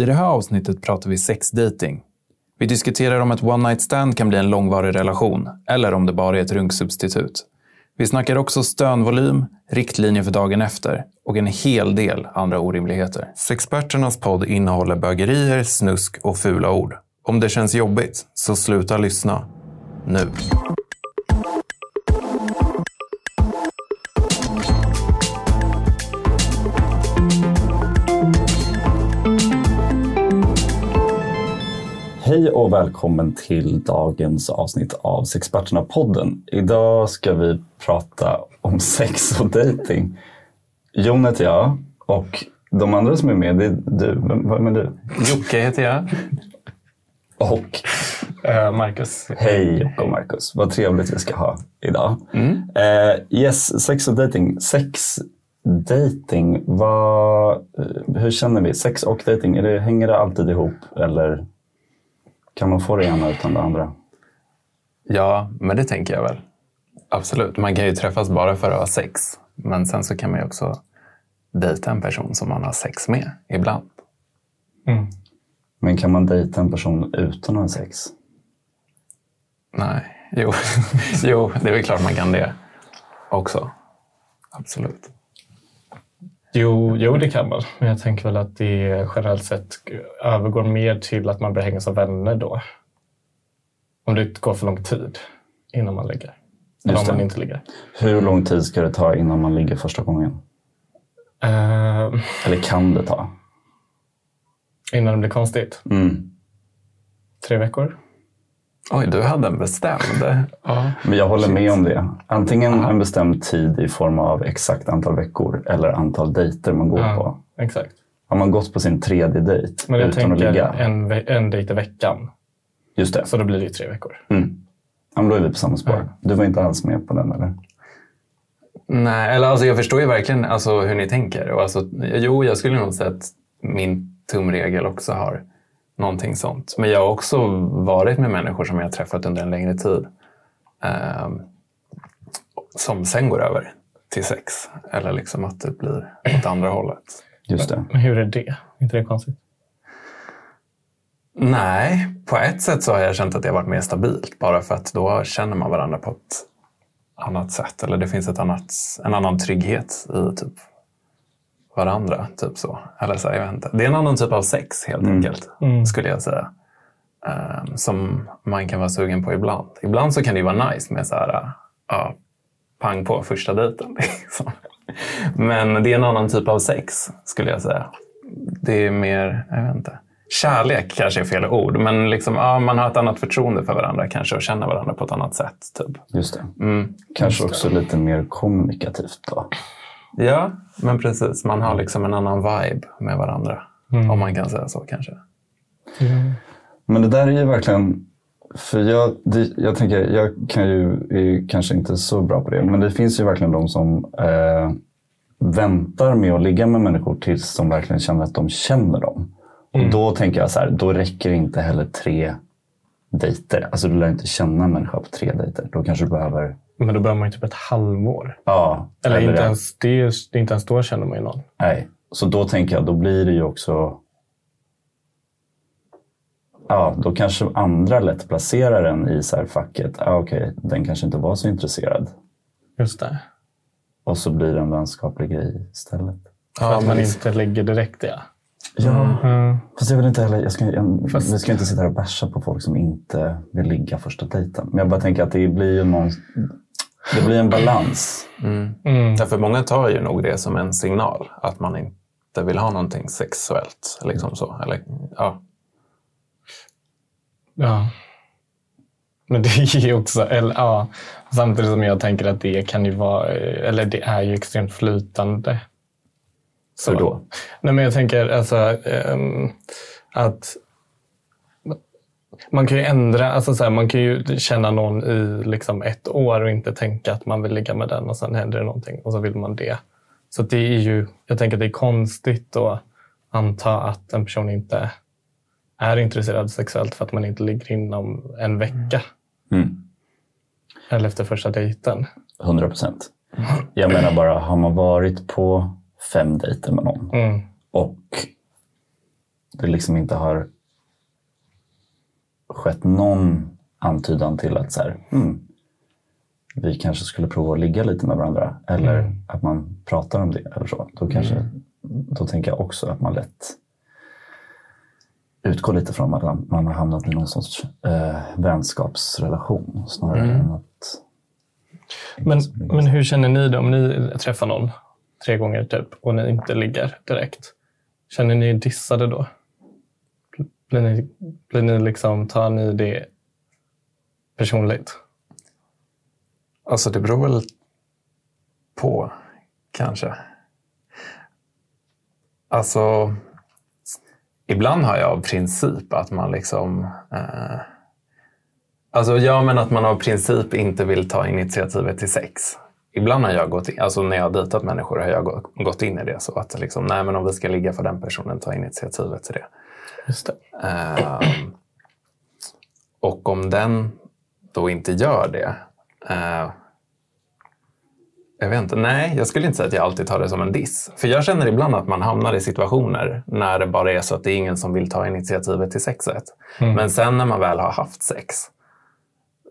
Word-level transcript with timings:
I 0.00 0.04
det 0.04 0.12
här 0.12 0.24
avsnittet 0.24 0.82
pratar 0.82 1.10
vi 1.10 1.18
sexdating. 1.18 2.02
Vi 2.58 2.66
diskuterar 2.66 3.20
om 3.20 3.30
ett 3.30 3.42
one 3.42 3.68
night 3.68 3.82
stand 3.82 4.16
kan 4.16 4.28
bli 4.28 4.38
en 4.38 4.50
långvarig 4.50 4.94
relation 4.94 5.48
eller 5.68 5.94
om 5.94 6.06
det 6.06 6.12
bara 6.12 6.38
är 6.38 6.42
ett 6.42 6.52
runksubstitut. 6.52 7.46
Vi 7.96 8.06
snackar 8.06 8.36
också 8.36 8.62
stönvolym, 8.62 9.46
riktlinjer 9.70 10.22
för 10.22 10.30
dagen 10.30 10.62
efter 10.62 11.04
och 11.24 11.36
en 11.36 11.46
hel 11.46 11.94
del 11.94 12.26
andra 12.34 12.60
orimligheter. 12.60 13.28
Sexperternas 13.36 14.20
podd 14.20 14.44
innehåller 14.44 14.96
bögerier, 14.96 15.62
snusk 15.62 16.18
och 16.22 16.38
fula 16.38 16.70
ord. 16.70 16.94
Om 17.24 17.40
det 17.40 17.48
känns 17.48 17.74
jobbigt, 17.74 18.26
så 18.34 18.56
sluta 18.56 18.98
lyssna. 18.98 19.48
Nu. 20.06 20.30
Hej 32.30 32.50
och 32.50 32.72
välkommen 32.72 33.34
till 33.34 33.82
dagens 33.82 34.50
avsnitt 34.50 34.94
av 35.02 35.24
Sexperterna-podden. 35.24 36.42
Idag 36.46 37.10
ska 37.10 37.34
vi 37.34 37.60
prata 37.86 38.40
om 38.60 38.80
sex 38.98 39.40
och 39.40 39.50
dating. 39.50 40.18
Jon 40.92 41.24
heter 41.24 41.44
jag 41.44 41.78
och 42.06 42.44
de 42.70 42.94
andra 42.94 43.16
som 43.16 43.28
är 43.28 43.34
med, 43.34 43.56
det 43.56 43.64
är 43.64 43.76
du. 43.84 44.14
Vem, 44.28 44.48
vem 44.48 44.66
är 44.66 44.70
du? 44.70 44.92
Jocke 45.34 45.60
heter 45.60 45.82
jag. 45.82 46.10
Och 47.38 47.80
Uh, 48.48 48.76
Marcus. 48.76 49.26
hej 49.38 49.78
Jocke 49.78 50.02
och 50.02 50.08
Marcus. 50.08 50.54
Vad 50.54 50.70
trevligt 50.70 51.14
vi 51.14 51.18
ska 51.18 51.36
ha 51.36 51.58
idag. 51.80 52.16
Mm. 52.32 52.62
Eh, 52.74 53.40
yes, 53.40 53.82
sex 53.82 54.08
och 54.08 54.14
dating. 54.14 54.60
Sex, 54.60 55.18
dating, 55.88 56.62
vad, 56.66 57.56
eh, 57.56 58.14
hur 58.14 58.30
känner 58.30 58.60
vi? 58.60 58.74
Sex 58.74 59.02
och 59.02 59.22
dating, 59.26 59.56
är 59.56 59.62
det, 59.62 59.80
hänger 59.80 60.06
det 60.06 60.18
alltid 60.18 60.48
ihop 60.48 60.74
eller 60.96 61.46
kan 62.60 62.70
man 62.70 62.80
få 62.80 62.96
det 62.96 63.04
ena 63.04 63.30
utan 63.30 63.54
det 63.54 63.60
andra? 63.60 63.92
Ja, 65.04 65.50
men 65.60 65.76
det 65.76 65.84
tänker 65.84 66.14
jag 66.14 66.22
väl. 66.22 66.40
Absolut. 67.08 67.56
Man 67.56 67.74
kan 67.74 67.84
ju 67.84 67.92
träffas 67.92 68.30
bara 68.30 68.56
för 68.56 68.70
att 68.70 68.78
ha 68.78 68.86
sex. 68.86 69.20
Men 69.54 69.86
sen 69.86 70.04
så 70.04 70.16
kan 70.16 70.30
man 70.30 70.40
ju 70.40 70.46
också 70.46 70.80
dejta 71.52 71.90
en 71.90 72.00
person 72.00 72.34
som 72.34 72.48
man 72.48 72.64
har 72.64 72.72
sex 72.72 73.08
med 73.08 73.30
ibland. 73.48 73.90
Mm. 74.86 75.06
Men 75.78 75.96
kan 75.96 76.12
man 76.12 76.26
dejta 76.26 76.60
en 76.60 76.70
person 76.70 77.14
utan 77.14 77.56
att 77.56 77.62
ha 77.62 77.68
sex? 77.68 77.98
Nej, 79.72 80.30
jo. 80.32 80.52
jo, 81.22 81.52
det 81.62 81.68
är 81.68 81.72
väl 81.72 81.84
klart 81.84 82.02
man 82.02 82.14
kan 82.14 82.32
det 82.32 82.54
också. 83.30 83.70
Absolut. 84.50 85.10
Jo, 86.52 86.96
jo, 86.96 87.16
det 87.16 87.30
kan 87.30 87.48
man. 87.48 87.62
Men 87.78 87.88
jag 87.88 87.98
tänker 87.98 88.24
väl 88.24 88.36
att 88.36 88.56
det 88.56 89.08
generellt 89.16 89.44
sett 89.44 89.74
övergår 90.24 90.64
mer 90.64 90.98
till 90.98 91.28
att 91.28 91.40
man 91.40 91.52
börjar 91.52 91.66
hänga 91.66 91.80
som 91.80 91.94
vänner 91.94 92.34
då. 92.34 92.60
Om 94.04 94.14
det 94.14 94.40
går 94.40 94.54
för 94.54 94.66
lång 94.66 94.82
tid 94.82 95.18
innan 95.72 95.94
man 95.94 96.06
ligger. 96.06 96.34
Eller 96.84 96.98
om 96.98 97.06
man 97.06 97.20
inte 97.20 97.40
ligger. 97.40 97.62
Hur 98.00 98.20
lång 98.20 98.44
tid 98.44 98.64
ska 98.64 98.82
det 98.82 98.92
ta 98.92 99.14
innan 99.14 99.40
man 99.40 99.54
ligger 99.54 99.76
första 99.76 100.02
gången? 100.02 100.30
Uh, 101.44 102.20
Eller 102.46 102.62
kan 102.62 102.94
det 102.94 103.02
ta? 103.02 103.30
innan 104.92 105.14
det 105.14 105.18
blir 105.18 105.30
konstigt. 105.30 105.82
Mm. 105.90 106.30
Tre 107.48 107.56
veckor. 107.56 107.98
Oj, 108.90 109.06
du 109.06 109.22
hade 109.22 109.48
en 109.48 109.58
bestämd. 109.58 110.46
Ja. 110.64 110.92
Men 111.04 111.18
jag 111.18 111.28
håller 111.28 111.48
med 111.48 111.72
om 111.72 111.82
det. 111.82 112.08
Antingen 112.26 112.84
en 112.84 112.98
bestämd 112.98 113.42
tid 113.42 113.78
i 113.78 113.88
form 113.88 114.18
av 114.18 114.42
exakt 114.44 114.88
antal 114.88 115.16
veckor 115.16 115.62
eller 115.66 115.88
antal 115.88 116.32
dejter 116.32 116.72
man 116.72 116.88
går 116.88 117.00
Ja. 117.00 117.14
på. 117.16 117.62
Exakt. 117.62 117.90
Har 118.28 118.36
man 118.36 118.50
gått 118.50 118.72
på 118.72 118.80
sin 118.80 119.00
tredje 119.00 119.40
dejt 119.40 119.74
Men 119.88 120.00
jag 120.00 120.08
utan 120.08 120.32
att 120.32 120.38
tänker 120.38 120.52
ligga? 120.52 120.68
en, 120.68 121.12
en 121.12 121.50
dejt 121.50 121.72
i 121.72 121.76
veckan. 121.76 122.30
Just 122.96 123.14
det. 123.14 123.26
Så 123.26 123.36
då 123.36 123.44
blir 123.44 123.56
det 123.58 123.62
ju 123.64 123.68
tre 123.70 123.88
veckor. 123.88 124.12
Mm. 124.30 124.56
Ja, 125.14 125.22
men 125.22 125.30
då 125.30 125.36
är 125.36 125.40
vi 125.40 125.48
på 125.48 125.54
samma 125.54 125.76
spår. 125.76 126.08
Du 126.20 126.34
var 126.34 126.44
inte 126.44 126.62
alls 126.62 126.84
med 126.84 127.08
på 127.08 127.14
den 127.14 127.32
eller? 127.32 127.54
Nej, 128.88 129.36
eller 129.36 129.46
alltså 129.48 129.66
jag 129.66 129.76
förstår 129.76 130.00
ju 130.00 130.06
verkligen 130.06 130.44
alltså, 130.44 130.80
hur 130.80 130.94
ni 130.94 131.08
tänker. 131.08 131.50
Och 131.50 131.62
alltså, 131.62 131.88
jo, 132.14 132.44
jag 132.44 132.56
skulle 132.56 132.78
nog 132.80 132.94
säga 132.94 133.10
att 133.10 133.22
min 133.62 134.16
tumregel 134.32 134.86
också 134.86 135.12
har 135.12 135.42
någonting 136.00 136.36
sånt. 136.36 136.74
Men 136.78 136.90
jag 136.90 137.00
har 137.00 137.08
också 137.08 137.46
varit 137.70 138.18
med 138.18 138.30
människor 138.30 138.64
som 138.64 138.76
jag 138.76 138.84
har 138.84 138.90
träffat 138.90 139.26
under 139.26 139.42
en 139.42 139.50
längre 139.50 139.74
tid. 139.74 140.06
ehm, 140.82 141.42
som 142.76 143.04
sen 143.04 143.28
går 143.28 143.42
över 143.42 143.74
till 144.08 144.24
sex. 144.24 144.52
Eller 144.92 145.12
liksom 145.12 145.44
att 145.44 145.60
det 145.60 145.78
blir 145.78 146.14
åt 146.38 146.46
andra 146.46 146.68
hållet. 146.68 147.02
Just 147.48 147.68
det. 147.68 147.84
Men 147.92 148.00
hur 148.00 148.18
är 148.18 148.24
det? 148.24 148.48
Är 148.48 148.56
inte 148.78 148.96
det 148.96 149.04
konstigt? 149.04 149.36
Nej, 151.34 152.06
på 152.26 152.36
ett 152.36 152.62
sätt 152.62 152.82
så 152.82 152.92
har 152.92 153.00
jag 153.00 153.16
känt 153.16 153.34
att 153.34 153.42
det 153.42 153.48
har 153.48 153.54
varit 153.54 153.68
mer 153.68 153.80
stabilt. 153.80 154.38
Bara 154.38 154.62
för 154.62 154.74
att 154.74 154.92
då 154.92 155.24
känner 155.24 155.56
man 155.56 155.70
varandra 155.70 155.98
på 155.98 156.10
ett 156.10 156.36
annat 157.14 157.52
sätt. 157.52 157.82
Eller 157.82 157.96
det 157.96 158.08
finns 158.08 158.28
ett 158.28 158.38
annat, 158.38 158.72
en 159.04 159.14
annan 159.14 159.38
trygghet 159.38 160.06
i 160.08 160.36
typ 160.36 160.52
varandra. 161.84 162.26
Typ 162.36 162.58
så. 162.58 162.78
Eller 163.00 163.16
så 163.16 163.28
här, 163.28 163.36
jag 163.36 163.44
vet 163.44 163.54
inte. 163.54 163.70
Det 163.72 163.84
är 163.84 163.88
en 163.88 163.94
annan 163.94 164.16
typ 164.16 164.32
av 164.32 164.42
sex 164.42 164.84
helt 164.84 165.06
enkelt, 165.06 165.48
skulle 165.86 166.08
jag 166.08 166.22
säga. 166.22 166.50
Ehm, 167.26 167.76
som 167.76 168.28
man 168.42 168.68
kan 168.68 168.78
vara 168.78 168.88
sugen 168.88 169.24
på 169.24 169.32
ibland. 169.32 169.68
Ibland 169.82 170.14
så 170.14 170.22
kan 170.22 170.34
det 170.34 170.38
ju 170.38 170.44
vara 170.44 170.70
nice 170.70 170.94
med 170.94 171.06
så 171.06 171.14
här, 171.14 171.50
ja, 171.88 172.14
pang 172.78 173.04
på 173.04 173.22
första 173.22 173.54
dejten. 173.54 173.94
Liksom. 173.98 174.50
Men 175.36 175.82
det 175.82 175.92
är 175.92 175.94
en 175.94 176.04
annan 176.04 176.28
typ 176.28 176.48
av 176.48 176.58
sex, 176.58 177.10
skulle 177.24 177.50
jag 177.50 177.62
säga. 177.62 177.86
Det 178.62 178.86
är 178.86 178.90
mer, 178.90 179.46
jag 179.50 179.66
vet 179.66 179.76
inte. 179.76 179.98
Kärlek 180.42 180.94
kanske 180.96 181.20
är 181.20 181.24
fel 181.24 181.44
ord, 181.44 181.78
men 181.78 182.10
liksom, 182.10 182.34
ja, 182.34 182.58
man 182.58 182.78
har 182.78 182.90
ett 182.90 182.96
annat 182.96 183.20
förtroende 183.20 183.64
för 183.64 183.74
varandra 183.74 184.08
kanske 184.08 184.36
och 184.36 184.42
känner 184.42 184.66
varandra 184.66 184.94
på 184.94 185.04
ett 185.04 185.12
annat 185.12 185.34
sätt. 185.34 185.58
Typ. 185.78 185.96
Just 186.14 186.34
det. 186.34 186.64
Mm. 186.64 186.94
Kanske 187.14 187.44
också 187.44 187.68
lite 187.68 187.96
mer 187.96 188.26
kommunikativt 188.28 189.20
då. 189.30 189.48
Ja, 190.16 190.52
men 190.82 190.98
precis. 190.98 191.44
Man 191.44 191.62
har 191.62 191.74
liksom 191.74 192.04
en 192.04 192.14
annan 192.14 192.38
vibe 192.38 192.86
med 193.00 193.18
varandra. 193.18 193.62
Om 194.10 194.18
man 194.18 194.34
kan 194.34 194.48
säga 194.50 194.68
så 194.68 194.80
kanske. 194.80 195.12
Men 196.86 197.02
det 197.02 197.08
där 197.08 197.26
är 197.26 197.32
ju 197.32 197.44
verkligen... 197.44 198.06
För 198.54 198.80
jag, 198.80 199.16
det, 199.24 199.48
jag 199.56 199.76
tänker, 199.76 199.98
jag 199.98 200.30
kan 200.48 200.68
ju, 200.68 200.92
är 201.10 201.20
ju 201.20 201.46
kanske 201.46 201.74
inte 201.74 201.96
så 201.96 202.20
bra 202.22 202.40
på 202.40 202.50
det, 202.50 202.62
men 202.62 202.80
det 202.80 202.90
finns 202.90 203.20
ju 203.20 203.24
verkligen 203.24 203.52
de 203.52 203.68
som 203.68 204.04
eh, 204.18 204.70
väntar 205.38 206.14
med 206.14 206.32
att 206.32 206.42
ligga 206.42 206.66
med 206.66 206.80
människor 206.80 207.16
tills 207.20 207.56
de 207.56 207.68
verkligen 207.68 208.00
känner 208.00 208.24
att 208.24 208.34
de 208.34 208.48
känner 208.48 209.00
dem. 209.00 209.34
Och 209.72 209.90
då 209.90 210.10
tänker 210.10 210.40
jag 210.40 210.50
så 210.50 210.60
här, 210.60 210.70
då 210.70 210.92
räcker 210.92 211.30
inte 211.30 211.60
heller 211.60 211.84
tre 211.84 212.34
dejter. 213.10 213.68
Alltså 213.72 213.88
du 213.88 213.94
lär 213.94 214.08
inte 214.08 214.26
känna 214.26 214.64
en 214.64 214.72
människa 214.72 214.98
på 214.98 215.06
tre 215.06 215.32
dejter. 215.32 215.68
Då 215.72 215.82
kanske 215.82 216.04
du 216.04 216.10
behöver... 216.10 216.56
Men 216.84 216.94
då 216.94 217.00
behöver 217.00 217.18
man 217.18 217.28
ju 217.28 217.32
typ 217.32 217.44
ett 217.44 217.54
halvår. 217.54 218.38
Ja, 218.44 218.90
Eller, 219.06 219.20
inte 219.20 219.32
det. 219.32 219.42
ens 219.42 219.78
det, 219.78 220.10
det 220.32 220.38
inte 220.38 220.54
ens 220.54 220.64
då 220.64 220.82
känner 220.82 221.06
man 221.06 221.18
ju 221.18 221.24
någon. 221.24 221.40
Nej, 221.60 221.88
så 222.12 222.26
då 222.26 222.44
tänker 222.44 222.76
jag, 222.76 222.86
då 222.86 222.92
blir 222.94 223.24
det 223.24 223.32
ju 223.32 223.42
också... 223.42 224.00
Ja, 226.68 226.94
då 226.98 227.12
kanske 227.12 227.48
andra 227.54 228.00
lätt 228.00 228.28
placerar 228.28 228.82
den 228.82 229.08
i 229.08 229.22
så 229.22 229.36
här 229.36 229.46
facket. 229.46 229.98
Ah, 229.98 230.14
Okej, 230.18 230.54
den 230.56 230.84
kanske 230.84 231.06
inte 231.06 231.18
var 231.18 231.34
så 231.34 231.48
intresserad. 231.48 232.10
Just 232.78 233.00
det. 233.00 233.18
Och 234.04 234.18
så 234.18 234.30
blir 234.30 234.54
det 234.54 234.60
en 234.60 234.70
vänskaplig 234.70 235.30
grej 235.30 235.68
istället. 235.72 236.16
För 236.58 236.72
att 236.78 236.86
man 236.86 237.00
inte 237.00 237.32
lägger 237.32 237.62
direkt 237.62 238.02
ja. 238.02 238.20
Ja, 238.76 239.18
Mm. 239.22 239.56
fast 239.78 239.90
jag 239.90 239.96
vill 239.98 240.06
inte 240.06 240.22
heller... 240.22 240.42
Jag 240.42 240.52
ska, 240.52 240.64
jag, 240.64 241.10
Fast- 241.12 241.34
Vi 241.34 241.38
ska 241.38 241.52
inte 241.52 241.66
sitta 241.66 241.80
här 241.82 241.88
och 241.88 241.94
basha 241.94 242.26
på 242.30 242.40
folk 242.40 242.62
som 242.62 242.76
inte 242.76 243.36
vill 243.52 243.66
ligga 243.66 243.98
första 243.98 244.26
dejten. 244.26 244.66
Men 244.70 244.78
jag 244.78 244.88
bara 244.88 245.00
tänker 245.00 245.22
att 245.22 245.32
det 245.32 245.48
blir 245.48 245.74
ju 245.74 245.84
någon... 245.84 246.10
Det 247.14 247.26
blir 247.26 247.38
en 247.38 247.50
balans. 247.50 248.26
Mm. 248.42 248.74
Mm. 248.84 249.16
Därför 249.16 249.38
många 249.38 249.62
tar 249.62 249.88
ju 249.88 250.00
nog 250.00 250.22
det 250.22 250.38
som 250.38 250.56
en 250.56 250.72
signal 250.72 251.30
att 251.42 251.60
man 251.60 251.76
inte 251.76 252.42
vill 252.42 252.58
ha 252.58 252.70
någonting 252.70 253.08
sexuellt. 253.08 254.00
Liksom 254.04 254.36
så. 254.36 254.60
Eller, 254.62 254.82
ja. 255.16 255.42
Ja. 257.54 257.88
Men 259.28 259.42
det 259.42 259.48
är 259.48 259.78
ju 259.78 259.94
också, 259.94 260.22
eller, 260.22 260.54
ja, 260.54 260.88
samtidigt 261.32 261.70
som 261.70 261.82
jag 261.82 262.00
tänker 262.00 262.26
att 262.26 262.40
det 262.40 262.68
kan 262.68 262.84
ju 262.84 262.90
vara, 262.90 263.28
eller 263.28 263.84
det 263.84 264.02
är 264.02 264.22
ju 264.22 264.34
extremt 264.34 264.72
flytande. 264.72 265.60
Så 266.74 266.90
Hur 266.90 266.98
då? 266.98 267.26
Nej, 267.60 267.74
men 267.74 267.84
jag 267.84 267.92
tänker 267.92 268.28
alltså 268.28 268.56
ehm, 268.56 269.50
att 270.14 270.56
man 272.50 272.66
kan 272.66 272.78
ju 272.78 272.84
ändra, 272.84 273.32
alltså 273.32 273.54
så 273.54 273.64
här, 273.64 273.70
man 273.70 273.88
kan 273.88 274.00
ju 274.00 274.24
känna 274.38 274.70
någon 274.70 275.04
i 275.04 275.44
liksom 275.44 275.82
ett 275.82 276.08
år 276.08 276.40
och 276.40 276.50
inte 276.50 276.72
tänka 276.72 277.12
att 277.12 277.26
man 277.26 277.42
vill 277.42 277.54
ligga 277.54 277.74
med 277.74 277.88
den 277.88 278.04
och 278.04 278.16
sen 278.16 278.34
händer 278.34 278.58
det 278.58 278.64
någonting 278.64 279.00
och 279.04 279.12
så 279.12 279.18
vill 279.18 279.34
man 279.34 279.56
det. 279.56 279.78
Så 280.30 280.42
det 280.42 280.56
är 280.58 280.78
ju, 280.78 281.06
jag 281.26 281.38
tänker 281.38 281.56
att 281.56 281.60
det 281.60 281.66
är 281.66 281.70
konstigt 281.70 282.56
att 282.56 282.82
anta 283.30 283.80
att 283.80 284.12
en 284.12 284.24
person 284.24 284.50
inte 284.50 284.90
är 285.78 285.96
intresserad 285.96 286.50
sexuellt 286.50 286.94
för 286.94 287.04
att 287.04 287.12
man 287.12 287.24
inte 287.24 287.42
ligger 287.42 287.72
inom 287.72 288.34
en 288.38 288.58
vecka. 288.58 289.02
Mm. 289.52 289.84
Eller 290.90 291.08
efter 291.08 291.24
första 291.24 291.50
dejten. 291.50 292.06
100 292.42 292.68
procent. 292.68 293.10
Jag 293.74 293.92
menar 293.92 294.14
bara, 294.14 294.38
har 294.38 294.56
man 294.56 294.74
varit 294.74 295.28
på 295.28 295.76
fem 296.12 296.38
dejter 296.38 296.72
med 296.72 296.84
någon 296.84 297.10
Mm. 297.12 297.40
och 297.70 297.98
det 299.52 299.66
liksom 299.66 299.96
inte 299.96 300.14
har 300.14 300.48
skett 302.50 302.84
någon 302.84 303.50
antydan 303.78 304.38
till 304.38 304.56
att 304.56 304.72
så 304.72 304.82
här, 304.82 305.06
hmm, 305.10 305.40
vi 306.54 306.74
kanske 306.74 307.04
skulle 307.04 307.28
prova 307.28 307.52
att 307.52 307.60
ligga 307.60 307.84
lite 307.84 308.06
med 308.06 308.16
varandra. 308.16 308.56
Eller 308.66 309.16
att 309.26 309.42
man 309.42 309.82
pratar 309.84 310.20
om 310.20 310.30
det. 310.30 310.40
eller 310.56 310.66
så. 310.66 310.90
Då, 310.92 311.08
kanske, 311.08 311.48
då 311.82 312.26
tänker 312.26 312.50
jag 312.50 312.60
också 312.60 312.86
att 312.86 313.00
man 313.00 313.14
lätt 313.14 313.56
utgår 315.42 315.72
lite 315.72 315.92
från 315.92 316.14
att 316.14 316.48
man 316.50 316.66
har 316.66 316.74
hamnat 316.74 317.06
i 317.06 317.10
någon 317.10 317.26
sorts 317.26 317.64
eh, 317.86 318.16
vänskapsrelation 318.36 319.84
snarare 319.88 320.32
än 320.32 320.50
att... 320.50 320.64
Men, 322.18 322.40
men 322.54 322.86
hur 322.86 323.02
känner 323.02 323.28
ni 323.28 323.48
då 323.48 323.58
om 323.58 323.70
ni 323.70 324.10
träffar 324.18 324.46
någon 324.46 324.70
tre 325.26 325.36
gånger 325.36 325.64
typ 325.64 325.88
och 326.00 326.14
ni 326.14 326.30
inte 326.30 326.54
ligger 326.54 326.98
direkt? 327.06 327.54
Känner 328.16 328.34
ni 328.34 328.46
er 328.46 328.54
dissade 328.54 329.06
då? 329.06 329.26
Blir 330.70 330.80
ni, 330.80 331.08
blir 331.48 331.62
ni 331.62 331.78
liksom, 331.78 332.28
tar 332.28 332.50
ni 332.50 332.72
det 332.72 333.06
personligt? 334.36 334.96
Alltså 336.64 336.90
det 336.90 337.00
beror 337.00 337.22
väl 337.22 337.42
på, 338.74 339.12
kanske. 339.70 340.14
Alltså, 342.48 343.14
ibland 344.46 344.84
har 344.84 344.96
jag 344.96 345.10
av 345.10 345.22
princip 345.22 345.92
att 345.92 346.10
man 346.10 346.30
liksom... 346.30 346.84
Eh, 347.12 347.60
alltså 348.90 349.16
ja, 349.18 349.42
men 349.42 349.58
att 349.58 349.70
man 349.70 349.84
av 349.84 349.96
princip 349.96 350.54
inte 350.54 350.84
vill 350.84 351.08
ta 351.08 351.28
initiativet 351.28 351.98
till 351.98 352.12
sex. 352.12 352.42
Ibland 352.92 353.24
har 353.24 353.32
jag 353.32 353.50
gått 353.50 353.68
in, 353.68 353.80
alltså 353.80 354.02
när 354.02 354.16
jag 354.16 354.22
har 354.22 354.30
dejtat 354.30 354.62
människor 354.62 354.98
har 354.98 355.08
jag 355.08 355.44
gått 355.54 355.82
in 355.82 355.98
i 355.98 356.04
det 356.04 356.20
så 356.20 356.38
att 356.38 356.60
liksom, 356.60 356.86
nej 356.86 357.04
men 357.04 357.16
om 357.16 357.26
vi 357.26 357.32
ska 357.32 357.48
ligga 357.48 357.72
för 357.72 357.82
den 357.82 358.00
personen, 358.00 358.40
ta 358.40 358.54
initiativet 358.54 359.22
till 359.22 359.34
det. 359.34 359.46
Just 360.06 360.26
det. 360.26 360.66
Ehm, 360.68 361.54
och 363.00 363.28
om 363.28 363.50
den 363.50 363.92
då 364.52 364.70
inte 364.70 364.92
gör 364.92 365.28
det. 365.32 365.54
eh, 366.14 366.50
jag 368.42 368.48
vet 368.50 368.62
inte. 368.62 368.76
Nej, 368.76 369.14
jag 369.16 369.26
skulle 369.26 369.46
inte 369.46 369.56
säga 369.56 369.66
att 369.66 369.72
jag 369.72 369.84
alltid 369.84 370.06
tar 370.06 370.18
det 370.18 370.28
som 370.28 370.42
en 370.42 370.52
diss. 370.52 370.90
För 370.96 371.08
jag 371.08 371.24
känner 371.24 371.46
ibland 371.46 371.74
att 371.74 371.88
man 371.88 372.02
hamnar 372.02 372.34
i 372.34 372.40
situationer 372.40 373.22
när 373.26 373.58
det 373.58 373.66
bara 373.66 373.92
är 373.92 374.00
så 374.00 374.14
att 374.14 374.24
det 374.24 374.32
är 374.32 374.36
ingen 374.36 374.56
som 374.56 374.72
vill 374.72 374.90
ta 374.90 375.06
initiativet 375.06 375.70
till 375.70 375.80
sexet. 375.82 376.22
Men 376.74 376.90
sen 376.90 377.18
när 377.18 377.26
man 377.26 377.40
väl 377.40 377.58
har 377.58 377.72
haft 377.72 378.02
sex 378.02 378.34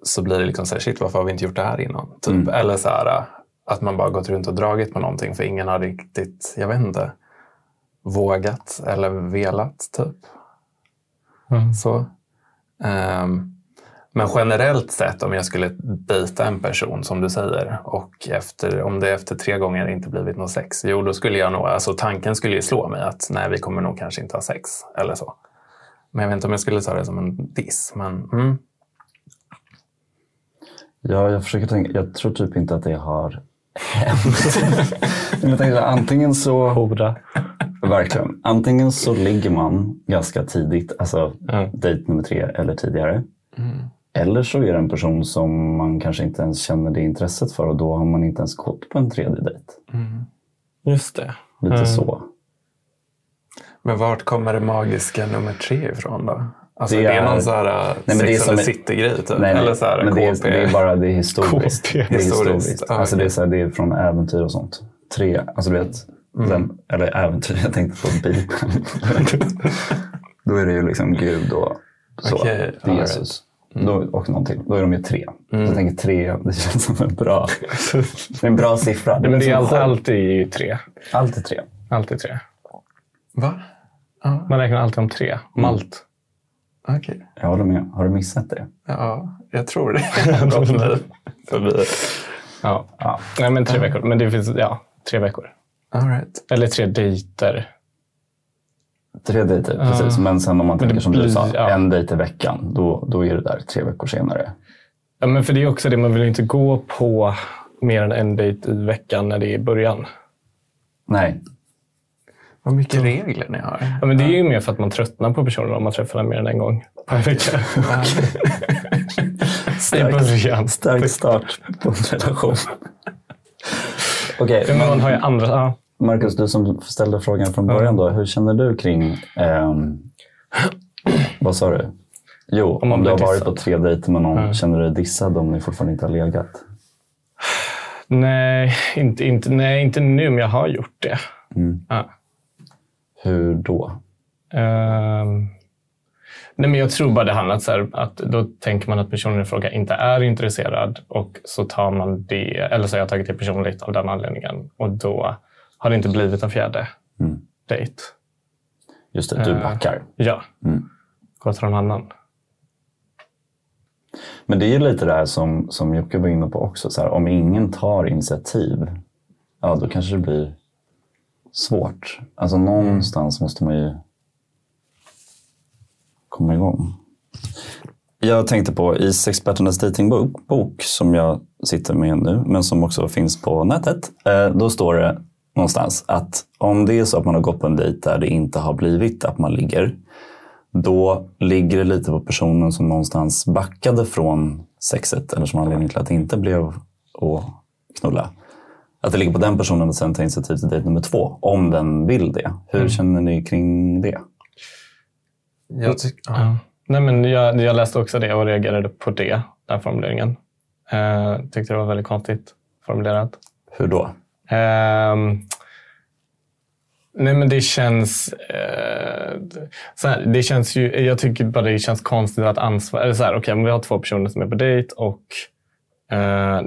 så 0.03 0.21
blir 0.21 0.39
det 0.39 0.45
liksom 0.45 0.65
så 0.65 0.75
här, 0.75 0.79
shit 0.79 1.01
varför 1.01 1.17
har 1.19 1.25
vi 1.25 1.31
inte 1.31 1.43
gjort 1.45 1.55
det 1.55 1.63
här 1.63 1.81
innan? 1.81 2.19
Typ. 2.21 2.47
Eller 2.47 2.77
så 2.77 2.89
här, 2.89 3.23
att 3.65 3.81
man 3.81 3.97
bara 3.97 4.09
gått 4.09 4.29
runt 4.29 4.47
och 4.47 4.53
dragit 4.55 4.93
på 4.93 4.99
någonting 4.99 5.35
för 5.35 5.43
ingen 5.43 5.67
har 5.67 5.79
riktigt, 5.79 6.53
jag 6.57 6.67
vet 6.67 6.81
inte, 6.81 7.11
vågat 8.03 8.81
eller 8.87 9.09
velat 9.09 9.89
typ. 9.97 10.15
Mm. 11.51 11.73
Så. 11.73 12.05
Ehm, 12.83 13.55
men 14.11 14.27
generellt 14.35 14.91
sett 14.91 15.23
om 15.23 15.33
jag 15.33 15.45
skulle 15.45 15.69
dejta 15.83 16.45
en 16.45 16.59
person 16.59 17.03
som 17.03 17.21
du 17.21 17.29
säger 17.29 17.79
och 17.83 18.29
efter, 18.29 18.81
om 18.81 18.99
det 18.99 19.13
efter 19.13 19.35
tre 19.35 19.57
gånger 19.57 19.87
inte 19.87 20.09
blivit 20.09 20.37
något 20.37 20.51
sex, 20.51 20.85
jo 20.85 21.01
då 21.01 21.13
skulle 21.13 21.37
jag 21.37 21.51
nog, 21.51 21.61
alltså 21.61 21.93
tanken 21.93 22.35
skulle 22.35 22.55
ju 22.55 22.61
slå 22.61 22.87
mig 22.87 23.01
att 23.01 23.27
nej 23.29 23.49
vi 23.49 23.57
kommer 23.57 23.81
nog 23.81 23.97
kanske 23.97 24.21
inte 24.21 24.37
ha 24.37 24.41
sex 24.41 24.69
eller 24.97 25.15
så. 25.15 25.33
Men 26.11 26.21
jag 26.21 26.29
vet 26.29 26.35
inte 26.35 26.47
om 26.47 26.51
jag 26.51 26.59
skulle 26.59 26.81
ta 26.81 26.93
det 26.93 27.05
som 27.05 27.17
en 27.17 27.53
diss. 27.53 27.93
Men, 27.95 28.29
mm. 28.33 28.57
Ja, 31.01 31.29
jag 31.29 31.43
försöker 31.43 31.67
tänka. 31.67 31.91
Jag 31.91 32.13
tror 32.13 32.33
typ 32.33 32.55
inte 32.55 32.75
att 32.75 32.83
det 32.83 32.95
har 32.95 33.41
jag 35.41 35.57
tänkte, 35.57 35.85
antingen 35.85 36.33
så... 36.33 36.69
Hora. 36.69 37.15
Verkligen. 37.81 38.39
Antingen 38.43 38.91
så 38.91 39.13
ligger 39.13 39.49
man 39.49 39.99
ganska 40.07 40.43
tidigt, 40.43 40.93
alltså 40.99 41.33
Mm. 41.49 41.69
dejt 41.73 42.03
nummer 42.07 42.23
tre 42.23 42.39
eller 42.41 42.75
tidigare. 42.75 43.23
Eller 44.13 44.43
så 44.43 44.57
är 44.57 44.73
det 44.73 44.77
en 44.79 44.89
person 44.89 45.25
som 45.25 45.77
man 45.77 45.99
kanske 45.99 46.23
inte 46.23 46.41
ens 46.41 46.61
känner 46.61 46.91
det 46.91 47.01
intresset 47.01 47.51
för 47.51 47.67
och 47.67 47.75
då 47.75 47.97
har 47.97 48.05
man 48.05 48.23
inte 48.23 48.39
ens 48.39 48.55
gått 48.55 48.89
på 48.89 48.97
en 48.97 49.09
tredje 49.09 49.41
dejt. 49.41 49.63
Just 50.85 51.15
det. 51.15 51.35
Lite 51.61 51.75
Mm. 51.75 51.85
så. 51.85 52.21
men 53.81 53.97
vart 53.97 54.23
kommer 54.23 54.53
det 54.53 54.59
magiska 54.59 55.27
nummer 55.27 55.53
tre 55.53 55.91
ifrån 55.91 56.25
då? 56.25 56.43
Alltså 56.79 56.95
Det 56.95 57.01
det 57.01 57.07
är, 57.07 57.21
är- 57.21 57.25
någon 57.25 57.41
så 57.41 57.51
här 57.51 57.63
Nej, 57.63 57.95
men 58.05 58.17
det 58.17 58.23
är 58.23 58.27
Sex 58.27 58.43
som 58.43 58.49
and 58.51 58.59
en- 58.59 58.65
the 58.65 58.73
City-grej 58.73 59.15
typ? 59.17 59.29
Nej, 59.29 59.39
nej, 59.53 59.63
eller 59.63 59.73
så 59.73 59.85
här 59.85 60.03
men 60.03 60.15
det 60.15 60.25
är, 60.25 60.35
det 60.43 60.63
är 60.63 60.71
bara 60.73 60.95
det 60.95 61.07
är 61.07 61.11
historiskt. 61.11 61.87
KP. 61.87 61.97
Det 62.09 62.15
är 62.15 62.17
Historiskt. 62.19 62.55
historiskt. 62.55 62.91
Ah, 62.91 62.93
Alltså 62.95 63.15
det, 63.15 63.21
är 63.21 63.25
okej. 63.25 63.29
så 63.29 63.41
här, 63.41 63.47
det 63.47 63.61
är 63.61 63.69
från 63.69 63.91
äventyr 63.91 64.41
och 64.41 64.51
sånt. 64.51 64.81
Tre, 65.15 65.41
alltså 65.55 65.71
du 65.71 65.79
vet, 65.79 65.95
Mm. 66.37 66.49
den, 66.49 66.77
eller 66.93 67.17
äventyr, 67.17 67.59
jag 67.63 67.73
tänkte 67.73 68.01
på 68.01 68.07
Bibeln. 68.23 68.47
Då 70.43 70.55
är 70.55 70.65
det 70.65 70.73
ju 70.73 70.87
liksom 70.87 71.13
Gud 71.13 71.51
och 71.53 71.77
så. 72.21 72.35
Okej, 72.35 72.71
det 72.83 72.91
är 72.91 72.95
right. 72.95 73.09
Jesus. 73.09 73.43
Då, 73.73 73.93
och 73.93 74.29
någonting. 74.29 74.63
Då 74.67 74.75
är 74.75 74.81
de 74.81 74.93
ju 74.93 75.01
tre. 75.01 75.25
Så 75.49 75.55
jag 75.57 75.75
tänker 75.75 75.95
tre, 75.95 76.35
det 76.45 76.53
känns 76.53 76.83
som 76.85 77.07
en 77.09 77.15
bra, 77.15 77.47
det 77.91 77.97
är 78.43 78.47
en 78.47 78.55
bra 78.55 78.77
siffra. 78.77 79.19
Men 79.19 79.31
det 79.31 79.37
är 79.37 79.41
som 79.41 79.53
alltid, 79.63 79.77
alltid 79.77 80.51
tre. 80.51 80.77
Alltid 81.13 81.45
tre. 81.45 81.59
Alltid 81.89 82.19
tre. 82.19 82.37
Va? 83.33 83.53
Man 84.49 84.59
räknar 84.59 84.77
alltid 84.77 84.99
om 84.99 85.09
tre. 85.09 85.37
Om 85.55 85.65
Okej. 86.97 87.27
Jag 87.41 87.47
håller 87.47 87.63
med. 87.63 87.89
Har 87.93 88.03
du 88.03 88.09
missat 88.09 88.49
det? 88.49 88.67
Ja, 88.87 89.37
jag 89.51 89.67
tror 89.67 89.93
det. 89.93 89.99
Förbi. 91.49 91.83
Ja. 92.63 92.85
Ja. 92.97 93.19
Nej, 93.39 93.51
men 93.51 93.65
tre 93.65 93.79
veckor. 93.79 94.01
Men 94.01 94.17
det 94.17 94.31
finns, 94.31 94.49
ja, 94.55 94.81
tre 95.09 95.19
veckor. 95.19 95.49
All 95.91 96.07
right. 96.07 96.51
Eller 96.51 96.67
tre 96.67 96.85
dejter. 96.85 97.69
Tre 99.27 99.43
dejter, 99.43 99.77
precis. 99.77 100.17
Men 100.17 100.39
sen 100.39 100.61
om 100.61 100.67
man 100.67 100.79
tänker 100.79 100.99
som 100.99 101.11
du 101.11 101.29
sa, 101.29 101.47
ja. 101.53 101.69
en 101.69 101.89
dejt 101.89 102.13
i 102.13 102.17
veckan, 102.17 102.73
då, 102.73 103.05
då 103.07 103.25
är 103.25 103.35
det 103.35 103.41
där 103.41 103.59
tre 103.59 103.83
veckor 103.83 104.07
senare. 104.07 104.51
Ja, 105.19 105.27
men 105.27 105.43
för 105.43 105.53
det 105.53 105.63
är 105.63 105.67
också 105.67 105.89
det, 105.89 105.97
man 105.97 106.13
vill 106.13 106.23
inte 106.23 106.43
gå 106.43 106.83
på 106.87 107.33
mer 107.81 108.01
än 108.01 108.11
en 108.11 108.35
dejt 108.35 108.71
i 108.71 108.73
veckan 108.73 109.29
när 109.29 109.39
det 109.39 109.47
är 109.47 109.53
i 109.53 109.59
början. 109.59 110.05
Nej, 111.07 111.41
Vad 112.69 112.75
mycket 112.75 113.03
regler 113.03 113.45
ni 113.49 113.57
har. 113.59 113.97
Ja, 114.01 114.07
men 114.07 114.17
det 114.17 114.23
är 114.23 114.27
ju 114.27 114.43
mer 114.43 114.59
för 114.59 114.71
att 114.71 114.79
man 114.79 114.89
tröttnar 114.89 115.33
på 115.33 115.45
personen 115.45 115.73
om 115.73 115.83
man 115.83 115.93
träffar 115.93 116.19
den 116.19 116.29
mer 116.29 116.37
än 116.37 116.47
en 116.47 116.57
gång 116.57 116.85
per 117.07 117.23
vecka. 117.23 117.59
I 119.97 120.03
början. 120.11 120.67
stark 120.67 121.09
start 121.09 121.59
på 121.83 121.89
en 121.89 121.95
relation. 121.95 122.55
Okej, 124.39 124.65
Ja, 124.67 124.73
men 124.77 124.87
man 124.89 124.99
har 125.01 125.09
ju 125.09 125.15
andra... 125.15 125.47
Ja. 125.47 125.73
Marcus, 125.99 126.35
du 126.35 126.47
som 126.47 126.81
ställde 126.81 127.21
frågan 127.21 127.53
från 127.53 127.67
början 127.67 127.95
då. 127.95 128.09
Hur 128.09 128.25
känner 128.25 128.53
du 128.53 128.75
kring... 128.75 129.17
ehm, 129.35 129.97
vad 131.39 131.55
sa 131.55 131.69
du? 131.69 131.85
Jo, 132.51 132.79
om, 132.81 132.89
man 132.89 133.03
du 133.03 133.09
har 133.09 133.17
varit 133.17 133.39
dissad. 133.39 133.55
på 133.55 133.61
tre 133.61 133.77
dejter 133.77 134.11
med 134.11 134.21
någon, 134.21 134.47
Ja. 134.47 134.53
känner 134.53 134.77
du 134.79 134.83
dig 134.85 134.93
dissad 134.93 135.37
om 135.37 135.51
ni 135.51 135.61
fortfarande 135.61 135.93
inte 135.93 136.05
har 136.05 136.13
legat? 136.13 136.49
Nej, 138.07 138.73
inte, 138.95 139.23
inte, 139.25 139.49
nej, 139.51 139.83
inte 139.83 139.99
nu, 139.99 140.29
men 140.29 140.39
jag 140.39 140.47
har 140.47 140.67
gjort 140.67 140.95
det. 140.99 141.17
Mm. 141.55 141.85
Ja. 141.89 142.09
Hur 143.23 143.55
då? 143.55 144.01
Ehm, 144.53 145.39
nej, 146.55 146.69
men 146.69 146.73
jag 146.75 146.91
tror 146.91 147.11
bara 147.11 147.25
det 147.25 147.33
handlar 147.33 147.59
här 147.67 147.89
att 147.93 148.17
då 148.17 148.43
tänker 148.59 148.89
man 148.89 148.99
att 148.99 149.09
personen 149.11 149.41
i 149.41 149.45
fråga 149.45 149.71
inte 149.71 149.93
är 149.93 150.23
intresserad 150.23 150.99
och 151.07 151.37
så 151.43 151.63
tar 151.65 151.91
man 151.91 152.23
det, 152.23 152.57
eller 152.57 152.87
så 152.87 152.95
har 152.95 152.99
jag 152.99 153.09
tagit 153.09 153.27
det 153.27 153.33
personligt 153.33 153.81
av 153.81 153.93
den 153.93 154.09
anledningen 154.09 154.69
och 154.77 154.89
då 154.89 155.35
har 155.77 155.89
det 155.89 155.95
inte 155.95 156.09
blivit 156.09 156.43
en 156.43 156.49
fjärde 156.49 156.87
Mm. 157.19 157.41
dejt. 157.67 157.93
Just 159.11 159.29
det, 159.35 159.43
du 159.43 159.51
Eh. 159.51 159.61
backar. 159.63 160.01
Ja, 160.15 160.41
Mm. 160.65 160.89
gå 161.39 161.53
till 161.53 161.63
någon 161.63 161.73
annan. 161.73 162.11
Men 164.45 164.59
det 164.59 164.65
är 164.65 164.69
ju 164.69 164.79
lite 164.79 165.05
det 165.05 165.13
här 165.13 165.25
som, 165.25 165.67
som 165.71 165.95
Jocke 165.95 166.17
var 166.17 166.27
inne 166.27 166.47
på 166.47 166.61
också. 166.61 166.89
Så 166.89 167.01
här, 167.01 167.09
om 167.09 167.27
ingen 167.27 167.71
tar 167.71 168.05
initiativ, 168.07 168.77
ja 169.61 169.75
då 169.75 169.87
kanske 169.87 170.15
det 170.15 170.21
blir 170.21 170.53
svårt. 171.51 172.19
Alltså 172.35 172.57
någonstans 172.57 173.41
måste 173.41 173.63
man 173.63 173.77
ju 173.77 173.95
komma 176.29 176.53
igång. 176.53 176.93
Jag 178.19 178.47
tänkte 178.47 178.73
på 178.73 178.97
i 178.97 179.13
Sexperternas 179.13 179.77
datingbok 179.77 180.47
bok, 180.47 180.81
som 180.81 181.13
jag 181.13 181.41
sitter 181.63 181.93
med 181.93 182.17
nu, 182.17 182.43
men 182.45 182.63
som 182.63 182.83
också 182.83 183.07
finns 183.07 183.41
på 183.41 183.63
nätet. 183.63 184.11
Eh, 184.25 184.55
då 184.55 184.69
står 184.69 184.93
det 184.93 185.21
någonstans 185.55 186.03
att 186.07 186.43
om 186.57 186.85
det 186.85 186.99
är 186.99 187.05
så 187.05 187.17
att 187.17 187.25
man 187.25 187.35
har 187.35 187.41
gått 187.41 187.59
på 187.59 187.67
en 187.67 187.75
dejt 187.75 188.09
där 188.09 188.17
det 188.17 188.27
inte 188.27 188.59
har 188.59 188.73
blivit 188.73 189.25
att 189.25 189.37
man 189.37 189.53
ligger, 189.53 189.95
då 190.71 191.29
ligger 191.39 191.77
det 191.77 191.83
lite 191.83 192.11
på 192.11 192.19
personen 192.19 192.71
som 192.71 192.89
någonstans 192.89 193.45
backade 193.45 194.05
från 194.05 194.63
sexet 194.79 195.33
eller 195.33 195.45
som 195.45 195.59
anledning 195.59 195.89
till 195.89 195.97
att 195.97 196.07
det 196.07 196.13
inte 196.13 196.37
blev 196.37 196.67
att 196.67 197.43
knulla. 197.99 198.29
Att 199.01 199.11
det 199.11 199.17
ligger 199.17 199.33
på 199.33 199.39
den 199.39 199.57
personen 199.57 199.89
att 199.89 199.95
sen 199.95 200.13
ta 200.13 200.21
initiativ 200.21 200.55
till 200.55 200.69
dejt 200.69 200.85
nummer 200.85 201.01
två, 201.01 201.37
om 201.41 201.71
den 201.71 202.07
vill 202.07 202.31
det. 202.31 202.53
Hur 202.67 202.89
känner 202.89 203.21
ni 203.21 203.43
kring 203.43 204.01
det? 204.01 204.17
Jag 205.67 205.95
ja. 206.27 206.57
Nej, 206.87 207.01
men 207.01 207.23
jag, 207.23 207.61
jag 207.61 207.75
läste 207.75 207.99
också 207.99 208.19
det 208.19 208.33
och 208.33 208.45
reagerade 208.45 208.89
på 208.89 209.11
det, 209.11 209.41
den 209.65 209.81
formuleringen. 209.81 210.29
Uh, 210.93 211.41
tyckte 211.41 211.73
det 211.73 211.77
var 211.77 211.85
väldigt 211.85 212.07
konstigt 212.07 212.53
formulerat. 212.85 213.31
Hur 213.71 213.87
då? 213.87 214.09
Ehm, 214.49 215.39
Nej, 217.13 217.33
men 217.33 217.49
det 217.49 217.61
känns... 217.61 218.33
Eh, 218.33 219.39
så 219.95 220.07
här, 220.07 220.25
det 220.25 220.43
känns 220.43 220.75
ju, 220.75 221.05
jag 221.05 221.17
tycker 221.17 221.45
bara 221.45 221.63
det 221.63 221.79
känns 221.79 222.01
konstigt 222.01 222.45
att 222.45 222.57
ansvara... 222.57 223.03
Eller 223.03 223.13
så 223.13 223.23
här, 223.23 223.35
okay, 223.35 223.53
om 223.53 223.63
vi 223.63 223.71
har 223.71 223.79
två 223.79 223.99
personer 223.99 224.29
som 224.29 224.41
är 224.41 224.47
på 224.47 224.55
dejt 224.55 224.93
och 224.95 225.21
eh, 225.21 225.23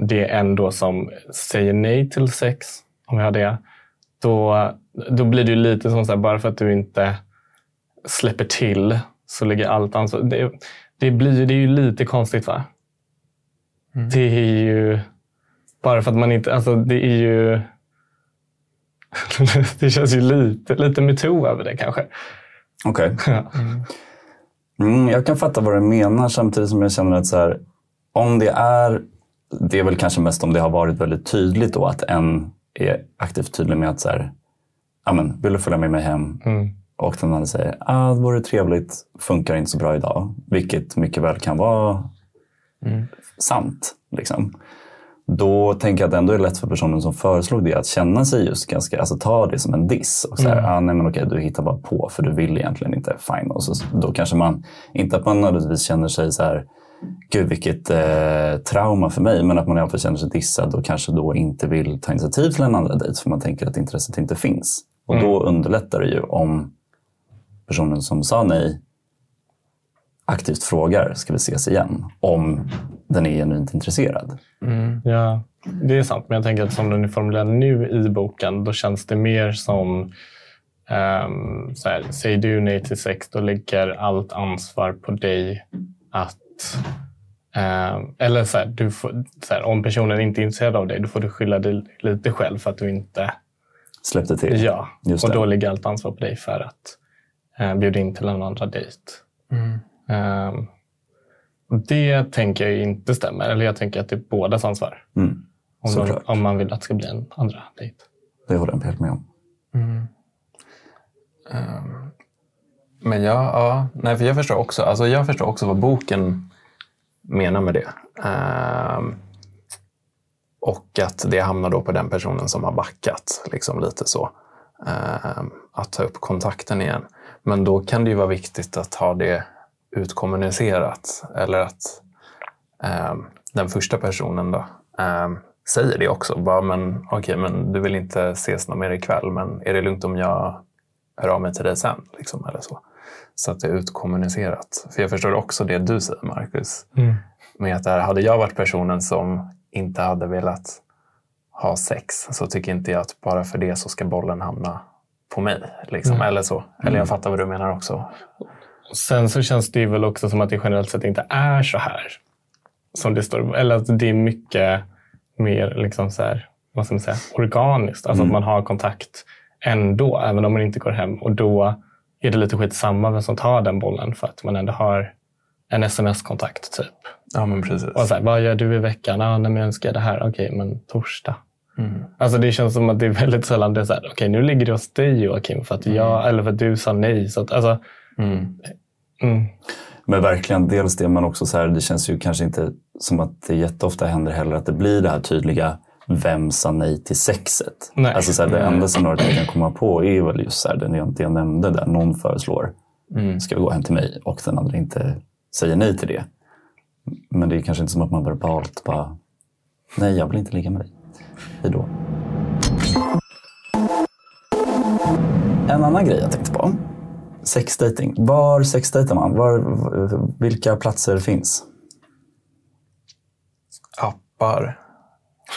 det 0.07 0.29
är 0.29 0.39
en 0.39 0.55
då 0.55 0.71
som 0.71 1.09
säger 1.33 1.73
nej 1.73 2.09
till 2.09 2.31
sex, 2.31 2.67
om 3.07 3.17
vi 3.17 3.23
har 3.23 3.31
det, 3.31 3.57
då, 4.21 4.71
då 5.09 5.25
blir 5.25 5.43
det 5.43 5.51
ju 5.51 5.55
lite 5.55 5.89
som 5.89 6.05
så 6.05 6.11
här, 6.11 6.17
bara 6.17 6.39
för 6.39 6.49
att 6.49 6.57
du 6.57 6.73
inte 6.73 7.15
släpper 8.05 8.45
till 8.45 8.99
så 9.25 9.45
ligger 9.45 9.67
allt 9.67 9.95
ansvar... 9.95 10.21
Det, 10.21 10.51
det, 10.99 11.11
blir, 11.11 11.45
det 11.45 11.53
är 11.53 11.57
ju 11.57 11.67
lite 11.67 12.05
konstigt 12.05 12.47
va? 12.47 12.63
Mm. 13.95 14.09
Det 14.09 14.19
är 14.19 14.63
ju... 14.63 14.99
Bara 15.83 16.01
för 16.01 16.11
att 16.11 16.17
man 16.17 16.31
inte... 16.31 16.53
Alltså 16.53 16.75
det 16.75 17.05
är 17.05 17.17
ju... 17.17 17.61
det 19.79 19.89
känns 19.89 20.15
ju 20.15 20.21
lite, 20.21 20.75
lite 20.75 21.01
metoo 21.01 21.47
över 21.47 21.63
det 21.63 21.77
kanske. 21.77 22.05
Okej. 22.85 23.15
Okay. 23.19 23.41
Mm. 23.53 23.83
Mm, 24.79 25.09
jag 25.09 25.25
kan 25.25 25.37
fatta 25.37 25.61
vad 25.61 25.75
du 25.75 25.81
menar 25.81 26.29
samtidigt 26.29 26.69
som 26.69 26.81
jag 26.81 26.91
känner 26.91 27.17
att 27.17 27.25
så 27.25 27.37
här, 27.37 27.59
om 28.11 28.39
det 28.39 28.49
är, 28.49 29.01
det 29.59 29.79
är 29.79 29.83
väl 29.83 29.95
kanske 29.95 30.21
mest 30.21 30.43
om 30.43 30.53
det 30.53 30.59
har 30.59 30.69
varit 30.69 31.01
väldigt 31.01 31.25
tydligt 31.25 31.73
då 31.73 31.85
att 31.85 32.03
en 32.03 32.51
är 32.73 33.03
aktivt 33.17 33.53
tydlig 33.53 33.77
med 33.77 33.89
att 33.89 33.99
så 33.99 34.09
här, 34.09 34.31
Amen, 35.05 35.41
vill 35.41 35.53
du 35.53 35.59
följa 35.59 35.77
med 35.77 35.91
mig 35.91 36.01
hem? 36.01 36.41
Mm. 36.45 36.69
Och 36.97 37.17
den 37.21 37.33
andra 37.33 37.45
säger, 37.45 37.77
ah, 37.79 38.13
det 38.13 38.21
vore 38.21 38.41
trevligt, 38.41 38.95
funkar 39.19 39.55
inte 39.55 39.71
så 39.71 39.77
bra 39.77 39.95
idag. 39.95 40.35
Vilket 40.47 40.95
mycket 40.95 41.23
väl 41.23 41.39
kan 41.39 41.57
vara 41.57 42.09
mm. 42.85 43.07
sant. 43.37 43.95
Liksom 44.11 44.53
då 45.27 45.73
tänker 45.73 46.03
jag 46.03 46.07
att 46.07 46.11
det 46.11 46.17
ändå 46.17 46.33
är 46.33 46.39
lätt 46.39 46.57
för 46.57 46.67
personen 46.67 47.01
som 47.01 47.13
föreslog 47.13 47.63
det 47.63 47.73
att 47.73 47.85
känna 47.85 48.25
sig 48.25 48.45
just 48.45 48.69
ganska, 48.69 48.99
alltså 48.99 49.17
ta 49.17 49.47
det 49.47 49.59
som 49.59 49.73
en 49.73 49.87
diss. 49.87 50.27
Och 50.31 50.39
så 50.39 50.49
här, 50.49 50.57
mm. 50.57 50.71
ah, 50.71 50.79
nej 50.79 50.95
men 50.95 51.07
okej, 51.07 51.25
du 51.29 51.39
hittar 51.39 51.63
bara 51.63 51.77
på 51.77 52.09
för 52.11 52.23
du 52.23 52.31
vill 52.31 52.57
egentligen 52.57 52.93
inte. 52.93 53.15
Fine. 53.19 53.51
Och 53.51 53.63
så, 53.63 53.85
då 53.93 54.11
kanske 54.11 54.35
man, 54.35 54.63
inte 54.93 55.17
att 55.17 55.25
man 55.25 55.41
nödvändigtvis 55.41 55.81
känner 55.81 56.07
sig 56.07 56.31
så 56.31 56.43
här, 56.43 56.65
gud 57.29 57.49
vilket 57.49 57.89
eh, 57.89 58.57
trauma 58.57 59.09
för 59.09 59.21
mig, 59.21 59.43
men 59.43 59.59
att 59.59 59.67
man 59.67 59.77
i 59.77 59.81
alla 59.81 59.89
fall 59.89 59.99
känner 59.99 60.17
sig 60.17 60.29
dissad 60.29 60.75
och 60.75 60.85
kanske 60.85 61.11
då 61.11 61.35
inte 61.35 61.67
vill 61.67 62.01
ta 62.01 62.11
initiativ 62.11 62.49
till 62.49 62.63
en 62.63 62.75
andra 62.75 62.95
dejt 62.95 63.21
för 63.21 63.29
man 63.29 63.39
tänker 63.39 63.67
att 63.67 63.77
intresset 63.77 64.17
inte 64.17 64.35
finns. 64.35 64.81
Och 65.05 65.15
mm. 65.15 65.27
då 65.27 65.43
underlättar 65.43 65.99
det 65.99 66.07
ju 66.07 66.19
om 66.19 66.73
personen 67.67 68.01
som 68.01 68.23
sa 68.23 68.43
nej 68.43 68.81
aktivt 70.25 70.63
frågar, 70.63 71.13
ska 71.13 71.33
vi 71.33 71.37
ses 71.37 71.67
igen? 71.67 72.05
Om 72.19 72.69
den 73.07 73.25
är 73.25 73.31
genuint 73.31 73.73
intresserad. 73.73 74.39
Mm. 74.61 75.01
Ja, 75.05 75.43
det 75.83 75.97
är 75.97 76.03
sant. 76.03 76.25
Men 76.29 76.35
jag 76.35 76.43
tänker 76.43 76.63
att 76.63 76.73
som 76.73 76.89
den 76.89 77.03
är 77.03 77.07
formulerad 77.07 77.47
nu 77.47 77.89
i 77.89 78.09
boken, 78.09 78.63
då 78.63 78.73
känns 78.73 79.05
det 79.05 79.15
mer 79.15 79.51
som 79.51 80.01
um, 80.89 81.75
så 81.75 81.89
här, 81.89 82.11
säger 82.11 82.37
du 82.37 82.61
nej 82.61 82.83
till 82.83 82.97
sex, 82.97 83.29
då 83.29 83.39
lägger 83.39 83.87
allt 83.87 84.33
ansvar 84.33 84.93
på 84.93 85.11
dig 85.11 85.67
att 86.11 86.37
um, 87.55 88.15
eller 88.19 88.43
så 88.43 88.57
här, 88.57 88.65
du 88.65 88.91
får, 88.91 89.25
så 89.43 89.53
här, 89.53 89.63
om 89.63 89.83
personen 89.83 90.21
inte 90.21 90.41
är 90.41 90.43
intresserad 90.43 90.75
av 90.75 90.87
dig, 90.87 90.99
då 90.99 91.07
får 91.07 91.19
du 91.19 91.29
skylla 91.29 91.59
dig 91.59 91.83
lite 91.99 92.31
själv 92.31 92.57
för 92.57 92.69
att 92.69 92.77
du 92.77 92.89
inte 92.89 93.33
släppte 94.01 94.37
till. 94.37 94.63
Ja, 94.63 94.87
Just 95.05 95.23
och 95.23 95.29
det. 95.29 95.35
då 95.35 95.45
ligger 95.45 95.69
allt 95.69 95.85
ansvar 95.85 96.11
på 96.11 96.19
dig 96.19 96.35
för 96.35 96.59
att 96.59 96.97
uh, 97.61 97.75
bjuda 97.75 97.99
in 97.99 98.15
till 98.15 98.27
en 98.27 98.43
andra 98.43 98.65
dejt. 98.65 98.97
Mm. 99.51 99.79
Um, 100.55 100.67
det 101.87 102.31
tänker 102.31 102.69
jag 102.69 102.79
inte 102.79 103.15
stämmer. 103.15 103.49
Eller 103.49 103.65
jag 103.65 103.75
tänker 103.75 103.99
att 103.99 104.09
det 104.09 104.15
är 104.15 104.23
bådas 104.29 104.65
ansvar. 104.65 105.05
Mm. 105.15 105.45
Om, 105.79 105.95
de, 105.95 106.19
om, 106.25 106.41
man 106.41 106.57
vill 106.57 106.73
att 106.73 106.79
det 106.79 106.83
ska 106.83 106.93
bli 106.93 107.07
en 107.07 107.25
andra 107.29 107.63
dejt. 107.77 107.95
Det 108.47 108.55
håller 108.55 108.73
jag 108.73 108.83
helt 108.83 108.99
med 108.99 109.11
om. 109.11 109.27
Mm. 109.73 110.07
Um, 111.51 112.11
men 113.03 113.23
ja, 113.23 113.33
ja, 113.33 113.87
nej, 113.93 114.17
för 114.17 114.25
jag 114.25 114.35
förstår 114.35 114.55
också, 114.55 114.83
alltså 114.83 115.07
jag 115.07 115.25
förstår 115.25 115.45
också 115.45 115.65
vad 115.65 115.77
boken 115.77 116.49
menar 117.21 117.61
med 117.61 117.73
det. 117.73 117.89
Ehm, 118.23 119.15
och 120.61 120.99
att 121.01 121.25
det 121.27 121.39
hamnar 121.39 121.69
då 121.69 121.81
på 121.81 121.91
den 121.91 122.09
personen 122.09 122.49
som 122.49 122.63
har 122.63 122.71
backat. 122.71 123.47
Liksom 123.51 123.79
lite 123.79 124.05
så. 124.05 124.29
Ehm, 124.87 125.51
att 125.71 125.91
ta 125.91 126.03
upp 126.03 126.19
kontakten 126.19 126.81
igen. 126.81 127.05
Men 127.43 127.63
då 127.63 127.79
kan 127.79 128.03
det 128.03 128.09
ju 128.09 128.15
vara 128.15 128.27
viktigt 128.27 128.77
att 128.77 128.95
ha 128.95 129.13
det 129.13 129.43
utkommunicerat. 129.91 131.23
Eller 131.35 131.59
att 131.59 132.01
ehm, 132.83 133.25
den 133.53 133.69
första 133.69 133.97
personen 133.97 134.51
då, 134.51 134.65
ehm, 134.97 135.39
säger 135.69 135.97
det 135.97 136.07
också. 136.07 136.35
Bara, 136.39 136.61
men, 136.61 137.07
okay, 137.11 137.35
men 137.35 137.73
du 137.73 137.79
vill 137.79 137.95
inte 137.95 138.29
ses 138.29 138.67
någon 138.67 138.79
mer 138.79 138.91
ikväll, 138.91 139.31
men 139.31 139.61
är 139.65 139.73
det 139.73 139.81
lugnt 139.81 140.03
om 140.03 140.17
jag 140.17 140.61
hör 141.17 141.29
av 141.29 141.41
mig 141.41 141.53
till 141.53 141.63
dig 141.63 141.75
sen? 141.75 142.01
Liksom, 142.17 142.45
eller 142.49 142.61
så 142.61 142.79
så 143.35 143.51
att 143.51 143.59
det 143.59 143.67
är 143.67 143.71
utkommunicerat. 143.71 144.87
För 144.95 145.01
jag 145.01 145.09
förstår 145.09 145.33
också 145.33 145.63
det 145.63 145.77
du 145.77 146.01
säger, 146.01 146.25
Marcus. 146.25 146.85
Mm. 146.97 147.15
Med 147.59 147.75
att 147.75 147.85
här, 147.85 147.99
hade 147.99 148.21
jag 148.21 148.37
varit 148.37 148.55
personen 148.55 149.01
som 149.01 149.49
inte 149.71 150.01
hade 150.01 150.27
velat 150.27 150.81
ha 151.51 151.75
sex 151.75 152.27
så 152.31 152.47
tycker 152.47 152.71
inte 152.71 152.91
jag 152.91 153.01
att 153.01 153.21
bara 153.21 153.43
för 153.43 153.57
det 153.57 153.75
så 153.75 153.89
ska 153.89 154.05
bollen 154.05 154.41
hamna 154.41 154.79
på 155.35 155.41
mig. 155.41 155.61
Liksom. 155.87 156.15
Mm. 156.15 156.27
Eller 156.27 156.41
så. 156.41 156.63
Eller 156.79 156.91
jag 156.91 156.95
mm. 156.95 157.07
fattar 157.07 157.29
vad 157.29 157.39
du 157.39 157.45
menar 157.45 157.71
också. 157.71 158.05
Sen 158.93 159.29
så 159.29 159.41
känns 159.41 159.71
det 159.71 159.85
väl 159.85 160.03
också 160.03 160.29
som 160.29 160.41
att 160.41 160.49
det 160.49 160.61
generellt 160.63 160.89
sett 160.89 161.03
inte 161.03 161.25
är 161.29 161.63
så 161.63 161.77
här. 161.77 162.07
Som 162.93 163.13
det 163.13 163.23
står. 163.23 163.55
Eller 163.55 163.75
att 163.75 163.99
det 163.99 164.09
är 164.09 164.13
mycket 164.13 164.81
mer 165.37 165.75
liksom 165.75 166.11
så 166.11 166.23
här, 166.23 166.49
vad 166.71 166.85
ska 166.85 166.95
man 166.95 166.99
säga, 166.99 167.17
organiskt. 167.33 168.05
Alltså 168.05 168.23
mm. 168.23 168.35
att 168.35 168.41
man 168.41 168.53
har 168.53 168.61
kontakt 168.61 169.25
ändå, 169.65 170.19
även 170.19 170.45
om 170.45 170.53
man 170.53 170.61
inte 170.61 170.79
går 170.79 170.91
hem. 170.91 171.21
Och 171.21 171.31
då 171.31 171.83
är 172.27 172.31
det 172.31 172.37
lite 172.37 172.57
skitsamma 172.57 173.11
vem 173.11 173.21
som 173.21 173.35
tar 173.35 173.61
den 173.61 173.79
bollen 173.79 174.15
för 174.15 174.27
att 174.27 174.43
man 174.43 174.55
ändå 174.55 174.73
har 174.73 175.13
en 175.69 175.83
sms-kontakt. 175.83 176.77
typ. 176.77 176.85
Ja, 177.33 177.45
men 177.45 177.61
precis. 177.61 177.89
Och 177.89 178.01
så 178.01 178.13
här, 178.13 178.21
vad 178.21 178.41
gör 178.41 178.55
du 178.55 178.75
i 178.75 178.77
veckan? 178.77 179.21
Ah, 179.21 179.37
nej, 179.37 179.51
men 179.51 179.59
jag 179.59 179.65
önskar 179.65 179.93
det 179.93 179.99
här. 179.99 180.17
Okej, 180.17 180.29
okay, 180.29 180.57
men 180.57 180.79
torsdag. 180.79 181.35
Mm. 181.77 182.03
Alltså 182.17 182.37
det 182.37 182.51
känns 182.51 182.73
som 182.73 182.89
att 182.89 182.99
det 182.99 183.05
är 183.05 183.09
väldigt 183.09 183.45
sällan 183.45 183.73
det 183.73 183.81
är 183.81 183.85
så 183.85 183.93
här, 183.93 183.99
okej 183.99 184.11
okay, 184.11 184.29
nu 184.29 184.41
ligger 184.41 184.65
det 184.65 184.71
hos 184.71 184.93
dig 184.93 185.23
Joakim 185.23 185.65
för 185.65 185.75
att 185.75 185.85
jag, 185.85 186.19
mm. 186.19 186.29
eller 186.29 186.43
för 186.43 186.49
att 186.49 186.57
du 186.57 186.77
sa 186.77 186.93
nej. 186.93 187.29
Så 187.29 187.41
att, 187.41 187.51
alltså, 187.51 187.79
mm. 188.17 188.59
Mm. 189.21 189.45
Men 190.05 190.21
verkligen, 190.21 190.67
dels 190.67 190.95
det, 190.95 191.07
men 191.07 191.23
också 191.23 191.45
så 191.45 191.57
här, 191.57 191.67
det 191.67 191.81
känns 191.81 192.09
ju 192.09 192.19
kanske 192.19 192.43
inte 192.43 192.71
som 192.99 193.19
att 193.19 193.41
det 193.47 193.55
jätteofta 193.55 194.05
händer 194.05 194.31
heller 194.31 194.55
att 194.55 194.65
det 194.65 194.73
blir 194.73 195.01
det 195.01 195.09
här 195.09 195.19
tydliga 195.19 195.77
vem 196.07 196.51
sa 196.51 196.71
nej 196.71 197.03
till 197.03 197.19
sexet? 197.19 197.91
Nej. 197.95 198.13
Alltså 198.13 198.33
så 198.33 198.43
här, 198.43 198.49
det 198.49 198.59
enda 198.59 198.87
scenariot 198.87 199.21
jag 199.21 199.35
kan 199.35 199.45
komma 199.45 199.71
på 199.71 200.03
är 200.03 200.21
väl 200.21 200.39
just 200.39 200.59
så 200.59 200.67
här, 200.69 200.75
det, 200.75 200.97
jag, 200.97 201.13
det 201.13 201.23
jag 201.23 201.31
nämnde 201.31 201.69
där 201.69 201.85
någon 201.85 202.15
föreslår, 202.15 202.73
mm. 203.15 203.39
ska 203.39 203.55
vi 203.55 203.61
gå 203.61 203.69
hem 203.69 203.83
till 203.83 203.93
mig? 203.93 204.21
Och 204.25 204.41
den 204.45 204.57
andra 204.57 204.77
inte 204.77 205.21
säger 205.55 205.75
nej 205.75 205.97
till 205.97 206.07
det. 206.07 206.23
Men 207.29 207.49
det 207.49 207.55
är 207.55 207.61
kanske 207.61 207.83
inte 207.83 207.93
som 207.93 208.01
att 208.01 208.11
man 208.11 208.23
verbalt 208.23 208.83
bara, 208.83 209.17
nej 209.97 210.17
jag 210.17 210.27
vill 210.27 210.39
inte 210.39 210.51
ligga 210.51 210.69
med 210.69 210.81
dig. 210.81 210.91
Hejdå. 211.61 211.85
En 215.69 215.83
annan 215.83 216.05
grej 216.05 216.19
jag 216.19 216.31
tänkte 216.31 216.51
på 216.51 216.71
Sexdating. 217.43 218.15
Var 218.17 218.63
sexdejtar 218.63 219.15
man? 219.15 219.35
Var, 219.35 220.39
vilka 220.39 220.75
platser 220.75 221.17
finns? 221.17 221.63
Appar. 223.97 224.82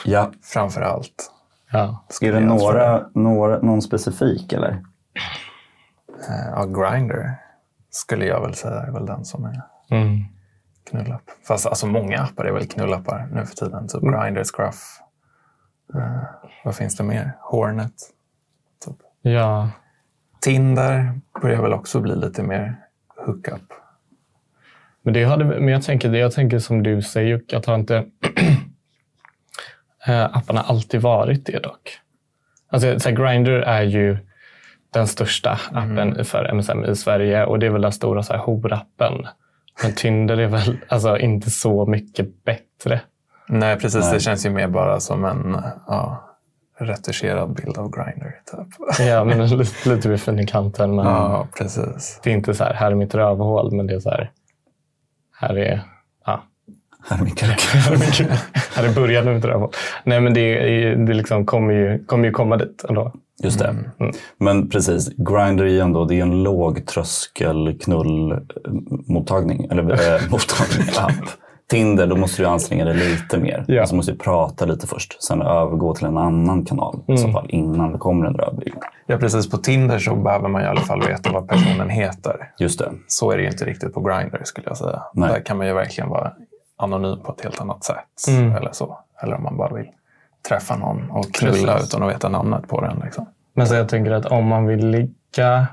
Ja. 0.04 0.32
Framför 0.42 0.80
allt. 0.80 1.32
Ja. 1.72 2.04
Är 2.20 2.32
det 2.32 2.40
några, 2.40 3.06
några, 3.14 3.58
någon 3.58 3.82
specifik 3.82 4.52
eller? 4.52 4.70
Uh, 6.28 6.48
ja, 6.54 6.64
Grindr 6.64 7.34
skulle 7.90 8.26
jag 8.26 8.40
väl 8.40 8.54
säga 8.54 8.74
är 8.74 8.90
väl 8.90 9.06
den 9.06 9.24
som 9.24 9.44
är 9.44 9.62
mm. 9.90 10.24
knullapp. 10.90 11.22
Fast 11.48 11.66
alltså 11.66 11.86
många 11.86 12.20
appar 12.20 12.44
är 12.44 12.52
väl 12.52 12.68
knullappar 12.68 13.28
nu 13.32 13.46
för 13.46 13.54
tiden. 13.54 13.88
Typ 13.88 14.02
mm. 14.02 14.20
Grindr, 14.20 14.44
Scruff. 14.44 15.00
Uh, 15.94 16.22
vad 16.64 16.74
finns 16.74 16.96
det 16.96 17.04
mer? 17.04 17.32
Hornet. 17.40 17.94
Typ. 18.84 18.96
Ja. 19.22 19.70
Tinder 20.40 21.20
börjar 21.42 21.62
väl 21.62 21.72
också 21.72 22.00
bli 22.00 22.16
lite 22.16 22.42
mer 22.42 22.76
hookup. 23.26 23.72
Men, 25.02 25.14
det 25.14 25.24
hade, 25.24 25.44
men 25.44 25.68
jag, 25.68 25.82
tänker, 25.82 26.14
jag 26.14 26.32
tänker 26.32 26.58
som 26.58 26.82
du 26.82 27.02
säger, 27.02 27.42
att 27.56 27.66
har 27.66 27.74
inte 27.74 27.96
eh, 27.96 28.04
apparna 30.14 30.60
alltid 30.60 31.00
varit 31.00 31.46
det 31.46 31.62
dock? 31.62 31.98
Alltså, 32.70 33.00
så 33.00 33.10
Grindr 33.10 33.50
är 33.50 33.82
ju 33.82 34.18
den 34.90 35.06
största 35.06 35.58
appen 35.72 35.98
mm. 35.98 36.24
för 36.24 36.44
MSM 36.44 36.84
i 36.84 36.96
Sverige 36.96 37.44
och 37.44 37.58
det 37.58 37.66
är 37.66 37.70
väl 37.70 37.82
den 37.82 37.92
stora 37.92 38.22
så 38.22 38.32
här, 38.32 38.40
horappen. 38.40 39.26
Men 39.82 39.92
Tinder 39.92 40.36
är 40.36 40.46
väl 40.46 40.78
alltså, 40.88 41.18
inte 41.18 41.50
så 41.50 41.86
mycket 41.86 42.44
bättre. 42.44 43.00
Nej, 43.48 43.78
precis. 43.78 44.04
Nej. 44.04 44.14
Det 44.14 44.20
känns 44.20 44.46
ju 44.46 44.50
mer 44.50 44.68
bara 44.68 45.00
som 45.00 45.24
en 45.24 45.56
ja, 45.86 46.22
retuscherad 46.78 47.54
bild 47.54 47.78
av 47.78 47.90
Grindr. 47.90 48.30
Typ. 48.50 48.98
Ja, 49.08 49.24
men 49.24 49.48
lite, 49.58 49.88
lite 49.88 50.08
vid 50.08 50.20
fin 50.20 50.38
i 50.38 50.46
kanten. 50.46 50.94
Men 50.94 51.06
ja, 51.06 51.48
precis. 51.58 52.20
Det 52.22 52.30
är 52.30 52.34
inte 52.34 52.54
så 52.54 52.64
här, 52.64 52.74
här 52.74 52.90
är 52.90 52.94
mitt 52.94 53.14
rövhål, 53.14 53.72
men 53.72 53.86
det 53.86 53.94
är 53.94 54.00
så 54.00 54.10
här, 54.10 54.30
här 55.40 55.58
är... 55.58 55.82
Ja. 57.08 57.16
Här 57.16 57.22
är 57.22 57.98
min 57.98 58.10
kuk. 58.10 58.28
Ja, 58.76 58.82
det 58.82 58.94
börjar 58.94 59.22
nu 59.24 59.36
inte 59.36 59.48
det. 59.48 59.68
Nej, 60.04 60.20
men 60.20 60.34
det, 60.34 60.54
det 60.94 61.14
liksom 61.14 61.46
kommer, 61.46 61.74
ju, 61.74 62.04
kommer 62.04 62.24
ju 62.24 62.30
komma 62.30 62.56
dit 62.56 62.84
ändå. 62.88 63.12
Just 63.42 63.58
det. 63.58 63.76
Men 64.38 64.68
precis, 64.68 65.08
Grindr 65.16 65.64
ju 65.64 65.80
ändå 65.80 66.04
det 66.04 66.14
är 66.14 66.22
en 66.22 66.42
låg 66.42 66.86
tröskel 66.86 67.78
knullmottagning. 67.80 69.68
Eller 69.70 69.82
eh, 69.82 70.20
mottagning, 70.30 70.88
app. 70.98 71.28
Tinder, 71.68 72.06
då 72.06 72.16
måste 72.16 72.42
du 72.42 72.48
anstränga 72.48 72.84
dig 72.84 72.94
lite 72.94 73.38
mer. 73.38 73.64
Ja. 73.68 73.80
Alltså 73.80 73.96
måste 73.96 74.12
du 74.12 74.18
prata 74.18 74.64
lite 74.64 74.86
först. 74.86 75.22
Sen 75.22 75.42
övergå 75.42 75.94
till 75.94 76.06
en 76.06 76.16
annan 76.16 76.64
kanal 76.64 77.00
i 77.08 77.16
så 77.16 77.28
fall 77.28 77.46
innan 77.48 77.92
det 77.92 77.98
kommer 77.98 78.26
en 78.26 78.34
rödbil. 78.34 78.72
Ja, 79.06 79.16
precis. 79.16 79.50
På 79.50 79.56
Tinder 79.56 79.98
så 79.98 80.14
behöver 80.14 80.48
man 80.48 80.62
i 80.62 80.66
alla 80.66 80.80
fall 80.80 81.06
veta 81.06 81.32
vad 81.32 81.48
personen 81.48 81.90
heter. 81.90 82.50
Just 82.58 82.78
det. 82.78 82.92
Så 83.06 83.30
är 83.30 83.36
det 83.36 83.42
ju 83.42 83.48
inte 83.48 83.64
riktigt 83.64 83.94
på 83.94 84.00
Grindr 84.00 84.40
skulle 84.44 84.66
jag 84.66 84.76
säga. 84.76 85.02
Nej. 85.14 85.28
Där 85.28 85.40
kan 85.40 85.56
man 85.56 85.66
ju 85.66 85.72
verkligen 85.72 86.10
vara 86.10 86.32
anonym 86.76 87.20
på 87.22 87.32
ett 87.32 87.40
helt 87.40 87.60
annat 87.60 87.84
sätt. 87.84 88.28
Mm. 88.28 88.56
Eller 88.56 88.72
så. 88.72 88.98
Eller 89.22 89.36
om 89.36 89.42
man 89.42 89.56
bara 89.56 89.74
vill 89.74 89.90
träffa 90.48 90.76
någon 90.76 91.10
och 91.10 91.34
knulla 91.34 91.72
Precis. 91.72 91.88
utan 91.88 92.02
att 92.02 92.14
veta 92.14 92.28
namnet 92.28 92.68
på 92.68 92.80
den. 92.80 93.00
Liksom. 93.04 93.26
Men 93.54 93.66
så 93.66 93.74
jag 93.74 93.88
tänker 93.88 94.10
att 94.10 94.26
om 94.26 94.46
man 94.46 94.66
vill 94.66 94.86
ligga 94.86 95.66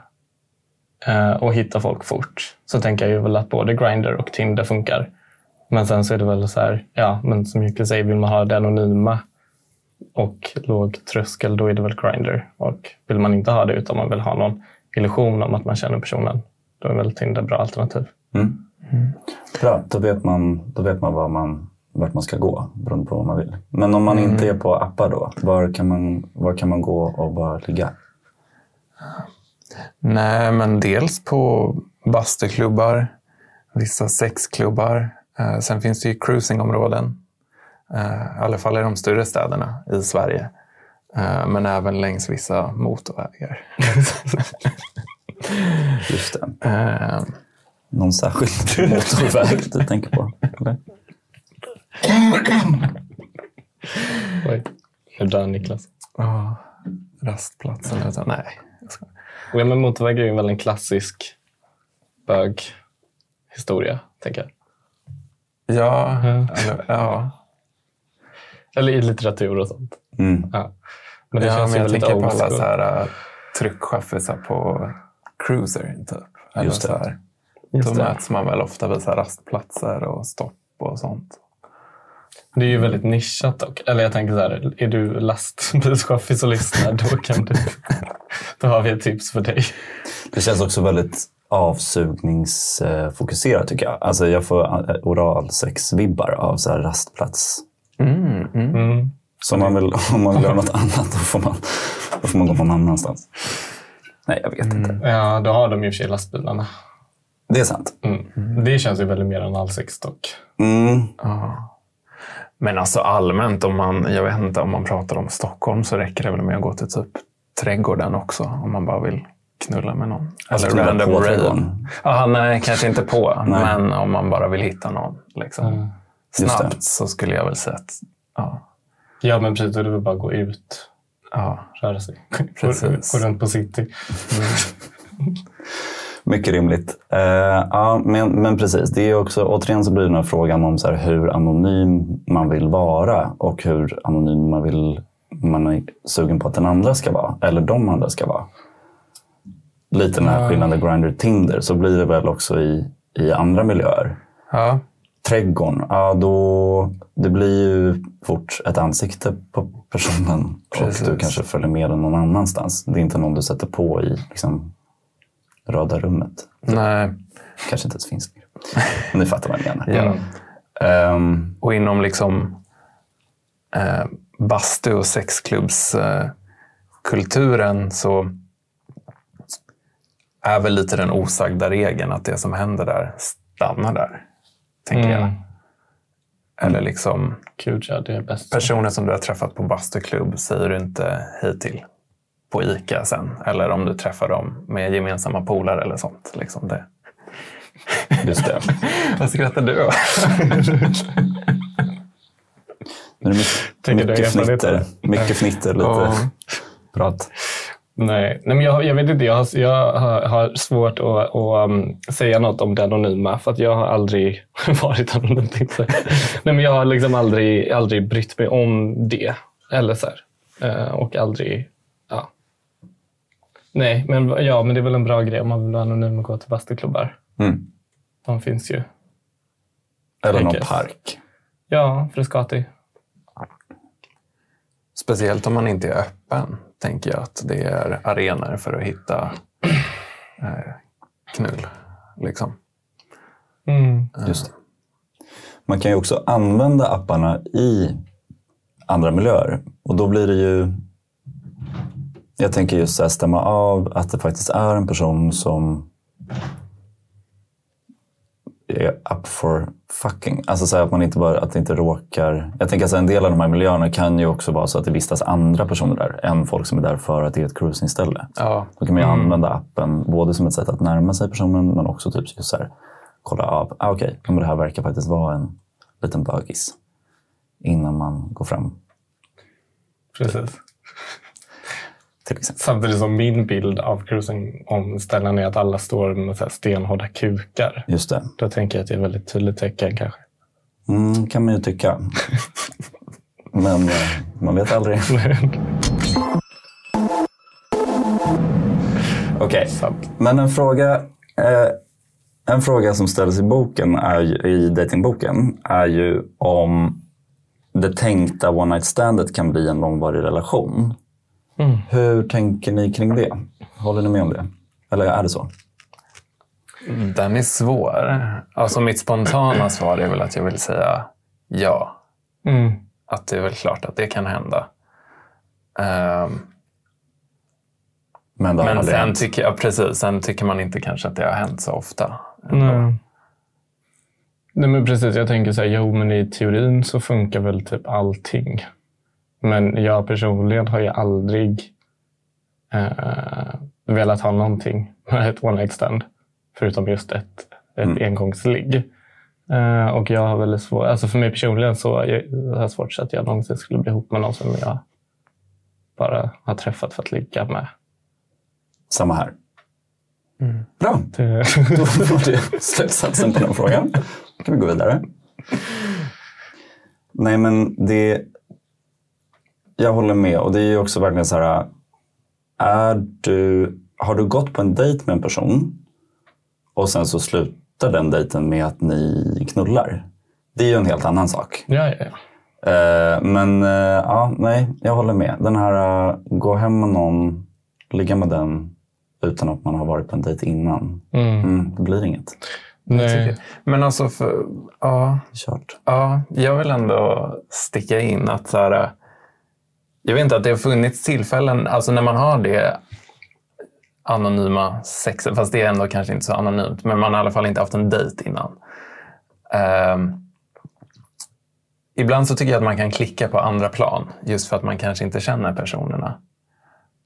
eh, 1.08 1.32
och 1.32 1.54
hitta 1.54 1.80
folk 1.80 2.04
fort 2.04 2.56
så 2.66 2.82
tänker 2.82 3.06
jag 3.06 3.14
ju 3.14 3.20
väl 3.20 3.36
att 3.36 3.50
både 3.50 3.74
Grindr 3.74 4.14
och 4.14 4.32
Tinder 4.32 4.64
funkar. 4.64 5.10
Men 5.70 5.88
sen 5.88 6.04
så 6.04 6.14
är 6.14 6.18
det 6.18 6.26
väl 6.26 6.48
så 6.48 6.60
här, 6.60 6.86
ja, 6.94 7.20
men 7.24 7.46
som 7.46 7.64
Jocke 7.64 7.86
säger, 7.86 8.04
vill 8.04 8.16
man 8.16 8.30
ha 8.30 8.46
det 8.46 8.58
anonyma 8.58 9.20
och 10.14 10.52
låg 10.56 11.06
tröskel, 11.06 11.58
då 11.58 11.68
är 11.68 11.74
det 11.74 11.82
väl 11.82 11.96
Grindr. 12.02 12.50
Och 12.58 12.80
vill 13.08 13.20
man 13.20 13.34
inte 13.34 13.52
ha 13.52 13.66
det 13.66 13.74
utan 13.74 13.98
man 13.98 14.10
vill 14.10 14.20
ha 14.20 14.36
någon 14.36 14.64
illusion 14.98 15.44
om 15.44 15.56
att 15.56 15.66
man 15.66 15.76
känner 15.76 16.00
personen, 16.00 16.42
då 16.80 16.88
är 16.88 16.94
väl 16.94 17.16
Tinder 17.16 17.42
bra 17.42 17.58
alternativ. 17.58 18.06
Mm. 18.34 18.66
Bra, 19.62 19.84
då 19.88 20.00
vet 20.00 20.24
man, 20.24 20.72
då 20.74 20.82
vet 20.82 21.02
man, 21.02 21.14
var 21.14 21.28
man 21.28 21.70
vart 21.94 22.14
man 22.14 22.24
ska 22.24 22.38
gå 22.38 22.70
beroende 22.74 23.06
på 23.06 23.16
vad 23.16 23.26
man 23.26 23.38
vill. 23.38 23.58
Men 23.70 23.94
om 23.94 24.04
man 24.04 24.20
inte 24.20 24.48
är 24.48 24.54
på 24.54 24.76
appar 24.76 25.10
då, 25.10 25.32
var 25.42 25.74
kan 25.74 25.88
man, 25.88 26.30
var 26.34 26.58
kan 26.58 26.70
man 26.70 26.82
gå 26.82 27.04
och 27.04 27.34
bara 27.34 27.58
ligga? 27.58 27.90
Nej, 30.00 30.52
men 30.52 30.80
dels 30.80 31.26
på 31.26 31.76
bastuklubbar, 32.06 33.08
vissa 33.74 34.10
sexklubbar. 34.10 35.10
Eh, 35.40 35.60
sen 35.60 35.82
finns 35.82 36.02
det 36.02 36.10
ju 36.10 36.20
cruisingområden. 36.20 37.24
Eh, 37.94 38.38
I 38.40 38.40
alla 38.40 38.58
fall 38.58 38.78
i 38.78 38.82
de 38.82 38.96
större 38.96 39.26
städerna 39.26 39.84
i 39.94 40.02
Sverige. 40.02 40.50
Eh, 41.16 41.48
men 41.48 41.66
även 41.66 42.02
längs 42.02 42.30
vissa 42.30 42.72
motorvägar. 42.72 43.60
Just 46.10 46.34
det. 46.34 46.50
Någon 47.94 48.14
särskild 48.14 48.90
motorväg 48.90 49.72
du 49.72 49.84
tänker 49.84 50.10
på? 50.10 50.32
Eller? 50.42 50.78
Oj, 54.50 54.64
nu 55.20 55.26
dör 55.26 55.48
Niklas. 55.48 55.88
ja, 56.18 56.56
rastplatsen. 57.22 57.98
Nej, 58.28 58.60
jag 58.82 58.92
ska. 58.92 59.06
Ja, 59.54 59.66
men 59.66 59.82
motorväg 59.82 60.20
är 60.20 60.24
ju 60.24 60.36
väl 60.36 60.50
en 60.50 60.58
klassisk 60.58 61.24
böghistoria, 62.28 64.00
tänker 64.20 64.42
jag. 64.42 64.52
Ja, 65.78 66.20
eller, 66.24 66.86
ja. 66.88 67.32
Eller 68.76 68.94
i 68.94 69.02
litteratur 69.02 69.58
och 69.58 69.68
sånt. 69.68 69.96
Mm. 70.18 70.50
Ja. 70.54 70.74
Men 71.32 71.42
det 71.42 71.48
ja, 71.48 71.56
känns 71.56 71.72
men 71.72 71.82
ju 71.82 71.84
jag 71.84 71.92
väldigt 71.92 72.04
tänker 72.04 72.28
på 72.28 72.30
alla 72.30 72.50
så 72.50 72.62
här, 72.62 73.02
uh, 73.02 73.08
tryckchaffisar 73.60 74.38
på 74.38 74.90
cruiser. 75.48 75.96
Typ. 76.08 76.18
Eller 76.54 76.66
Just 76.66 76.82
det. 76.82 76.88
Så 76.88 76.98
här. 76.98 77.20
Just 77.74 77.90
Då 77.90 77.96
det. 77.96 78.04
möts 78.04 78.30
man 78.30 78.46
väl 78.46 78.62
ofta 78.62 78.88
vid 78.88 79.08
rastplatser 79.08 80.04
och 80.04 80.28
stopp 80.28 80.54
och 80.80 81.00
sånt. 81.00 81.40
Det 82.56 82.66
är 82.66 82.70
ju 82.70 82.78
väldigt 82.78 83.04
nischat 83.04 83.60
dock. 83.60 83.82
Eller 83.88 84.04
jag 84.04 84.12
tänker 84.12 84.34
så 84.34 84.40
här, 84.40 84.74
är 84.78 84.88
du 84.88 85.20
lastbilschaffis 85.20 86.44
och 86.44 86.50
lyssnar, 86.50 86.92
då 86.92 87.18
kan 87.18 87.46
du... 87.46 87.56
då 88.60 88.68
har 88.68 88.82
vi 88.82 88.90
ett 88.90 89.02
tips 89.02 89.32
för 89.32 89.42
dig. 89.42 89.64
Det 90.32 90.42
känns 90.42 90.62
också 90.62 90.82
väldigt 90.82 91.26
avsugningsfokuserat 91.50 93.68
tycker 93.68 93.86
jag. 93.86 93.98
Alltså 94.02 94.28
jag 94.28 94.46
får 94.46 94.64
oralsexvibbar 95.04 96.32
av 96.32 96.58
så 96.58 96.70
här 96.70 96.80
rastplats. 96.80 97.60
Mm, 98.00 98.48
mm. 98.54 98.76
Mm. 98.76 99.12
Så 99.40 99.56
om 99.56 99.62
man 99.62 99.76
vill, 99.76 99.94
om 100.14 100.24
man 100.24 100.36
vill 100.36 100.44
göra 100.44 100.56
något 100.56 100.74
annat 100.74 101.12
då 101.12 101.18
får, 101.18 101.40
man, 101.40 101.56
då 102.22 102.28
får 102.28 102.38
man 102.38 102.48
gå 102.48 102.54
någon 102.54 102.72
annanstans. 102.72 103.28
Nej, 104.28 104.40
jag 104.44 104.50
vet 104.50 104.74
inte. 104.74 105.00
Ja, 105.04 105.40
då 105.40 105.52
har 105.52 105.70
de 105.70 105.84
ju 105.84 105.88
i 105.88 105.92
och 105.92 105.94
för 105.94 105.98
sig 105.98 106.08
lastbilarna. 106.08 106.68
Det 107.54 107.60
är 107.60 107.64
sant. 107.64 107.94
Mm. 108.02 108.64
Det 108.64 108.80
känns 108.80 109.00
ju 109.00 109.06
väldigt 109.06 109.28
mer 109.28 109.42
än 109.42 109.56
allsex 109.56 110.00
dock. 110.00 110.36
Mm. 110.60 111.08
Ja. 111.24 111.70
Men 112.58 112.78
alltså 112.78 113.00
allmänt, 113.00 113.64
om 113.64 113.76
man, 113.76 114.08
jag 114.10 114.24
vet 114.24 114.40
inte, 114.40 114.62
om 114.62 114.70
man 114.72 114.84
pratar 114.84 115.16
om 115.16 115.30
Stockholm 115.30 115.84
så 115.84 115.98
räcker 115.98 116.24
det 116.24 116.32
väl 116.32 116.42
med 116.42 116.56
att 116.56 116.62
gå 116.62 116.74
till 116.74 116.92
typ 116.92 117.08
trädgården 117.62 118.16
också. 118.16 118.44
Om 118.44 118.72
man 118.72 118.86
bara 118.86 119.00
vill 119.00 119.28
knulla 119.68 119.96
med 119.96 120.08
någon. 120.10 120.32
Alltså 120.50 120.68
Eller 120.68 120.84
random 120.84 121.10
på 121.10 121.20
rave. 121.20 121.62
Aha, 122.04 122.26
nej, 122.26 122.62
kanske 122.62 122.88
inte 122.88 123.02
på. 123.02 123.44
Nej. 123.48 123.60
Men 123.60 123.94
om 123.94 124.12
man 124.12 124.30
bara 124.30 124.48
vill 124.48 124.62
hitta 124.62 124.92
någon 124.92 125.18
liksom, 125.36 125.68
Mm. 125.68 126.50
Snabbt 126.50 126.84
så 126.84 127.08
skulle 127.08 127.36
jag 127.36 127.46
väl 127.46 127.56
säga 127.56 127.76
att 127.76 127.92
ja, 128.38 128.70
Ja, 129.22 129.40
men 129.40 129.56
precis. 129.56 129.74
Då 129.74 129.80
är 129.80 129.84
det 129.84 129.90
väl 129.90 130.02
bara 130.02 130.16
att 130.16 130.22
gå 130.22 130.34
ut, 130.34 130.90
ja, 131.32 131.60
röra 131.82 132.00
sig. 132.00 132.28
Precis. 132.62 133.12
Gå, 133.12 133.18
gå 133.18 133.26
runt 133.26 133.40
på 133.40 133.48
city. 133.48 133.88
Mycket 136.24 136.54
rimligt. 136.54 136.96
Eh, 137.10 137.20
ja, 137.72 138.02
men, 138.06 138.30
men 138.30 138.58
precis, 138.58 138.90
det 138.92 139.10
är 139.10 139.16
också, 139.16 139.44
återigen 139.46 139.84
så 139.86 139.92
blir 139.92 140.04
den 140.04 140.16
här 140.16 140.24
frågan 140.24 140.64
om 140.64 140.78
så 140.78 140.88
här, 140.88 140.96
hur 140.98 141.30
anonym 141.30 142.20
man 142.28 142.50
vill 142.50 142.68
vara 142.68 143.32
och 143.38 143.64
hur 143.64 144.00
anonym 144.04 144.50
man 144.50 144.64
vill 144.64 145.02
man 145.30 145.68
är 145.68 145.84
sugen 146.06 146.40
på 146.40 146.48
att 146.48 146.54
den 146.54 146.66
andra 146.66 146.96
ska 146.96 147.12
vara, 147.12 147.36
eller 147.42 147.62
de 147.62 147.90
andra 147.90 148.10
ska 148.10 148.26
vara. 148.26 148.44
Lite 149.92 150.20
den 150.20 150.30
här 150.30 150.42
Ja. 150.42 150.50
skillnaden 150.50 150.80
Grindr 150.80 151.12
Tinder, 151.12 151.60
så 151.60 151.76
blir 151.76 151.98
det 151.98 152.06
väl 152.06 152.28
också 152.28 152.60
i, 152.62 152.86
i 153.20 153.32
andra 153.32 153.64
miljöer. 153.64 154.16
ja, 154.52 154.80
Trädgården, 155.30 155.84
ja 155.90 156.14
då, 156.14 156.90
det 157.16 157.30
blir 157.30 157.68
ju 157.70 158.04
fort 158.26 158.62
ett 158.66 158.78
ansikte 158.78 159.36
på 159.52 159.68
personen 159.92 160.56
Precis. 160.80 161.08
och 161.08 161.14
du 161.14 161.20
kanske 161.20 161.44
följer 161.44 161.68
med 161.68 161.90
den 161.90 162.02
någon 162.02 162.16
annanstans. 162.16 162.86
Det 162.86 162.92
är 163.00 163.02
inte 163.02 163.18
någon 163.18 163.34
du 163.34 163.42
sätter 163.42 163.68
på 163.68 164.02
i 164.04 164.10
liksom, 164.30 164.73
röda 165.68 166.00
rummet. 166.00 166.32
nej. 166.62 167.14
Kanske 167.70 167.88
inte 167.88 167.96
ens 167.96 168.10
finns 168.10 168.32
längre. 168.36 168.48
Men 169.12 169.20
ni 169.20 169.26
fattar 169.26 169.50
vad 169.50 169.60
jag 169.60 169.78
menar. 169.78 169.90
Ja. 169.90 170.16
Ehm, 170.88 171.56
Och 171.60 171.74
inom 171.74 172.02
liksom 172.02 172.64
eh, 173.76 174.06
bastu 174.40 174.94
och 174.94 175.06
sexklubbskulturen 175.06 176.22
eh, 176.26 176.32
kulturen 177.04 177.92
så 177.92 178.30
är 180.42 180.60
väl 180.60 180.74
lite 180.76 180.96
den 180.98 181.12
osagda 181.12 181.70
regeln 181.70 182.12
att 182.12 182.26
det 182.26 182.38
som 182.38 182.54
händer 182.54 182.86
där 182.86 183.14
stannar 183.18 183.94
där. 183.94 184.26
Tänker 184.88 185.10
jag. 185.10 185.22
Mm. 185.22 185.34
Eller 186.62 186.82
liksom 186.82 187.36
Gud, 187.66 187.86
ja, 187.88 188.02
det 188.02 188.16
är 188.16 188.22
bäst. 188.22 188.52
personer 188.52 188.90
som 188.90 189.06
du 189.06 189.12
har 189.12 189.20
träffat 189.20 189.56
på 189.56 189.64
bastuklubb 189.64 190.40
säger 190.40 190.70
du 190.70 190.78
inte 190.78 191.28
hej 191.42 191.60
till 191.60 191.84
på 192.54 192.64
ICA 192.64 193.06
sen. 193.06 193.30
Eller 193.46 193.70
om 193.70 193.86
du 193.86 193.94
träffar 193.94 194.28
dem 194.30 194.66
med 194.68 194.94
gemensamma 194.94 195.42
polare 195.42 195.82
eller 195.82 195.98
sånt. 195.98 196.34
Liksom 196.40 196.68
det. 196.68 196.84
just 198.26 198.46
det. 198.46 198.60
Vad 199.20 199.30
skrattar 199.30 199.62
du 199.62 199.86
åt? 199.86 199.94
Mycket, 203.20 204.08
mycket 204.08 204.32
fnitter. 204.32 204.84
Mycket 205.02 205.38
fnitter, 205.38 205.74
lite 205.74 205.86
Ja. 205.86 206.14
prat. 206.94 207.30
Nej, 207.96 208.42
nej 208.46 208.56
men 208.56 208.66
jag, 208.66 208.84
jag 208.86 208.96
vet 208.96 209.10
inte. 209.10 209.26
Jag 209.26 209.36
har, 209.36 209.48
jag 209.60 210.30
har, 210.30 210.56
svårt 210.56 211.00
att, 211.00 211.36
att 211.36 211.70
um, 211.70 211.98
säga 212.12 212.40
något 212.40 212.62
om 212.62 212.76
det 212.76 212.84
anonyma 212.84 213.40
för 213.40 213.52
att 213.52 213.60
jag 213.60 213.76
har 213.76 213.86
aldrig 213.88 214.44
varit 214.82 215.16
anonym. 215.16 215.68
säga. 215.68 215.88
nej, 216.44 216.56
men 216.56 216.60
jag 216.60 216.72
har 216.72 216.86
liksom 216.86 217.16
aldrig, 217.16 217.72
aldrig 217.72 218.08
brytt 218.10 218.38
mig 218.40 218.48
om 218.48 218.96
det. 219.10 219.36
Eller 219.72 219.94
så 219.94 220.08
här. 220.08 220.20
Eh, 220.70 220.94
och 220.94 221.16
aldrig... 221.16 221.70
Nej, 223.74 224.06
men, 224.08 224.30
ja, 224.30 224.64
men 224.64 224.76
det 224.76 224.82
är 224.82 224.84
väl 224.84 224.96
en 224.96 225.04
bra 225.04 225.22
grej 225.22 225.42
om 225.42 225.48
man 225.48 225.64
vill 225.64 225.74
vara 225.74 225.84
anonym 225.84 226.20
och 226.20 226.26
gå 226.26 226.38
till 226.38 226.50
bastuklubbar. 226.50 227.20
Mm. 227.40 227.68
De 228.26 228.42
finns 228.42 228.72
ju. 228.72 228.82
Eller 230.28 230.44
någon 230.44 230.56
park. 230.62 231.20
Ja, 231.68 232.10
Frescati. 232.14 232.66
Speciellt 234.96 235.48
om 235.48 235.54
man 235.54 235.68
inte 235.68 235.88
är 235.88 236.00
öppen, 236.00 236.58
tänker 236.82 237.12
jag 237.12 237.24
att 237.24 237.44
det 237.46 237.64
är 237.64 238.02
arenor 238.04 238.58
för 238.58 238.74
att 238.74 238.84
hitta 238.84 239.32
eh, 240.42 240.74
knull. 241.36 241.68
Liksom. 242.18 242.54
Mm. 243.68 244.10
Just 244.28 244.46
det. 244.46 244.52
Man 245.66 245.80
kan 245.80 245.92
ju 245.92 245.98
också 245.98 246.24
använda 246.26 246.88
apparna 246.88 247.40
i 247.40 247.90
andra 248.88 249.12
miljöer. 249.12 249.62
Och 249.84 249.96
då 249.96 250.08
blir 250.08 250.28
det 250.28 250.36
ju... 250.36 250.74
Jag 252.38 252.52
tänker 252.52 252.78
just 252.78 252.96
så 252.96 253.04
här, 253.04 253.10
stämma 253.10 253.42
av 253.42 253.92
att 253.96 254.12
det 254.12 254.20
faktiskt 254.20 254.50
är 254.50 254.76
en 254.76 254.88
person 254.88 255.34
som 255.34 255.90
är 258.68 258.90
up 258.90 259.28
for 259.28 259.70
fucking. 259.92 260.44
Alltså 260.48 260.68
så 260.68 260.78
att 260.78 260.92
man 260.92 261.02
inte 261.02 261.20
bara, 261.20 261.40
att 261.40 261.52
det 261.52 261.60
inte 261.60 261.76
råkar... 261.76 262.54
Jag 262.60 262.70
tänker 262.70 262.86
att 262.86 262.94
en 262.94 263.08
del 263.08 263.26
av 263.26 263.32
de 263.32 263.40
här 263.40 263.48
miljöerna 263.48 263.92
kan 263.92 264.20
ju 264.20 264.26
också 264.26 264.52
vara 264.52 264.68
så 264.68 264.80
att 264.80 264.86
det 264.86 264.92
vistas 264.92 265.22
andra 265.22 265.66
personer 265.66 265.96
där 265.96 266.26
än 266.26 266.46
folk 266.46 266.66
som 266.66 266.78
är 266.78 266.82
där 266.82 266.98
för 266.98 267.24
att 267.24 267.34
det 267.34 267.42
är 267.42 267.46
ett 267.46 267.58
cruisingställe. 267.58 268.28
Ja. 268.36 268.68
Då 268.80 268.86
kan 268.86 268.96
man 268.96 269.04
ju 269.04 269.10
använda 269.10 269.50
appen 269.50 270.04
både 270.04 270.34
som 270.34 270.48
ett 270.48 270.54
sätt 270.54 270.70
att 270.70 270.82
närma 270.82 271.14
sig 271.14 271.30
personen 271.30 271.68
men 271.68 271.88
också 271.88 272.12
typ 272.12 272.38
just 272.38 272.50
så 272.50 272.58
här, 272.58 272.72
kolla 273.24 273.44
av. 273.44 273.76
Ah, 273.80 273.92
Okej, 273.92 274.20
men 274.28 274.36
det 274.36 274.46
här 274.46 274.56
verkar 274.56 274.84
faktiskt 274.84 275.08
vara 275.08 275.36
en 275.36 275.60
liten 276.02 276.24
bögis. 276.24 276.74
Innan 277.60 277.98
man 277.98 278.34
går 278.34 278.46
fram 278.46 278.76
Precis. 280.18 280.60
Till 282.28 282.38
exempel. 282.38 282.60
Samtidigt 282.60 282.98
som 283.00 283.16
min 283.16 283.46
bild 283.46 283.80
av 283.80 284.06
cruising 284.06 284.64
om 284.68 285.00
ställen 285.00 285.38
är 285.38 285.46
att 285.46 285.58
alla 285.58 285.78
står 285.78 286.16
med 286.16 286.38
så 286.38 286.44
här 286.44 286.52
stenhårda 286.52 287.08
kukar. 287.08 287.86
Just 287.88 288.10
det. 288.10 288.24
Då 288.38 288.50
tänker 288.50 288.78
jag 288.78 288.84
att 288.84 288.88
det 288.88 288.94
är 288.94 288.98
ett 288.98 289.04
väldigt 289.04 289.34
tydligt 289.34 289.58
tecken 289.58 289.98
kanske. 289.98 290.20
Mm, 290.88 291.28
kan 291.28 291.46
man 291.46 291.56
ju 291.56 291.62
tycka. 291.62 292.00
men 293.52 293.84
eh, 293.84 293.94
man 294.40 294.56
vet 294.56 294.72
aldrig. 294.72 295.00
Okej, 299.40 299.68
Sant. 299.68 300.12
men 300.18 300.40
en 300.40 300.50
fråga, 300.50 300.96
eh, 301.38 301.68
en 302.52 302.62
fråga 302.62 302.94
som 302.94 303.08
ställs 303.08 303.40
i 303.40 303.44
boken, 303.44 303.96
är 303.96 304.20
ju, 304.22 304.36
i 304.36 304.70
datingboken, 304.70 305.58
är 305.64 305.86
ju 305.86 306.22
om 306.38 307.02
det 307.74 307.96
tänkta 307.96 308.50
one 308.50 308.76
night 308.76 308.86
standet 308.86 309.36
kan 309.36 309.52
bli 309.52 309.68
en 309.70 309.80
långvarig 309.80 310.24
relation. 310.24 310.94
Mm. 311.58 311.78
Hur 311.90 312.24
tänker 312.28 312.72
ni 312.72 312.94
kring 312.94 313.16
det? 313.16 313.38
Håller 313.78 314.02
ni 314.02 314.10
med 314.10 314.22
om 314.22 314.30
det? 314.30 314.48
Eller 314.92 315.06
är 315.06 315.24
det 315.24 315.30
så? 315.30 315.50
Den 317.16 317.38
är 317.38 317.42
svår. 317.42 318.22
Alltså 318.54 318.82
mitt 318.82 319.00
spontana 319.00 319.70
svar 319.70 319.98
är 319.98 320.10
väl 320.10 320.22
att 320.22 320.36
jag 320.36 320.44
vill 320.44 320.60
säga 320.60 321.06
ja. 321.48 322.02
Mm. 322.46 322.74
Att 323.06 323.28
det 323.28 323.38
är 323.38 323.42
väl 323.42 323.54
klart 323.54 323.86
att 323.86 323.96
det 323.96 324.08
kan 324.08 324.26
hända. 324.26 324.68
Ehm, 325.80 326.40
Men, 328.36 328.56
men 328.56 328.84
sen 328.84 329.14
tycker, 329.14 329.42
ja, 329.42 329.56
precis, 329.60 329.98
sen 329.98 330.22
tycker 330.22 330.46
man 330.46 330.60
inte 330.60 330.82
kanske 330.82 331.08
att 331.08 331.16
det 331.16 331.26
har 331.26 331.34
hänt 331.34 331.62
så 331.62 331.72
ofta. 331.72 332.20
Nej. 332.52 332.94
Nej 334.54 334.70
men 334.70 334.86
precis, 334.86 335.16
jag 335.16 335.28
tänker 335.28 335.52
så 335.52 335.62
här, 335.62 335.70
jo 335.70 335.94
men 335.94 336.12
i 336.12 336.30
teorin 336.30 336.84
så 336.84 337.00
funkar 337.00 337.40
väl 337.40 337.66
typ 337.66 337.88
allting. 337.88 338.66
Men 339.44 339.84
jag 339.84 340.08
personligen 340.08 340.68
har 340.68 340.80
ju 340.80 340.88
aldrig 340.88 341.74
eh, 342.74 343.56
velat 343.86 344.22
ha 344.22 344.32
någonting 344.32 344.92
med 345.12 345.30
ett 345.30 345.44
one 345.44 345.58
night 345.58 345.74
stand. 345.74 346.04
Förutom 346.58 346.88
just 346.88 347.12
ett, 347.12 347.48
ett 347.76 348.02
engångsligg. 348.02 348.76
Eh, 349.52 349.88
och 349.88 350.10
jag 350.10 350.28
har 350.28 350.38
väldigt 350.38 350.62
svårt, 350.62 350.86
alltså 350.86 351.08
för 351.08 351.20
mig 351.20 351.30
personligen 351.30 351.76
så 351.76 351.96
har 351.96 352.06
jag 352.62 352.72
svårt 352.72 353.00
att 353.00 353.14
jag 353.14 353.26
någonsin 353.26 353.58
skulle 353.58 353.80
bli 353.80 353.90
ihop 353.90 354.12
med 354.12 354.22
någon 354.22 354.34
som 354.34 354.48
jag 354.62 354.78
bara 355.98 356.32
har 356.44 356.56
träffat 356.56 356.94
för 356.94 357.02
att 357.02 357.12
ligga 357.12 357.46
med. 357.46 357.68
Samma 358.90 359.14
här. 359.14 359.34
Bra, 360.80 361.00
Det, 361.06 361.24
då 361.78 361.84
var 361.84 362.26
det 362.26 362.62
slutsatsen 362.62 363.34
på 363.34 363.40
den 363.40 363.54
frågan. 363.54 363.92
Då 364.38 364.44
kan 364.44 364.56
vi 364.56 364.62
gå 364.62 364.68
vidare. 364.68 365.04
Nej, 367.12 367.38
men 367.38 367.86
det... 367.86 368.22
Jag 369.76 369.94
håller 369.94 370.14
med. 370.14 370.40
Och 370.40 370.52
det 370.52 370.60
är 370.60 370.70
ju 370.70 370.78
också 370.78 371.00
verkligen 371.00 371.26
så 371.26 371.36
här... 371.36 371.66
Är 372.58 373.06
du, 373.22 373.80
har 373.98 374.16
du 374.16 374.26
gått 374.26 374.54
på 374.54 374.62
en 374.62 374.76
dejt 374.76 375.04
med 375.06 375.14
en 375.14 375.22
person 375.22 375.86
och 376.74 376.90
sen 376.90 377.06
så 377.06 377.20
slutar 377.20 377.92
den 377.92 378.10
dejten 378.10 378.50
med 378.50 378.66
att 378.66 378.82
ni 378.82 379.48
knullar? 379.54 380.08
Det 380.56 380.64
är 380.64 380.68
ju 380.68 380.76
en 380.76 380.86
helt 380.86 381.06
annan 381.06 381.28
sak. 381.28 381.66
ja, 381.68 381.88
ja, 381.88 381.96
ja. 382.00 382.18
Eh, 382.66 383.22
men 383.22 383.64
eh, 383.64 383.70
ja, 384.04 384.34
nej, 384.38 384.70
jag 384.82 384.96
håller 384.96 385.14
med. 385.14 385.36
Den 385.40 385.56
här 385.56 386.10
uh, 386.10 386.18
gå 386.26 386.56
hem 386.56 386.80
med 386.80 386.90
någon, 386.90 387.48
ligga 387.90 388.16
med 388.16 388.30
den 388.30 388.76
utan 389.24 389.50
att 389.50 389.64
man 389.64 389.76
har 389.76 389.86
varit 389.86 390.08
på 390.08 390.16
en 390.16 390.22
dejt 390.22 390.46
innan. 390.46 391.02
Mm. 391.12 391.44
Mm, 391.44 391.76
det 391.76 391.84
blir 391.84 392.06
inget. 392.06 392.26
Nej. 392.84 393.38
Men 393.64 393.84
alltså, 393.84 394.10
för, 394.10 394.46
ja, 394.80 395.20
Kört. 395.34 395.80
Ja, 395.86 396.22
jag 396.30 396.56
vill 396.56 396.72
ändå 396.72 397.36
sticka 397.50 398.00
in 398.00 398.30
att 398.30 398.48
så 398.48 398.58
här, 398.58 398.92
jag 400.04 400.14
vet 400.14 400.24
inte 400.24 400.36
att 400.36 400.44
det 400.44 400.50
har 400.50 400.58
funnits 400.58 401.04
tillfällen, 401.04 401.68
alltså 401.68 401.92
när 401.92 402.02
man 402.02 402.16
har 402.16 402.38
det 402.38 402.80
anonyma 404.04 404.84
sexet, 404.84 405.36
fast 405.36 405.52
det 405.52 405.62
är 405.62 405.70
ändå 405.70 405.88
kanske 405.88 406.14
inte 406.14 406.26
så 406.26 406.34
anonymt, 406.34 406.84
men 406.84 407.00
man 407.00 407.14
har 407.14 407.20
i 407.20 407.22
alla 407.22 407.32
fall 407.32 407.46
inte 407.46 407.62
haft 407.62 407.74
en 407.74 407.90
dejt 407.90 408.30
innan. 408.30 408.58
Ehm, 409.54 410.14
ibland 411.96 412.28
så 412.28 412.36
tycker 412.36 412.52
jag 412.52 412.58
att 412.58 412.64
man 412.64 412.78
kan 412.78 412.92
klicka 412.92 413.28
på 413.28 413.40
andra 413.40 413.70
plan, 413.70 414.10
just 414.26 414.48
för 414.48 414.56
att 414.56 414.64
man 414.64 414.78
kanske 414.78 415.06
inte 415.06 415.20
känner 415.20 415.54
personerna 415.54 416.20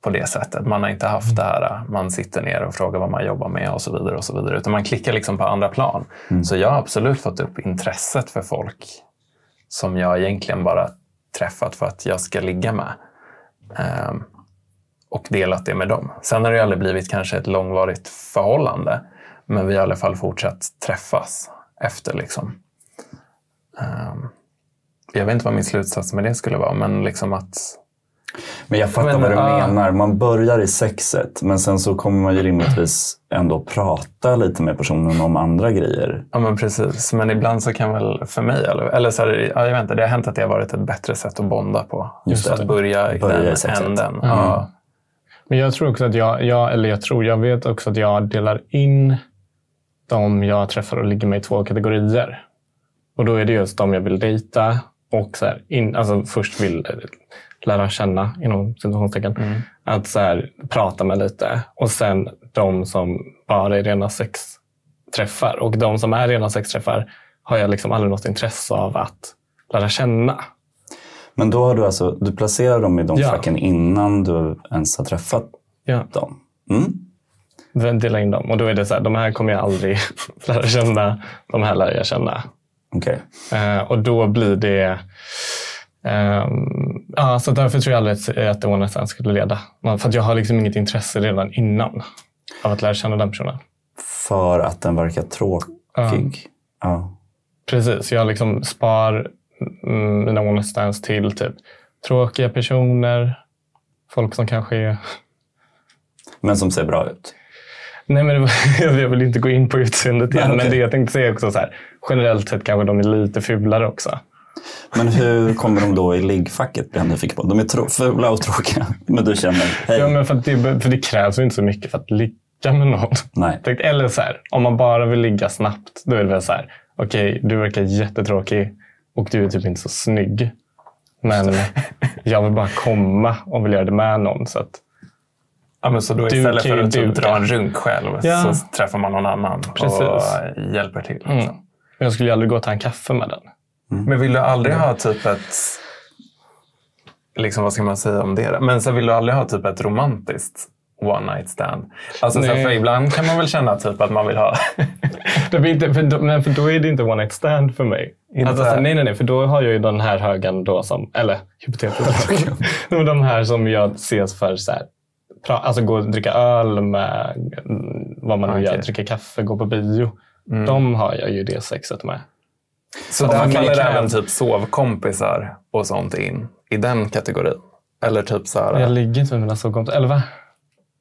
på 0.02 0.10
det 0.10 0.28
sättet. 0.28 0.66
Man 0.66 0.84
har 0.84 0.90
inte 0.90 1.08
haft 1.08 1.36
det 1.36 1.44
här, 1.44 1.84
man 1.90 2.12
sitter 2.12 2.42
ner 2.42 2.64
och 2.64 2.76
frågar 2.76 3.00
vad 3.00 3.12
man 3.12 3.26
jobbar 3.26 3.50
med 3.50 3.72
och 3.72 3.82
så 3.82 3.98
vidare. 3.98 4.18
och 4.18 4.24
så 4.24 4.36
vidare. 4.36 4.58
Utan 4.58 4.72
man 4.72 4.84
klickar 4.84 5.14
liksom 5.14 5.38
på 5.38 5.44
andra 5.44 5.70
plan. 5.70 6.06
Så 6.44 6.56
jag 6.58 6.70
har 6.70 6.78
absolut 6.78 7.22
fått 7.22 7.40
upp 7.40 7.60
intresset 7.60 8.30
för 8.30 8.42
folk 8.42 8.86
som 9.68 9.98
jag 9.98 10.20
egentligen 10.20 10.64
bara 10.64 10.90
träffat 11.38 11.76
för 11.76 11.86
att 11.86 12.06
jag 12.06 12.22
ska 12.22 12.40
ligga 12.40 12.74
med. 12.74 12.94
Um, 14.10 14.24
och 15.10 15.28
delat 15.30 15.66
det 15.66 15.76
med 15.76 15.88
dem. 15.88 16.12
Sen 16.22 16.46
har 16.46 16.52
det 16.52 16.64
aldrig 16.64 16.80
blivit 16.80 17.10
kanske 17.10 17.38
ett 17.38 17.48
långvarigt 17.48 18.08
förhållande. 18.08 19.02
Men 19.46 19.68
vi 19.68 19.74
har 19.74 19.82
i 19.82 19.84
alla 19.84 19.96
fall 19.96 20.16
fortsatt 20.16 20.68
träffas 20.86 21.50
efter. 21.82 22.14
Liksom. 22.14 22.60
Um, 23.80 24.30
jag 25.14 25.26
vet 25.26 25.34
inte 25.34 25.46
vad 25.46 25.54
min 25.54 25.64
slutsats 25.64 26.14
med 26.14 26.24
det 26.24 26.36
skulle 26.36 26.58
vara, 26.58 26.74
men 26.74 27.04
liksom 27.04 27.34
att 27.34 27.58
men 28.68 28.80
jag 28.80 28.90
fattar 28.90 29.12
Men, 29.12 29.22
vad 29.22 29.32
du 29.32 29.36
ja. 29.36 29.68
menar. 29.68 29.92
Man 29.92 30.18
börjar 30.18 30.60
i 30.60 30.68
sexet, 30.68 31.42
men 31.42 31.60
sen 31.60 31.80
så 31.80 31.96
kommer 31.96 32.22
man 32.22 32.36
ju 32.36 32.44
rimligtvis 32.44 33.18
ändå 33.34 33.60
prata 33.60 34.36
lite 34.36 34.64
med 34.64 34.78
personen 34.78 35.22
om 35.22 35.38
andra 35.38 35.72
grejer. 35.72 36.24
Ja, 36.32 36.40
men 36.40 36.58
precis. 36.58 37.14
Men 37.14 37.30
ibland 37.30 37.64
så 37.64 37.74
kan 37.74 37.94
väl, 37.94 38.26
för 38.26 38.42
mig, 38.42 38.66
eller, 38.66 38.84
eller 38.84 39.12
så 39.12 39.22
här, 39.22 39.52
ja, 39.56 39.66
jag 39.66 39.72
vet 39.72 39.82
inte, 39.82 39.96
det 39.96 40.02
har 40.02 40.10
hänt 40.10 40.28
att 40.28 40.36
det 40.36 40.42
har 40.42 40.50
varit 40.50 40.74
ett 40.74 40.80
bättre 40.80 41.16
sätt 41.16 41.40
att 41.40 41.46
bonda 41.46 41.84
på. 41.84 42.12
Just. 42.26 42.48
Att 42.48 42.68
börja 42.68 43.16
i 43.16 43.20
Börja 43.20 43.42
i 43.42 43.46
den 43.46 43.58
sexet. 43.58 43.86
änden. 43.86 44.20
Ja. 44.22 44.72
Men 45.50 45.60
jag 45.60 45.74
tror 45.74 45.90
också 45.90 46.06
att 46.06 46.14
jag, 46.14 46.44
jag, 46.44 46.74
eller 46.74 46.90
jag 46.90 47.02
tror, 47.02 47.26
jag 47.26 47.38
vet 47.38 47.66
också 47.66 47.90
att 47.90 47.98
jag 47.98 48.24
delar 48.24 48.62
in 48.70 49.16
de 50.10 50.44
jag 50.44 50.70
träffar 50.70 50.98
och 50.98 51.06
ligger 51.06 51.28
med 51.28 51.40
i 51.40 51.42
två 51.42 51.64
kategorier. 51.64 52.44
Och 53.18 53.26
då 53.26 53.36
är 53.36 53.46
det 53.46 53.54
just 53.54 53.78
de 53.78 53.94
jag 53.94 54.02
vill 54.02 54.20
dejta 54.20 54.80
och 55.12 55.38
så 55.38 55.46
här, 55.46 55.62
in, 55.68 55.96
alltså 55.96 56.24
först 56.24 56.62
vill 56.62 56.86
lära 57.66 57.90
känna, 57.90 58.36
inom 58.44 58.76
situationstecken. 58.76 59.62
Att 59.84 60.08
så 60.08 60.20
här, 60.20 60.50
prata 60.70 61.04
med 61.04 61.18
lite. 61.18 61.62
Och 61.76 61.92
sen 61.92 62.28
de 62.52 62.86
som 62.86 63.20
bara 63.48 63.78
är 63.78 63.84
rena 63.84 64.10
sexträffar. 64.10 65.60
Och 65.60 65.78
de 65.78 65.98
som 66.00 66.14
är 66.14 66.28
rena 66.28 66.50
sexträffar 66.50 67.12
har 67.44 67.58
jag 67.58 67.70
liksom 67.70 67.92
aldrig 67.92 68.10
något 68.12 68.26
intresse 68.26 68.74
av 68.74 68.98
att 68.98 69.34
lära 69.74 69.90
känna. 69.90 70.40
Men 71.36 71.50
då 71.50 71.66
har 71.66 71.76
du 71.76 71.86
alltså, 71.86 72.12
du 72.12 72.32
placerar 72.36 72.82
dem 72.82 73.00
i 73.00 73.04
de 73.04 73.18
Ja. 73.18 73.30
facken 73.30 73.58
innan 73.58 74.24
du 74.24 74.60
ens 74.72 74.98
har 74.98 75.06
träffat 75.06 75.46
Ja. 75.86 76.04
dem. 76.14 76.40
Mm. 76.70 78.00
Dela 78.00 78.20
in 78.20 78.32
dem. 78.32 78.52
Och 78.52 78.58
då 78.58 78.66
är 78.66 78.74
det 78.74 78.86
så 78.86 78.94
här, 78.94 79.02
de 79.02 79.16
här 79.16 79.32
kommer 79.32 79.52
jag 79.54 79.62
aldrig 79.62 79.98
lära 80.48 80.64
känna. 80.68 81.24
De 81.52 81.64
här 81.64 81.76
lär 81.76 81.92
jag 81.96 82.06
känna. 82.06 82.44
Okej. 82.96 83.20
Eh, 83.54 83.92
och 83.92 84.00
då 84.00 84.28
blir 84.28 84.56
det... 84.56 85.00
ehm, 86.04 86.87
ja, 87.18 87.40
så 87.40 87.52
därför 87.52 87.80
tror 87.80 87.92
jag 87.92 87.98
aldrig 87.98 88.48
att, 88.48 88.62
det 88.62 88.68
one 88.68 88.90
sen 88.90 89.08
skulle 89.08 89.34
leda. 89.34 89.60
För 90.00 90.16
jag 90.16 90.24
har 90.24 90.36
liksom 90.36 90.60
inget 90.60 90.76
intresse 90.76 91.20
redan 91.20 91.54
innan 91.54 92.02
av 92.64 92.72
att 92.72 92.82
lära 92.82 92.94
känna 92.94 93.16
den 93.16 93.30
personen. 93.32 93.58
För 94.28 94.60
att 94.60 94.82
den 94.82 94.96
verkar 94.96 95.22
tråkig. 95.22 96.48
Ja. 96.82 97.18
Precis, 97.70 98.12
jag 98.12 98.28
liksom 98.28 98.64
spar 98.64 99.32
mina 100.26 100.42
one 100.42 100.64
stands 100.64 101.02
till 101.02 101.32
typ 101.32 101.54
tråkiga 102.08 102.50
personer, 102.50 103.40
folk 104.12 104.36
som 104.36 104.48
kanske 104.48 104.76
är... 104.76 104.98
Men 106.42 106.58
som 106.58 106.72
ser 106.72 106.86
bra 106.86 107.10
ut. 107.10 107.36
Nej, 108.06 108.24
men 108.24 108.42
var, 108.42 108.52
jag 108.80 109.10
vill 109.10 109.22
inte 109.22 109.40
gå 109.40 109.50
in 109.50 109.70
på 109.70 109.80
utseendet 109.80 110.34
igen, 110.34 110.48
Nej, 110.48 110.58
men 110.58 110.68
okej. 110.68 110.78
det 110.78 110.82
jag 110.82 110.92
tänkte 110.92 111.14
säga 111.14 111.32
också 111.32 111.52
så 111.52 111.60
här, 111.60 111.76
generellt 112.10 112.50
sett 112.50 112.64
kanske 112.64 112.86
de 112.86 113.00
är 113.00 113.04
lite 113.04 113.42
fulare 113.42 113.88
också. 113.88 114.20
Men 114.96 115.08
hur 115.08 115.54
kommer 115.54 115.82
de 115.82 115.96
då 115.96 116.16
i 116.16 116.22
liggfacket? 116.22 116.92
Blir 116.92 117.02
jag 117.02 117.10
nyfiken 117.10 117.36
på. 117.36 117.44
De 117.44 117.60
är 117.60 117.64
trå- 117.64 117.90
fula 117.90 118.30
och 118.30 118.42
tråkiga. 118.42 118.88
Men 119.08 119.26
du 119.26 119.36
känner, 119.36 119.66
hej. 119.88 120.00
Ja, 120.00 120.08
men 120.08 120.26
för, 120.26 120.36
att 120.36 120.46
det, 120.46 120.80
för 120.82 120.90
det 120.90 121.06
krävs 121.06 121.40
ju 121.40 121.44
inte 121.44 121.56
så 121.56 121.62
mycket 121.62 121.92
för 121.92 121.98
att 121.98 122.12
ligga 122.12 122.34
med 122.74 122.88
någon. 122.88 123.12
Nej. 123.34 123.60
Eller 123.66 124.08
så 124.08 124.22
här, 124.22 124.42
om 124.52 124.64
man 124.64 124.78
bara 124.78 125.06
vill 125.06 125.20
ligga 125.20 125.50
snabbt, 125.50 126.04
då 126.06 126.16
är 126.16 126.24
det 126.24 126.30
väl 126.30 126.42
så 126.42 126.52
här, 126.54 126.74
okej, 126.98 127.40
du 127.44 127.56
verkar 127.56 127.82
jättetråkig 127.82 128.76
och 129.16 129.28
du 129.32 129.46
är 129.46 129.50
typ 129.50 129.66
inte 129.66 129.82
så 129.82 129.90
snygg. 129.90 130.52
Men 131.24 131.54
jag 132.24 132.42
vill 132.44 132.52
bara 132.54 132.68
komma 132.68 133.36
och 133.46 133.66
vill 133.66 133.74
göra 133.74 133.86
det 133.86 133.92
med 133.92 134.20
någon. 134.20 134.48
Så 134.48 134.60
att, 134.60 134.70
Ja, 135.82 135.90
men 135.90 136.02
så 136.02 136.14
då 136.14 136.28
istället 136.28 136.64
för 136.64 136.78
att 136.78 136.92
typ 136.92 137.16
dra 137.16 137.36
en 137.38 137.46
runk 137.46 137.76
själv 137.76 138.10
Ja. 138.24 138.54
så 138.54 138.78
träffar 138.78 139.00
man 139.00 139.12
någon 139.12 139.26
annan 139.26 139.62
Precis. 139.76 140.00
och 140.00 140.22
hjälper 140.74 141.02
till. 141.02 141.14
Liksom. 141.16 141.32
Mm. 141.32 141.46
Men 141.46 142.06
jag 142.06 142.14
skulle 142.14 142.34
aldrig 142.34 142.50
gå 142.50 142.56
och 142.56 142.64
ta 142.64 142.72
en 142.72 142.80
kaffe 142.80 143.14
med 143.14 143.30
den. 143.30 143.40
Men 143.90 144.20
vill 144.20 144.34
du 144.34 144.40
aldrig 144.40 144.76
ha 144.76 144.94
typ 144.94 145.26
ett... 145.26 145.56
Liksom, 147.36 147.64
vad 147.64 147.74
ska 147.74 147.84
man 147.84 147.98
säga 147.98 148.22
om 148.22 148.36
det? 148.36 148.52
då? 148.52 148.60
Men 148.60 148.82
så 148.82 148.92
vill 148.92 149.06
du 149.06 149.14
aldrig 149.14 149.36
ha 149.36 149.46
typ 149.46 149.66
ett 149.66 149.82
romantiskt 149.82 150.68
one 151.02 151.34
night 151.36 151.50
stand? 151.50 151.92
Alltså, 152.22 152.42
så 152.42 152.48
här, 152.48 152.64
för 152.64 152.72
ibland 152.72 153.14
kan 153.14 153.26
man 153.26 153.38
väl 153.38 153.48
känna 153.48 153.76
typ 153.76 154.02
att 154.02 154.12
man 154.12 154.28
vill 154.28 154.38
ha... 154.38 154.56
Det 155.52 155.60
blir 155.60 155.72
inte, 155.72 155.94
för, 155.94 156.04
då, 156.04 156.20
men 156.20 156.44
för 156.44 156.52
då 156.52 156.72
är 156.72 156.80
det 156.80 156.90
inte 156.90 157.04
one 157.04 157.16
night 157.16 157.34
stand 157.34 157.76
för 157.76 157.84
mig. 157.84 158.14
Inte 158.36 158.50
Alltså, 158.50 158.80
nej, 158.80 158.96
nej, 158.96 159.04
nej. 159.04 159.16
För 159.16 159.24
då 159.24 159.46
har 159.46 159.62
jag 159.62 159.72
ju 159.72 159.80
den 159.80 160.02
här 160.02 160.18
högen 160.18 160.64
då 160.64 160.84
som, 160.84 161.12
eller 161.14 161.38
hypotetiskt. 161.60 162.48
De 162.90 163.22
här 163.22 163.44
som 163.44 163.68
jag 163.68 163.92
ses 163.92 164.40
för 164.40 164.56
så 164.56 164.72
här, 164.72 164.82
pra, 165.48 165.58
alltså 165.58 165.82
gå 165.82 165.96
och 165.96 166.12
dricka 166.12 166.32
öl 166.32 166.82
med 166.82 167.34
mm, 167.66 168.16
vad 168.18 168.40
man 168.40 168.50
nu 168.50 168.56
Okej. 168.56 168.66
gör, 168.66 168.82
dricka 168.82 169.06
kaffe, 169.06 169.44
gå 169.44 169.58
på 169.58 169.66
bio. 169.66 170.12
De 170.68 170.96
har 170.96 171.14
jag 171.14 171.30
ju 171.30 171.44
det 171.44 171.64
sexet 171.64 172.04
med. 172.04 172.20
Så 173.12 173.26
Ja, 173.26 173.32
där 173.32 173.40
kan 173.40 173.52
faller 173.52 173.80
även 173.80 174.10
typ 174.10 174.30
sovkompisar 174.30 175.58
och 175.74 175.88
sånt 175.88 176.14
in 176.14 176.48
i 176.70 176.78
den 176.78 177.10
kategorin? 177.10 177.54
Eller 178.06 178.22
typ 178.24 178.48
så 178.48 178.60
här... 178.60 178.80
Jag 178.80 178.92
ligger 178.92 179.22
inte 179.22 179.34
med 179.34 179.42
mina 179.42 179.56
sovkompisar. 179.56 179.98
Eller 179.98 180.08
va? 180.08 180.24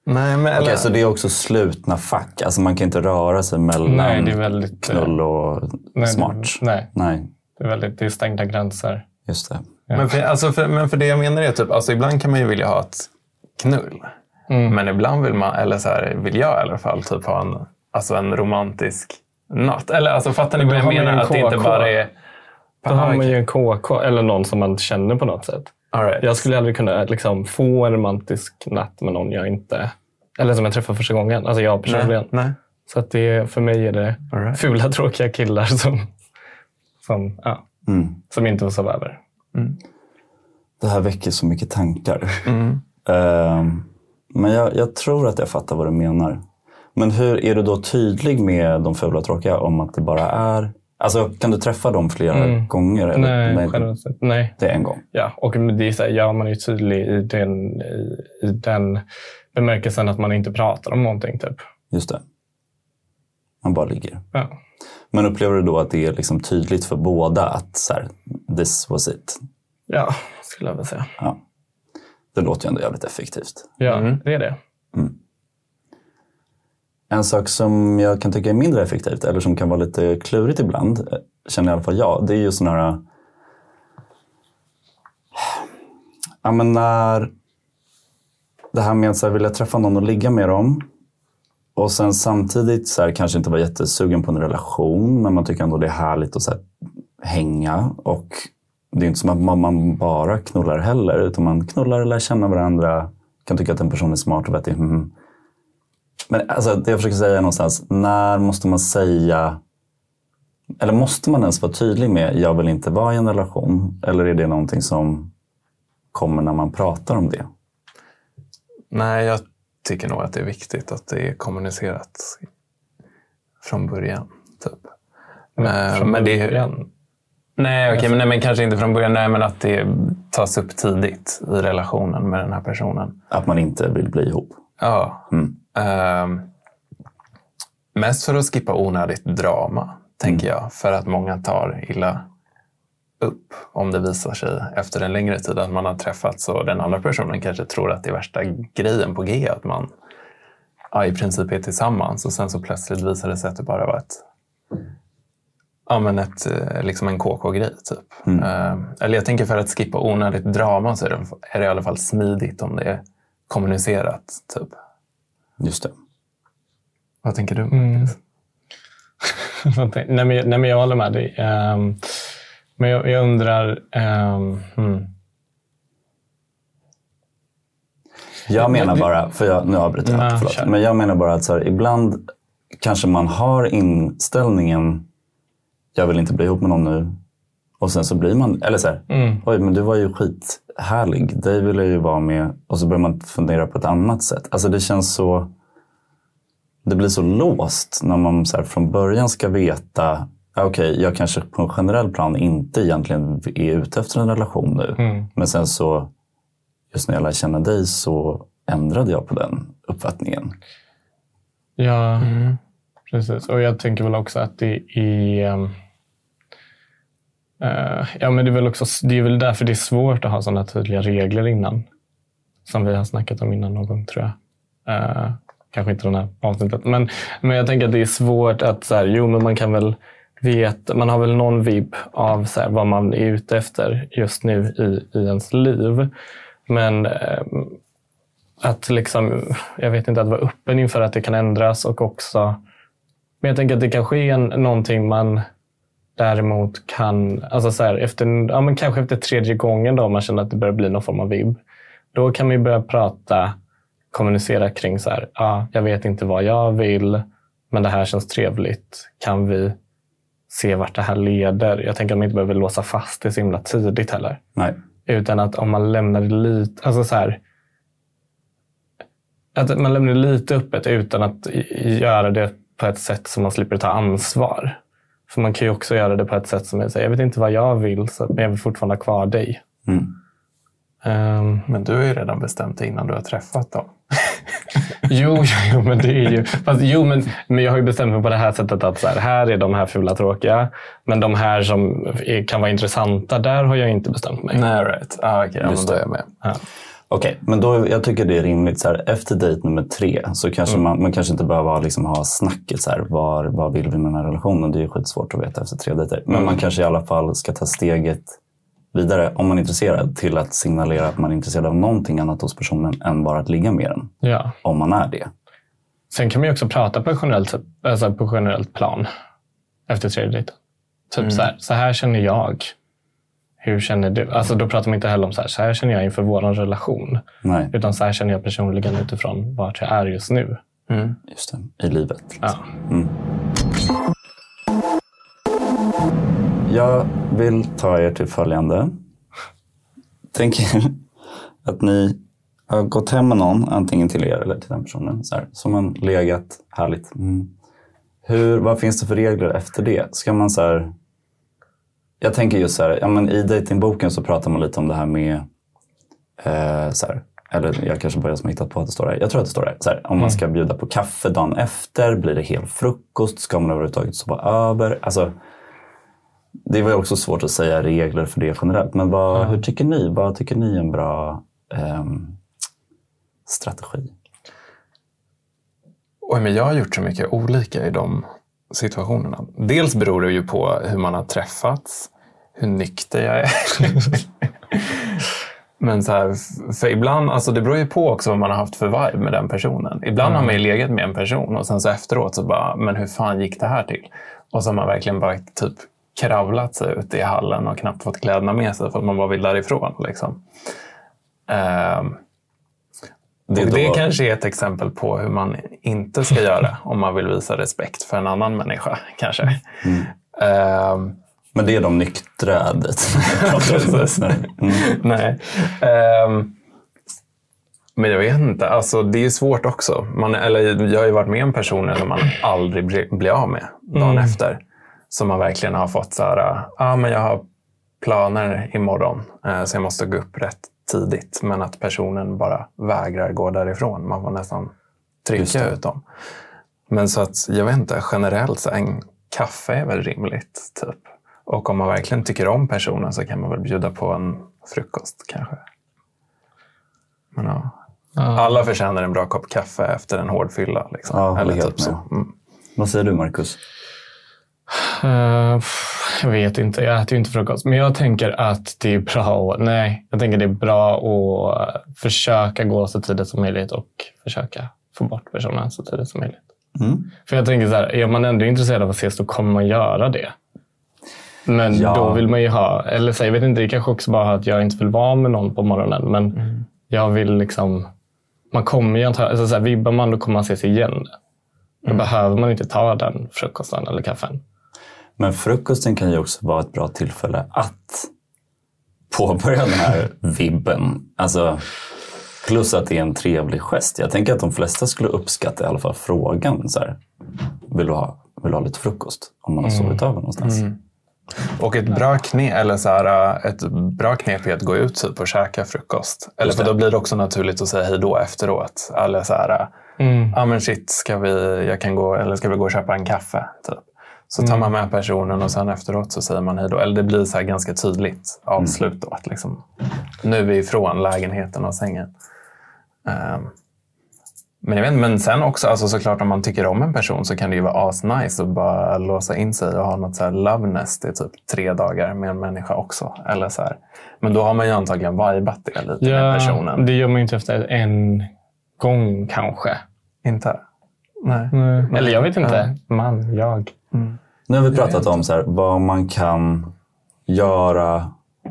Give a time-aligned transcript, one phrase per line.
[0.06, 0.76] Nej, men eller...
[0.76, 2.42] Så det är också slutna fack.
[2.42, 4.88] Alltså man kan inte röra sig mellan Nej, det är väldigt...
[4.88, 5.62] eh, knull och
[5.94, 6.36] nej, smart.
[6.60, 7.26] Nej, Nej,
[7.58, 9.04] det är, väldigt, det är stängda gränser.
[9.28, 9.58] just det.
[9.88, 12.40] Men, för, alltså för, men för det jag menar är typ, alltså ibland kan man
[12.40, 12.96] ju vilja ha ett
[13.62, 14.00] knull.
[14.50, 14.74] Mm.
[14.74, 17.66] Men ibland vill man, eller så här, vill jag i alla fall, typ ha en,
[17.92, 19.14] alltså en romantisk
[19.48, 19.90] natt.
[19.90, 21.12] Eller alltså fattar ni vad jag menar?
[21.12, 22.08] en Att det inte bara är...
[22.84, 25.64] Då har Ah, man ju en KK, eller någon som man känner på något sätt.
[25.90, 26.22] All right.
[26.22, 29.90] Jag skulle aldrig kunna liksom, få en romantisk natt med någon jag inte...
[30.38, 31.46] Eller som jag träffar första gången.
[31.46, 32.24] Alltså jag personligen.
[32.30, 32.52] nej, nej.
[32.92, 34.58] Så att det, för mig är det All right.
[34.58, 36.00] fula, tråkiga killar som,
[37.06, 38.14] som, ja, Mm.
[38.34, 39.18] som inte får sova över.
[40.80, 42.24] Det här väcker så mycket tankar.
[42.46, 42.80] Mm.
[43.08, 43.84] Ehm,
[44.34, 46.40] men jag, jag tror att jag fattar vad du menar.
[46.96, 50.30] Men hur är du då tydlig med de fula och tråkiga om att det bara
[50.30, 50.72] är...
[50.98, 52.66] Alltså kan du träffa dem flera Mm.
[52.68, 53.08] gånger?
[53.08, 53.54] Eller?
[53.54, 54.54] Nej, generellt sett, nej.
[54.58, 54.98] det är en gång.
[55.12, 58.46] Ja, och det är så här, ja, man är ju tydlig i den, i, i
[58.52, 58.98] den
[59.54, 61.38] bemärkelsen att man inte pratar om någonting.
[61.38, 61.56] Typ.
[61.92, 62.20] Just det.
[63.64, 64.18] Man bara ligger.
[64.32, 64.50] Ja.
[65.10, 68.08] Men upplever du då att det är liksom tydligt för båda att så här,
[68.56, 69.40] this was it?
[69.86, 71.06] ja, skulle jag vilja säga.
[71.20, 71.38] Ja.
[72.34, 73.52] Det låter ju ändå jävligt effektivt.
[73.78, 74.18] Ja, Mm.
[74.24, 74.54] det är det.
[77.08, 80.60] En sak som jag kan tycka är mindre effektivt, eller som kan vara lite klurigt
[80.60, 82.88] ibland, eh, känner i alla fall jag, det är ju sådana här...
[82.88, 82.98] Eh,
[86.42, 87.32] ja, men när
[88.72, 90.80] det här med att så här, vilja träffa någon och ligga med dem
[91.74, 95.64] och sen samtidigt så här, kanske inte vara jättesugen på en relation, men man tycker
[95.64, 96.60] ändå det är härligt att så här,
[97.22, 97.94] hänga.
[97.96, 98.26] Och
[98.92, 102.48] det är inte som att man, bara knullar heller, utan man knullar och lär känna
[102.48, 103.10] varandra,
[103.44, 104.72] kan tycka att en person är smart och vettig.
[104.72, 105.12] Mm.
[106.28, 109.60] Men alltså, det jag försöker säga är någonstans, när måste man säga
[110.80, 114.00] eller måste man ens vara tydlig med jag vill inte vara i en relation?
[114.06, 115.32] Eller är det någonting som
[116.12, 117.46] kommer när man pratar om det?
[118.90, 119.40] Nej, jag
[119.88, 122.38] tycker nog att det är viktigt att det är kommunicerat
[123.62, 124.28] från början.
[124.64, 124.86] Typ.
[125.66, 126.90] Eh, Från men det är, början.
[127.56, 129.12] Nej, okej, men, nej, men kanske inte från början.
[129.12, 129.86] Nej, men att det
[130.30, 133.22] tas upp tidigt i relationen med den här personen.
[133.28, 134.48] Att man inte vill bli ihop?
[134.80, 135.28] Ja.
[135.32, 135.56] Mm.
[135.76, 136.40] Ehm,
[137.94, 140.72] mest för att skippa onödigt drama, tänker jag.
[140.72, 142.24] För att många tar illa
[143.20, 146.80] upp om det visar sig efter en längre tid att man har träffats och den
[146.80, 149.48] andra personen kanske tror att det är värsta grejen på G.
[149.48, 149.90] Att man
[150.90, 153.86] ja, i princip är tillsammans och sen så plötsligt visar det sig att det bara
[153.86, 154.14] var ett
[155.88, 157.70] Ja, men ett, eh, liksom en KK-grej.
[157.84, 158.28] Typ.
[158.42, 161.16] Eh, eller jag tänker för att skippa onödigt drama så är det,
[161.52, 163.02] är det i alla fall smidigt om det är
[163.48, 164.24] kommunicerat.
[164.54, 164.68] Typ.
[165.58, 165.90] Just det.
[167.22, 167.62] Vad tänker du?
[167.62, 168.06] Mm.
[170.08, 171.34] nej, men, nej, men jag håller med dig.
[171.38, 171.98] Ehm,
[172.76, 173.78] men jag, jag undrar...
[173.92, 175.06] ehm, hmm.
[178.48, 180.52] Jag menar bara, för jag, nu avbryter jag, förlåt.
[180.52, 180.66] kör.
[180.66, 182.30] Men jag menar bara att så här, ibland
[182.80, 185.06] kanske man har inställningen
[185.96, 187.12] jag vill inte bli ihop med någon nu.
[187.78, 189.36] Och sen så blir man, eller så här, Mm.
[189.46, 192.52] oj men du var ju skithärlig, dig vill jag ju vara med.
[192.66, 194.48] Och så börjar man fundera på ett annat sätt.
[194.50, 195.50] Alltså det känns så,
[196.84, 201.16] det blir så låst när man så här, från början ska veta, ja, okej jag
[201.16, 204.94] kanske på en generell plan inte egentligen är ute efter en relation nu.
[204.98, 205.24] Mm.
[205.34, 206.08] Men sen så,
[206.94, 210.52] just när jag lärde känna dig så ändrade jag på den uppfattningen.
[211.76, 212.20] Ja,
[213.10, 213.48] precis.
[213.48, 215.85] Och jag tänker väl också att det är...
[217.64, 220.30] Uh, ja, men det är väl också det är väl därför det är svårt att
[220.30, 221.84] ha sådana tydliga regler innan.
[222.64, 224.94] Som vi har snackat om innan någon gång, tror jag.
[224.94, 225.32] Uh,
[225.70, 226.84] kanske inte den här avsnittet.
[226.84, 227.08] Men,
[227.40, 229.94] men jag tänker att det är svårt att, så här, jo men man kan väl
[230.40, 234.44] veta, man har väl någon vibb av så här, vad man är ute efter just
[234.44, 236.08] nu i, i ens liv.
[236.68, 237.42] Men uh,
[238.60, 239.42] att liksom,
[239.76, 242.54] jag vet inte, att vara öppen inför att det kan ändras och också,
[243.40, 245.40] men jag tänker att det kanske är en, någonting man
[246.16, 250.42] däremot kan, alltså så här, efter, ja, men kanske efter tredje gången då man känner
[250.42, 251.58] att det börjar bli någon form av vibb,
[252.12, 253.52] då kan man ju börja prata
[254.10, 257.22] kommunicera kring så här, ah, jag vet inte vad jag vill,
[257.70, 259.08] men det här känns trevligt.
[259.18, 259.72] Kan vi
[260.48, 261.78] se vart det här leder?
[261.78, 264.40] Jag tänker att man inte behöver låsa fast det så himla tidigt heller.
[264.54, 264.74] Nej.
[265.06, 267.40] Utan att om man lämnar det lite, alltså så här,
[269.54, 271.46] att man lämnar det lite öppet utan att
[271.84, 274.80] göra det på ett sätt som man slipper ta ansvar.
[275.30, 277.20] För man kan ju också göra det på ett sätt som är så jag vet
[277.20, 279.62] inte vad jag vill, så, men jag vill fortfarande ha kvar dig.
[279.88, 280.06] Mm.
[281.04, 283.84] Ehm, Men du har ju redan bestämt det innan du har träffat dem.
[285.10, 286.44] jo, jo, men det är ju...
[286.44, 289.08] Fast, jo, men, men jag har ju bestämt mig på det här sättet att så
[289.08, 290.68] här, här är de här fula tråkiga.
[291.04, 294.58] Men de här som är, kan vara intressanta, där har jag inte bestämt mig.
[294.58, 295.18] Nej, right.
[295.22, 295.98] Ah, okay, ja, men Just då det.
[295.98, 296.22] är jag med.
[296.42, 296.54] Ja.
[297.08, 298.80] Okej, men då, jag tycker det är rimligt.
[298.80, 302.24] Så här, efter dejt nummer tre så kanske man, man kanske inte behöver liksom, ha
[302.24, 302.82] snacket.
[302.82, 304.72] Så här, var, vad vill vi med den här relationen?
[304.72, 306.22] Det är ju skitsvårt att veta efter tre dejter.
[306.26, 308.22] Men man kanske i alla fall ska ta steget
[308.94, 312.42] vidare, om man är intresserad, till att signalera att man är intresserad av någonting annat
[312.42, 314.08] hos personen än bara att ligga med den.
[314.30, 314.50] Ja.
[314.62, 315.28] Om man är det.
[316.14, 319.06] Sen kan man ju också prata på generellt, alltså på generellt plan
[319.88, 320.54] efter tredje dejten.
[321.14, 322.64] Typ så, här, så här känner jag.
[323.66, 324.30] Hur känner du?
[324.30, 326.40] Alltså då pratar man inte heller om så här, så här känner jag inför vår
[326.40, 327.18] relation.
[327.42, 330.56] Nej, Utan så här känner jag personligen utifrån vart jag är just nu.
[330.90, 331.14] Mm.
[331.28, 331.86] just det.
[331.86, 332.22] I livet.
[332.30, 332.60] liksom.
[332.90, 333.06] Ja.
[336.74, 337.06] Jag
[337.38, 338.88] vill ta er till följande.
[340.32, 340.82] Tänk er
[341.64, 342.18] att ni
[342.66, 345.72] har gått hem med någon, antingen till er eller till den personen, så här, som
[345.72, 347.14] man legat härligt.
[347.14, 347.48] Mm.
[348.22, 350.14] Hur, vad finns det för regler efter det?
[350.14, 350.92] Ska man så här,
[352.18, 354.94] jag tänker just så här, ja, men i datingboken så pratar man lite om det
[354.94, 355.34] här med,
[356.42, 359.20] eh, så här, eller jag kanske bara som har hittat på att det står där.
[359.20, 359.76] Jag tror att det står där.
[359.80, 363.38] Så här, om man ska bjuda på kaffe dagen efter, blir det hel frukost?
[363.38, 364.98] Ska man överhuvudtaget sova över?
[365.02, 365.32] Alltså,
[366.52, 368.94] det var ju också svårt att säga regler för det generellt.
[368.94, 370.08] Men vad, hur tycker ni?
[370.08, 372.26] Vad tycker ni är en bra ehm,
[373.48, 374.12] strategi?
[376.20, 378.24] Oj, men jag har gjort så mycket olika i de
[378.74, 379.44] situationerna.
[379.56, 382.10] Dels beror det ju på hur man har träffats,
[382.54, 383.50] hur nykter jag är.
[385.78, 386.34] men så här,
[386.72, 389.32] för ibland, alltså det beror ju på också vad man har haft för vibe med
[389.32, 390.04] den personen.
[390.04, 392.96] Ibland har man ju legat med en person och sen så efteråt så bara, men
[392.96, 394.06] hur fan gick det här till?
[394.52, 395.74] Och så har man verkligen bara typ
[396.20, 399.28] kravlat sig ut i hallen och knappt fått kläderna med sig för att man bara
[399.28, 399.94] vill därifrån.
[399.98, 400.42] Liksom.
[401.48, 402.16] Ehm,
[403.56, 406.98] Det och det då- kanske är ett exempel på hur man inte ska göra om
[407.00, 408.98] man vill visa respekt för en annan människa.
[409.18, 409.60] kanske.
[410.42, 411.14] Ehm,
[411.52, 412.66] Men det är de nyktra.
[413.70, 414.18] Precis.
[414.18, 414.36] Mm.
[415.02, 415.38] nej.
[415.80, 416.52] Ehm,
[417.96, 418.68] men jag vet inte.
[418.68, 420.06] Alltså, det är svårt också.
[420.14, 423.48] Man, eller, jag har ju varit med en person som man aldrig blir, blir av
[423.48, 424.58] med dagen efter.
[425.08, 427.40] Som man verkligen har fått så här, ah, men jag har
[428.04, 431.40] planer imorgon eh, så jag måste gå upp rätt tidigt.
[431.42, 434.08] Men att personen bara vägrar gå därifrån.
[434.08, 434.70] Man får nästan
[435.26, 436.02] trycka ut dem.
[436.88, 439.02] Men så att, jag vet inte, generellt så en
[439.36, 440.72] kaffe är väl rimligt.
[440.80, 440.98] Typ.
[441.44, 445.24] Och om man verkligen tycker om personen så kan man väl bjuda på en frukost
[445.28, 445.56] kanske.
[447.30, 447.70] Men, ja.
[448.22, 450.88] Alla förtjänar en bra kopp kaffe efter en hård fylla.
[450.92, 451.18] Liksom.
[451.18, 451.90] Ja, Eller typ så.
[452.10, 452.32] Mm.
[452.76, 453.58] Vad säger du Marcus?
[455.04, 455.60] Eh,
[456.22, 457.64] jag vet inte, jag äter ju inte frukost.
[457.64, 461.84] Men jag tänker att det är bra att, nej, jag tänker det är bra att
[461.98, 463.86] försöka gå så tidigt som möjligt och
[464.24, 466.38] försöka få bort personen så tidigt som möjligt.
[466.80, 467.10] Mm.
[467.28, 469.66] För jag tänker så här, är man ändå intresserad av att ses, då kommer man
[469.66, 470.28] göra det.
[471.44, 471.94] Men Ja.
[471.94, 474.46] då vill man ju ha, eller så, jag vet inte, det kanske också bara att
[474.46, 476.10] jag inte vill vara med någon på morgonen.
[476.10, 477.88] Men jag vill liksom,
[478.52, 481.04] man kommer ju antagligen, alltså så här, vibbar man då kommer man ses igen.
[481.86, 484.42] Då behöver man inte ta den frukosten eller kaffen.
[485.16, 488.04] Men frukosten kan ju också vara ett bra tillfälle att
[489.18, 491.00] påbörja den här vibben.
[491.16, 491.58] Alltså,
[492.46, 493.98] plus att det är en trevlig gest.
[493.98, 496.68] Jag tänker att de flesta skulle uppskatta i alla fall frågan.
[496.68, 496.98] Så här,
[497.76, 499.30] vill, du ha, vill du ha lite frukost?
[499.42, 500.62] Om man har sovit över någonstans.
[501.60, 505.20] Och ett bra, knep, eller så här, ett bra knep är att gå ut typ
[505.20, 506.28] och käka frukost.
[506.36, 508.92] Eller för då blir det också naturligt att säga hej då efteråt.
[509.04, 509.68] Eller så här,
[510.36, 511.30] ja men shit, ska vi,
[511.66, 513.44] jag kan gå, eller ska vi gå och köpa en kaffe?
[513.68, 513.78] Typ.
[514.28, 516.78] Så tar man med personen och sen efteråt så säger man hej då.
[516.78, 519.08] Eller det blir så ganska tydligt avslut då.
[519.08, 519.62] Att liksom,
[520.22, 522.14] nu är vi ifrån lägenheten och sängen.
[523.08, 523.48] Ehm,
[524.60, 527.36] men, jag vet, men sen också, alltså såklart om man tycker om en person så
[527.36, 530.30] kan det ju vara asnice att bara låsa in sig och ha något så här
[530.30, 533.14] love nest i typ tre dagar med en människa också.
[533.28, 533.76] Eller så här.
[534.20, 536.86] Men då har man ju antagligen vibat det lite med personen.
[536.86, 538.24] det gör man ju inte efter en
[538.78, 539.70] gång kanske.
[540.24, 540.60] Inte?
[541.24, 541.48] Nej.
[541.94, 542.76] Eller jag vet inte.
[542.86, 543.70] Man, jag.
[544.48, 546.72] Nu har vi pratat om så här, vad man kan
[547.26, 547.96] göra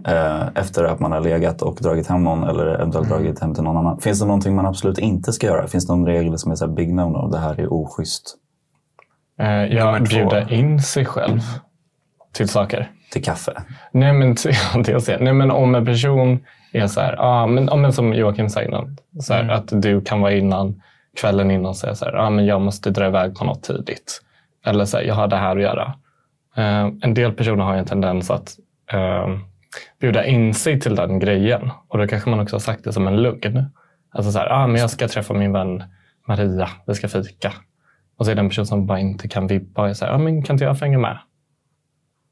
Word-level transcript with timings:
eh, 0.08 0.48
efter 0.56 0.84
att 0.84 1.00
man 1.00 1.12
har 1.12 1.20
legat 1.22 1.62
och 1.62 1.78
dragit 1.82 2.08
hem 2.08 2.24
någon 2.24 2.44
eller 2.44 2.66
eventuellt 2.68 3.08
Mm. 3.08 3.18
dragit 3.18 3.40
hem 3.40 3.54
till 3.54 3.64
någon 3.64 3.78
annan. 3.78 4.00
Finns 4.00 4.20
det 4.20 4.26
någonting 4.26 4.56
man 4.56 4.66
absolut 4.66 4.98
inte 4.98 5.34
ska 5.34 5.48
göra? 5.48 5.68
Finns 5.68 5.88
det 5.88 5.94
någon 5.96 6.06
regel 6.06 6.38
som 6.38 6.52
är 6.52 6.56
så 6.56 6.66
här 6.66 6.74
big 6.74 6.94
no-no, 6.94 7.32
det 7.32 7.38
här 7.40 7.60
är 7.60 7.74
oschysst? 7.74 8.36
Eh, 9.40 9.48
jag 9.66 10.04
bjuder 10.04 10.54
in 10.54 10.82
sig 10.82 11.06
själv 11.06 11.40
till 12.34 12.50
saker. 12.50 12.92
Till 13.12 13.24
kaffe? 13.24 13.64
Nej 13.92 14.14
men, 14.14 14.30
ja, 14.74 14.82
det 14.82 14.92
jag 14.92 15.02
säger. 15.02 15.20
Nej, 15.20 15.34
men 15.34 15.52
om 15.52 15.76
en 15.76 15.86
person 15.86 16.40
är 16.74 16.88
så 16.88 17.02
här, 17.02 17.16
ah, 17.20 17.48
men, 17.48 17.70
ah, 17.70 17.76
men 17.76 17.94
som 17.94 18.14
Joakim 18.14 18.50
sa 18.50 18.62
innan, 18.64 18.98
så 19.20 19.34
här, 19.34 19.50
att 19.50 19.82
du 19.82 20.02
kan 20.02 20.22
vara 20.22 20.34
innan, 20.34 20.82
kvällen 21.16 21.52
innan 21.52 21.66
och 21.66 21.78
säga 21.78 21.96
så 21.96 22.06
här, 22.06 22.14
ah, 22.14 22.30
men 22.30 22.46
jag 22.46 22.62
måste 22.62 22.90
dra 22.90 23.08
iväg 23.08 23.36
på 23.36 23.46
något 23.46 23.64
tidigt. 23.64 24.22
Eller 24.66 24.86
så 24.86 24.98
här, 24.98 25.04
jag 25.04 25.16
har 25.16 25.28
det 25.28 25.36
här 25.36 25.56
att 25.56 25.62
göra. 25.62 25.94
Eh, 26.56 26.90
en 27.02 27.14
del 27.14 27.32
personer 27.32 27.64
har 27.64 27.74
ju 27.74 27.80
en 27.80 27.86
tendens 27.86 28.32
att 28.32 28.58
eh, 28.92 29.38
bjuda 30.00 30.26
in 30.26 30.54
sig 30.54 30.80
till 30.80 30.96
den 30.96 31.20
grejen. 31.20 31.72
Och 31.88 31.98
då 31.98 32.08
kanske 32.08 32.30
man 32.30 32.40
också 32.40 32.56
har 32.56 32.60
sagt 32.60 32.84
det 32.84 32.94
som 32.94 33.08
en 33.08 33.22
lugn. 33.22 33.66
Alltså 34.12 34.32
så 34.32 34.40
här, 34.40 34.50
ah, 34.50 34.68
men 34.68 34.82
jag 34.82 34.90
ska 34.90 35.08
träffa 35.08 35.34
min 35.34 35.54
vän 35.54 35.84
Maria, 36.28 36.70
vi 36.88 36.96
ska 36.96 37.08
fika. 37.08 37.54
Och 38.18 38.26
så 38.26 38.32
är 38.32 38.36
det 38.36 38.42
en 38.42 38.50
person 38.50 38.66
som 38.66 38.86
bara 38.86 39.00
inte 39.00 39.28
kan 39.28 39.48
vibba 39.48 39.82
och 39.82 39.88
här, 39.88 40.12
ah, 40.12 40.18
men 40.18 40.44
kan 40.44 40.54
inte 40.54 40.64
jag 40.64 40.80
få 40.80 40.86
hänga 40.86 41.00
med? 41.00 41.18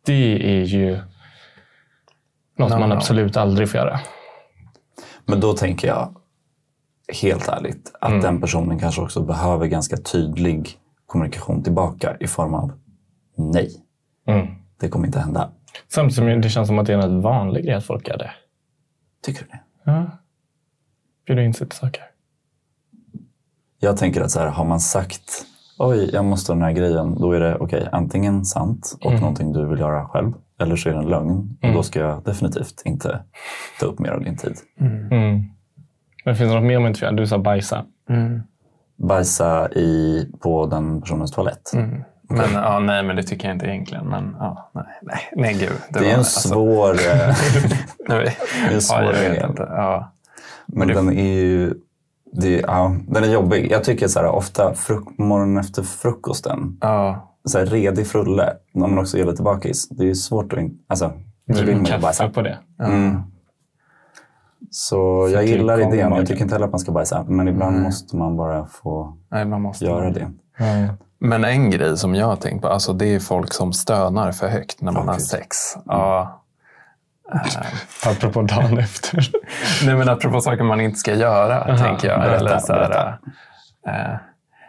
Det 0.06 0.60
är 0.60 0.64
ju 0.64 1.00
något 2.58 2.70
No, 2.70 2.80
man 2.80 2.90
no. 2.90 2.94
absolut 2.94 3.38
aldrig 3.38 3.70
får 3.70 3.80
göra. 3.80 4.00
Men 5.26 5.40
då 5.40 5.54
tänker 5.54 5.88
jag 5.88 6.16
helt 7.22 7.47
ärligt 7.47 7.91
att 8.01 8.09
Mm. 8.09 8.22
den 8.22 8.41
personen 8.41 8.80
kanske 8.80 9.01
också 9.01 9.22
behöver 9.24 9.66
ganska 9.68 9.97
tydlig 9.97 10.78
kommunikation 11.05 11.64
tillbaka 11.64 12.18
i 12.20 12.28
form 12.28 12.53
av 12.53 12.72
nej. 13.38 13.70
Mm. 14.28 14.47
Det 14.80 14.89
kommer 14.89 15.05
inte 15.07 15.20
hända. 15.20 15.49
Samtidigt 15.88 16.16
som 16.16 16.41
det 16.41 16.49
känns 16.49 16.68
som 16.68 16.80
att 16.80 16.86
det 16.86 16.93
är 16.93 16.97
en 16.97 17.22
vanlig 17.22 17.66
grej 17.66 17.74
att 17.76 17.86
folk 17.86 18.07
gör 18.07 18.18
det. 18.18 18.32
Tycker 19.26 19.41
du 19.43 19.47
det? 19.51 19.59
Ja. 19.91 20.05
Bjuda 21.28 21.41
in 21.43 21.53
sig 21.53 21.70
till 21.70 21.80
saker. 21.80 22.03
Jag 23.80 23.97
tänker 23.97 24.22
att 24.22 24.32
så 24.32 24.39
här, 24.39 24.47
har 24.47 24.66
man 24.66 24.80
sagt 24.80 25.45
oj, 25.80 26.09
jag 26.14 26.26
måste 26.26 26.51
ha 26.51 26.55
den 26.55 26.64
här 26.64 26.72
grejen, 26.72 27.16
då 27.16 27.32
är 27.32 27.39
det 27.39 27.55
okej, 27.57 27.89
antingen 27.91 28.45
sant 28.45 28.97
och 29.01 29.05
Mm. 29.11 29.22
någonting 29.22 29.53
du 29.53 29.66
vill 29.66 29.80
göra 29.80 30.07
själv, 30.07 30.34
eller 30.59 30.76
så 30.76 30.89
är 30.89 30.93
det 30.93 30.99
en 30.99 31.05
lögn. 31.09 31.57
Och 31.64 31.74
då 31.74 31.84
ska 31.84 31.99
jag 31.99 32.24
definitivt 32.24 32.82
inte 32.86 33.24
ta 33.80 33.86
upp 33.86 33.99
mer 33.99 34.09
av 34.09 34.24
din 34.24 34.38
tid. 34.38 34.57
Mm. 34.80 35.43
Men 36.26 36.36
finns 36.36 36.49
det 36.49 36.55
något 36.55 36.63
mer 36.67 36.80
man 36.80 36.88
inte 36.88 36.99
får 36.99 37.05
göra? 37.05 37.15
Du 37.15 37.28
sa 37.28 37.38
bajsa. 37.38 37.86
Bajsa 38.97 39.69
i, 39.71 40.26
på 40.39 40.65
den 40.65 41.01
personens 41.01 41.32
toalett. 41.32 41.71
Mm. 41.74 42.03
Men, 42.30 42.53
ja, 42.53 42.80
nej, 42.80 43.03
men 43.03 43.15
det 43.15 43.24
tycker 43.24 43.47
jag 43.47 43.55
inte 43.55 43.65
egentligen. 43.65 44.05
Men, 44.05 44.36
ja, 44.39 44.71
nej, 44.74 44.84
nej, 45.01 45.19
nej, 45.36 45.53
gud. 45.53 45.71
Det 45.89 45.99
är 45.99 46.03
var- 46.03 46.09
en 46.11 46.17
alltså, 46.17 46.49
svår... 46.49 46.91
eh, 46.93 46.97
nej, 48.09 48.38
det 48.67 48.71
är 48.71 48.76
en 48.76 48.82
svår 48.82 49.01
ja, 49.03 49.24
jag 49.24 49.30
vet 49.32 49.49
inte. 49.49 49.67
Ja. 49.69 50.11
Men 50.65 50.88
den 50.88 51.09
är 51.17 51.34
ju... 51.34 51.74
Det, 52.36 52.59
ja, 52.59 52.95
den 53.07 53.24
är 53.24 53.28
jobbig. 53.28 53.71
Jag 53.71 53.84
tycker 53.84 54.07
så 54.07 54.19
här, 54.19 54.28
ofta 54.28 54.74
fruk- 54.74 55.17
morgonen 55.17 55.57
efter 55.57 55.84
frukosten, 55.84 56.78
Ja. 56.82 57.30
så 57.45 57.57
här, 57.59 57.65
redig 57.65 58.07
frulle, 58.07 58.53
när 58.74 58.88
man 58.88 58.99
också 58.99 59.17
är 59.17 59.26
lite 59.26 59.43
bakis. 59.43 59.89
Det 59.89 60.09
är 60.09 60.13
svårt 60.13 60.53
att... 60.53 60.59
in- 60.59 60.78
Alltså, 60.88 61.11
då 61.45 61.61
vill 61.61 61.76
man 61.76 61.86
ju 61.86 61.97
bajsa. 61.99 62.30
på 62.30 62.41
det. 62.41 62.57
Mm. 62.80 63.21
Så 64.76 65.30
jag 65.34 65.41
till 65.41 65.49
gillar 65.57 65.80
idén. 65.80 66.11
Jag 66.11 66.28
tycker 66.28 66.41
inte 66.41 66.55
heller 66.55 66.65
att 66.65 66.71
man 66.71 66.80
ska 66.80 66.91
bajsa. 66.91 67.26
Men 67.28 67.47
ibland 67.47 67.76
Nej. 67.76 67.84
måste 67.84 68.15
man 68.15 68.38
bara 68.38 68.65
få 68.65 69.17
Nej, 69.32 69.45
man 69.45 69.61
måste 69.61 69.86
göra 69.86 70.09
det. 70.09 70.32
Men 71.19 71.43
en 71.43 71.69
grej 71.69 71.97
som 71.97 72.15
jag 72.15 72.26
har 72.26 72.36
tänkt 72.36 72.61
på, 72.61 72.67
alltså 72.67 72.93
det 72.93 73.15
är 73.15 73.19
folk 73.19 73.53
som 73.53 73.74
stönar 73.74 74.32
för 74.32 74.47
högt 74.47 74.82
när 74.82 74.91
man 74.91 75.03
Åh, 75.03 75.07
har 75.09 75.13
Gud. 75.13 75.21
sex. 75.24 75.57
Ja. 75.86 76.39
Apropå 78.05 78.41
dagen 78.41 78.78
efter. 78.78 79.30
Nej, 79.86 79.95
men 79.95 80.09
apropå 80.09 80.41
saker 80.41 80.63
man 80.63 80.82
inte 80.82 80.99
ska 80.99 81.13
göra, 81.13 81.78
tänker 81.78 82.07
jag. 82.07 82.19
berätta, 82.19 82.36
Eller 82.36 82.59
så 82.59 82.74
här, 82.74 82.80
berätta. 82.80 83.19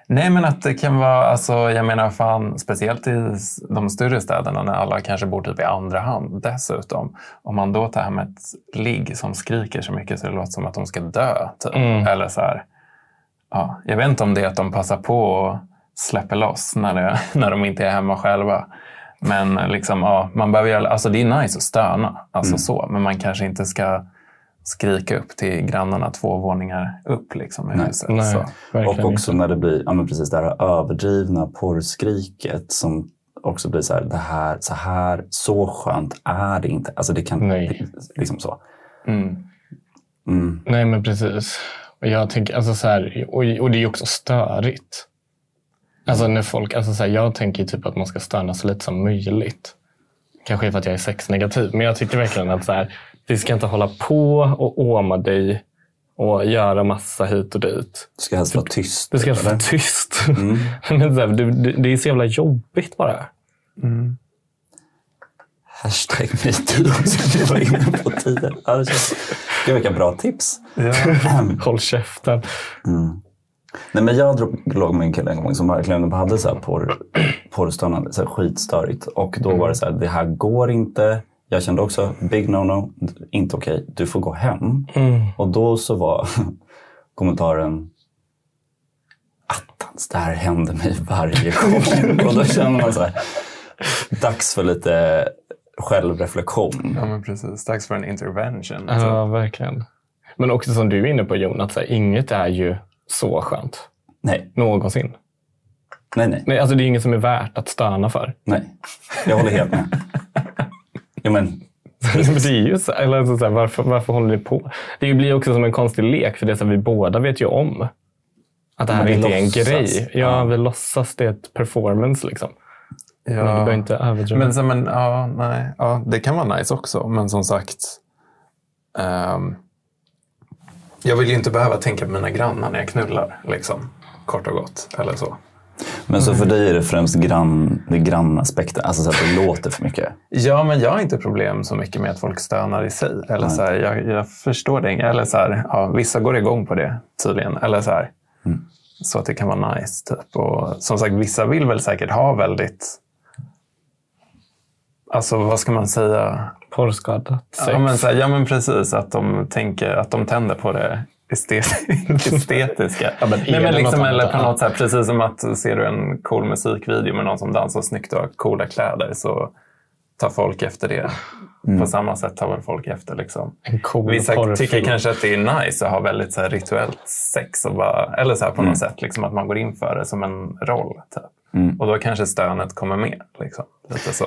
Nej, 0.07 0.31
men 0.31 0.45
att 0.45 0.63
det 0.63 0.75
kan 0.75 0.97
vara, 0.97 1.27
alltså, 1.27 1.53
jag 1.53 1.87
menar 1.87 2.11
fan, 2.11 2.59
speciellt 2.59 3.07
i 3.07 3.37
de 3.71 3.91
större 3.91 4.21
städerna 4.21 4.63
när 4.63 4.73
alla 4.73 5.01
kanske 5.01 5.27
bor 5.27 5.43
typ 5.43 5.61
i 5.61 5.63
andra 5.63 6.01
hand 6.01 6.43
dessutom. 6.43 7.17
Om 7.43 7.57
man 7.57 7.73
då 7.73 7.89
tar 7.89 8.03
hem 8.03 8.19
ett 8.19 8.39
ligg 8.75 9.17
som 9.17 9.35
skriker 9.35 9.81
så 9.81 9.93
mycket 9.93 10.21
så 10.21 10.27
det 10.27 10.33
låter 10.33 10.53
som 10.53 10.67
att 10.67 10.75
de 10.75 10.87
ska 10.87 11.01
dö. 11.01 11.49
Typ. 11.59 11.75
Mm. 11.75 12.07
Eller 12.07 12.29
så 12.29 12.41
här, 12.41 12.65
ja, 13.51 13.81
jag 13.85 13.97
vet 13.97 14.09
inte 14.09 14.25
om 14.25 14.35
det 14.35 14.41
är 14.41 14.47
att 14.47 14.57
de 14.57 14.73
passar 14.73 14.97
på 14.97 15.25
och 15.25 15.57
släpper 15.95 16.37
loss 16.37 16.77
när, 16.77 16.95
det, 16.95 17.19
när 17.39 17.51
de 17.51 17.65
inte 17.65 17.87
är 17.87 17.91
hemma 17.91 18.17
själva. 18.17 18.67
Men 19.21 19.55
liksom, 19.55 20.01
ja, 20.01 20.31
man 20.35 20.53
behöver 20.53 20.85
alltså 20.85 21.09
det 21.09 21.21
är 21.21 21.41
nice 21.43 21.59
att 21.59 21.63
stöna, 21.63 22.21
alltså 22.31 22.59
så, 22.59 22.87
men 22.91 23.03
man 23.03 23.19
kanske 23.19 23.45
inte 23.45 23.65
ska 23.65 24.05
skrika 24.65 25.19
upp 25.19 25.29
till 25.37 25.63
grannarna 25.63 26.11
två 26.11 26.39
våningar 26.39 27.01
upp 27.05 27.35
liksom, 27.35 27.73
i 27.73 27.77
Nej. 27.77 27.87
huset. 27.87 28.09
Nej, 28.09 28.87
Och 28.87 29.05
också 29.05 29.31
inte. 29.31 29.33
när 29.33 29.49
det 29.49 29.57
blir 29.57 29.83
ja, 29.87 29.93
men 29.93 30.07
precis 30.07 30.31
det 30.31 30.37
här 30.37 30.63
överdrivna 30.63 31.47
porrskriket 31.47 32.73
som 32.73 33.11
också 33.43 33.71
blir 33.71 33.81
så 33.81 33.95
här, 33.95 34.05
det 34.05 34.17
här, 34.17 34.59
så 34.61 34.75
här, 34.75 35.25
så 35.31 35.67
skönt 35.67 36.21
är 36.25 36.61
det 36.61 36.69
inte. 36.69 36.93
Alltså 36.97 37.13
det 37.13 37.23
kan, 37.23 37.49
Nej. 37.49 37.87
liksom 38.17 38.39
så. 38.39 38.63
Mm. 39.07 39.37
Mm. 40.27 40.61
Nej, 40.67 40.85
men 40.85 41.03
precis. 41.03 41.59
Och 42.01 42.07
jag 42.07 42.31
tänker, 42.31 42.55
alltså 42.55 42.75
så 42.75 42.89
här, 42.89 43.25
och, 43.29 43.45
och 43.61 43.71
det 43.71 43.77
är 43.77 43.81
ju 43.81 43.87
också 43.87 44.07
störigt. 44.07 45.09
Alltså 46.07 46.29
när 46.29 46.43
folk, 46.43 46.75
alltså 46.75 46.95
så 46.95 47.03
här, 47.03 47.11
jag 47.11 47.35
tänker 47.35 47.65
typ 47.65 47.87
att 47.87 47.97
man 47.97 48.07
ska 48.07 48.21
stöna 48.21 48.55
så 48.55 48.69
lite 48.69 48.85
som 48.85 49.05
möjligt. 49.05 49.75
Kanske 50.47 50.73
för 50.73 50.79
att 50.79 50.85
jag 50.85 50.95
är 50.95 50.99
sexnegativ, 50.99 51.71
men 51.73 51.87
jag 51.87 51.97
tycker 51.97 52.19
verkligen 52.19 52.51
att 52.51 52.65
så 52.65 52.73
här, 52.73 52.95
vi 53.27 53.39
ska 53.39 53.55
inte 53.55 53.67
hålla 53.67 53.89
på 53.89 54.39
och 54.39 54.79
åma 54.79 55.17
dig 55.17 55.65
och 56.17 56.45
göra 56.45 56.85
massa 56.85 57.25
hit 57.25 57.55
och 57.55 57.61
dit. 57.61 58.09
Det 58.17 58.23
ska 58.23 58.37
helst 58.37 58.55
vara 58.55 58.67
tyst. 58.71 59.11
Det 59.13 59.19
ska 59.19 59.31
eller? 59.31 59.43
vara 59.43 59.59
tyst. 59.59 60.25
men 60.91 61.15
så 61.15 61.21
här, 61.21 61.27
det, 61.27 61.51
det, 61.51 61.73
det 61.73 61.93
är 61.93 61.97
så 61.97 62.09
jävla 62.09 62.25
jobbigt 62.25 62.97
bara. 62.97 63.27
Hashtag 65.65 66.29
metoo 66.45 66.93
som 67.05 67.41
du 67.41 67.45
var 67.45 67.59
inne 67.59 67.99
på 67.99 68.11
tidigare. 68.11 68.55
Ja, 68.65 68.77
det 68.77 68.85
känns... 68.85 69.15
Gud, 69.67 69.75
vilka 69.75 69.91
bra 69.91 70.15
tips. 70.17 70.61
Håll 71.61 71.79
käften. 71.79 72.43
Nej, 73.93 74.05
men 74.05 74.17
jag 74.17 74.37
drog, 74.37 74.75
låg 74.75 74.95
med 74.95 75.07
en 75.07 75.13
kille 75.13 75.31
en 75.31 75.43
gång 75.43 75.55
som 75.55 75.69
verkligen 75.69 76.13
hade 76.13 76.39
så 76.39 76.49
här 76.49 76.61
porr, 76.61 76.99
porrstönande, 77.51 78.13
så 78.13 78.23
här 78.23 78.29
skitstörigt. 78.29 79.07
Och 79.07 79.37
då 79.41 79.57
var 79.57 79.69
det 79.69 79.75
så 79.75 79.85
här, 79.85 79.93
det 79.93 80.07
här 80.07 80.25
går 80.25 80.71
inte. 80.71 81.23
Jag 81.55 81.63
kände 81.63 81.83
också, 81.83 82.15
big 82.31 82.49
no-no, 82.49 82.93
inte 83.31 83.57
okej. 83.57 83.85
Du 83.89 84.07
får 84.07 84.21
gå 84.21 84.33
hem. 84.33 84.87
Och 85.37 85.49
då 85.49 85.77
så 85.77 85.95
var 85.97 86.29
kommentaren, 87.15 87.91
attans, 89.47 90.09
det 90.09 90.19
här 90.19 90.35
händer 90.35 90.75
mig 90.75 90.97
varje 91.09 91.51
gång. 91.63 92.27
och 92.29 92.35
då 92.35 92.45
känner 92.45 92.81
man 92.83 92.93
så 92.93 93.01
här, 93.03 93.13
dags 94.23 94.55
för 94.55 94.63
lite 94.65 95.29
självreflektion. 95.79 96.97
Ja, 96.97 97.07
men 97.07 97.23
precis. 97.23 97.65
Dags 97.65 97.87
för 97.87 97.95
en 97.95 98.05
intervention. 98.05 98.89
alltså. 98.89 99.07
Ja, 99.07 99.27
verkligen. 99.27 99.85
Men 100.37 100.51
också 100.51 100.75
som 100.75 100.89
du 100.89 101.01
är 101.01 101.07
inne 101.07 101.25
på 101.25 101.37
Jon, 101.37 101.61
att 101.61 101.73
så 101.73 101.81
här, 101.81 101.93
inget 101.93 102.31
är 102.33 102.47
ju 102.49 102.77
så 103.07 103.41
skönt. 103.41 103.89
Nej, 104.23 104.53
Någonsin. 104.57 105.17
nej, 106.17 106.29
nej. 106.29 106.45
Nej, 106.47 106.59
alltså 106.59 106.77
det 106.77 106.85
är 106.85 106.87
inget 106.87 107.03
som 107.03 107.13
är 107.13 107.17
värt 107.19 107.59
att 107.59 107.69
stöna 107.69 108.11
för. 108.11 108.35
nej. 108.45 108.63
Jag 109.27 109.37
håller 109.37 109.51
helt 109.51 109.71
med. 109.71 110.01
Jo, 111.25 111.33
men 111.33 111.61
det 112.43 112.49
är 112.49 112.53
ju 112.67 112.79
så, 112.79 112.93
eller 112.93 113.19
alltså 113.19 113.39
så 113.39 113.45
här, 113.45 113.53
varför, 113.53 113.83
varför 113.83 114.13
håller 114.13 114.37
ni 114.37 114.45
på? 114.45 114.71
Det 115.01 115.15
blir 115.15 115.35
också 115.35 115.55
som 115.55 115.65
en 115.65 115.73
konstig 115.73 116.03
lek, 116.03 116.37
för 116.37 116.47
det 116.47 116.57
så 116.57 116.65
här, 116.65 116.71
vi 116.71 116.79
båda 116.79 117.19
vet 117.19 117.41
ju 117.41 117.47
om 117.47 117.87
att 118.77 118.87
det 118.87 118.93
här 118.93 119.07
inte 119.09 119.29
är 119.29 119.39
en 119.39 119.51
grej. 119.51 120.11
Ja, 120.15 120.21
Ja. 120.21 120.45
vi 120.45 120.57
låtsas 120.57 121.17
det 121.17 121.25
är 121.25 121.31
ett 121.31 121.55
performance. 121.55 122.27
Liksom. 122.27 122.51
Men 123.27 123.35
vi 123.35 123.41
Ja. 123.41 123.45
behöver 123.47 123.73
inte 123.73 123.97
överdriva. 123.97 124.39
Men, 124.39 124.55
så, 124.55 124.63
men 124.63 124.85
ja, 124.85 125.27
nej. 125.27 125.69
Ja, 125.79 126.03
det 126.07 126.21
kan 126.21 126.37
vara 126.37 126.57
nice 126.57 126.75
också. 126.75 127.09
Men 127.09 127.29
som 127.29 127.45
sagt. 127.45 127.77
ehm, 128.99 129.55
jag 131.03 131.17
vill 131.17 131.29
ju 131.29 131.35
inte 131.35 131.51
behöva 131.51 131.77
tänka 131.77 132.05
på 132.07 132.11
mina 132.11 132.31
grannar 132.31 132.71
när 132.71 132.79
jag 132.79 132.89
knullar. 132.89 133.41
Liksom. 133.49 133.91
Kort 134.27 134.47
och 134.47 134.53
gott. 134.53 134.89
Eller 134.99 135.15
så. 135.15 135.37
Men 136.07 136.23
så 136.23 136.35
för 136.35 136.47
dig 136.47 136.71
är 136.71 136.75
det 136.75 136.83
främst 136.83 137.15
grann, 137.15 137.83
det 137.89 137.99
grannaspekten, 137.99 138.85
alltså 138.85 139.03
så 139.03 139.11
att 139.11 139.17
det 139.17 139.47
låter 139.47 139.71
för 139.71 139.85
mycket. 139.85 140.09
Ja, 140.29 140.65
men 140.65 140.81
jag 140.81 140.91
har 140.91 141.01
inte 141.01 141.19
problem 141.19 141.65
så 141.65 141.75
mycket 141.75 142.03
med 142.03 142.11
att 142.11 142.21
folk 142.21 142.41
stönar 142.41 142.85
i 142.85 142.91
sig. 142.91 143.11
Eller 143.29 143.49
så 143.49 143.63
här, 143.63 143.75
jag, 143.75 144.07
jag 144.07 144.29
förstår 144.29 144.81
det. 144.81 144.93
Eller 144.93 145.25
så 145.25 145.37
här, 145.37 145.65
ja, 145.69 145.87
vissa 145.87 146.21
går 146.21 146.37
igång 146.37 146.67
på 146.67 146.75
det 146.75 146.97
tydligen. 147.25 147.57
Eller 147.57 147.81
så, 147.81 147.91
här, 147.91 148.11
så 149.03 149.19
att 149.19 149.27
det 149.27 149.35
kan 149.35 149.49
vara 149.49 149.75
nice. 149.75 150.05
Typ. 150.05 150.37
Och, 150.37 150.77
som 150.79 150.99
sagt, 150.99 151.13
vissa 151.13 151.47
vill 151.47 151.67
väl 151.67 151.81
säkert 151.81 152.11
ha 152.11 152.35
väldigt... 152.35 153.01
Alltså 155.13 155.39
vad 155.39 155.61
ska 155.61 155.73
man 155.73 155.89
säga? 155.89 156.51
Porrskadat 156.71 157.45
sex. 157.55 157.69
Ja 157.73 157.79
men, 157.79 157.99
så 157.99 158.07
här, 158.07 158.15
ja, 158.15 158.29
men 158.29 158.47
precis. 158.47 158.95
Att 158.95 159.11
de, 159.11 159.47
tänker, 159.51 159.91
att 159.91 160.11
de 160.11 160.27
tänder 160.27 160.55
på 160.55 160.73
det 160.73 161.05
estet- 161.33 162.27
estetiska. 162.35 163.11
Ja, 163.21 163.27
men 163.27 163.39
Nej, 163.39 163.53
det 163.53 163.61
men 163.61 163.75
liksom, 163.75 164.05
eller 164.05 164.33
på 164.33 164.39
något 164.39 164.59
sätt, 164.59 164.73
precis 164.77 165.07
som 165.07 165.21
att 165.21 165.59
ser 165.59 165.77
du 165.77 165.87
en 165.87 166.19
cool 166.23 166.45
musikvideo 166.45 167.15
med 167.15 167.25
någon 167.25 167.39
som 167.39 167.53
dansar 167.53 167.83
snyggt 167.83 168.13
och 168.13 168.21
har 168.21 168.29
coola 168.37 168.67
kläder 168.67 169.11
så 169.15 169.51
tar 170.21 170.31
folk 170.31 170.63
efter 170.63 170.89
det. 170.89 171.11
På 171.81 171.87
samma 171.87 172.17
sätt 172.17 172.37
tar 172.37 172.49
väl 172.51 172.63
folk 172.63 172.87
efter 172.87 173.15
liksom. 173.17 173.55
Cool 173.83 174.11
Vissa 174.11 174.57
tycker 174.57 174.81
kanske 174.85 175.11
att 175.11 175.23
det 175.23 175.35
är 175.35 175.65
nice 175.65 175.87
att 175.87 175.93
ha 175.93 176.01
väldigt 176.01 176.33
så 176.33 176.41
här 176.41 176.49
rituellt 176.51 177.09
sex. 177.09 177.65
Och 177.65 177.75
bara, 177.75 178.15
eller 178.19 178.35
så 178.35 178.45
här 178.45 178.53
på 178.53 178.63
något 178.63 178.79
sätt, 178.79 179.03
liksom, 179.03 179.25
att 179.25 179.33
man 179.33 179.47
går 179.47 179.59
in 179.59 179.77
för 179.77 179.97
det 179.97 180.05
som 180.05 180.23
en 180.23 180.49
roll. 180.67 180.95
Typ. 181.15 181.81
Och 181.81 181.87
då 181.87 181.99
kanske 181.99 182.27
stönet 182.27 182.75
kommer 182.75 182.97
med. 182.97 183.21
Liksom. 183.41 183.65
Lite 183.91 184.13
så. 184.13 184.25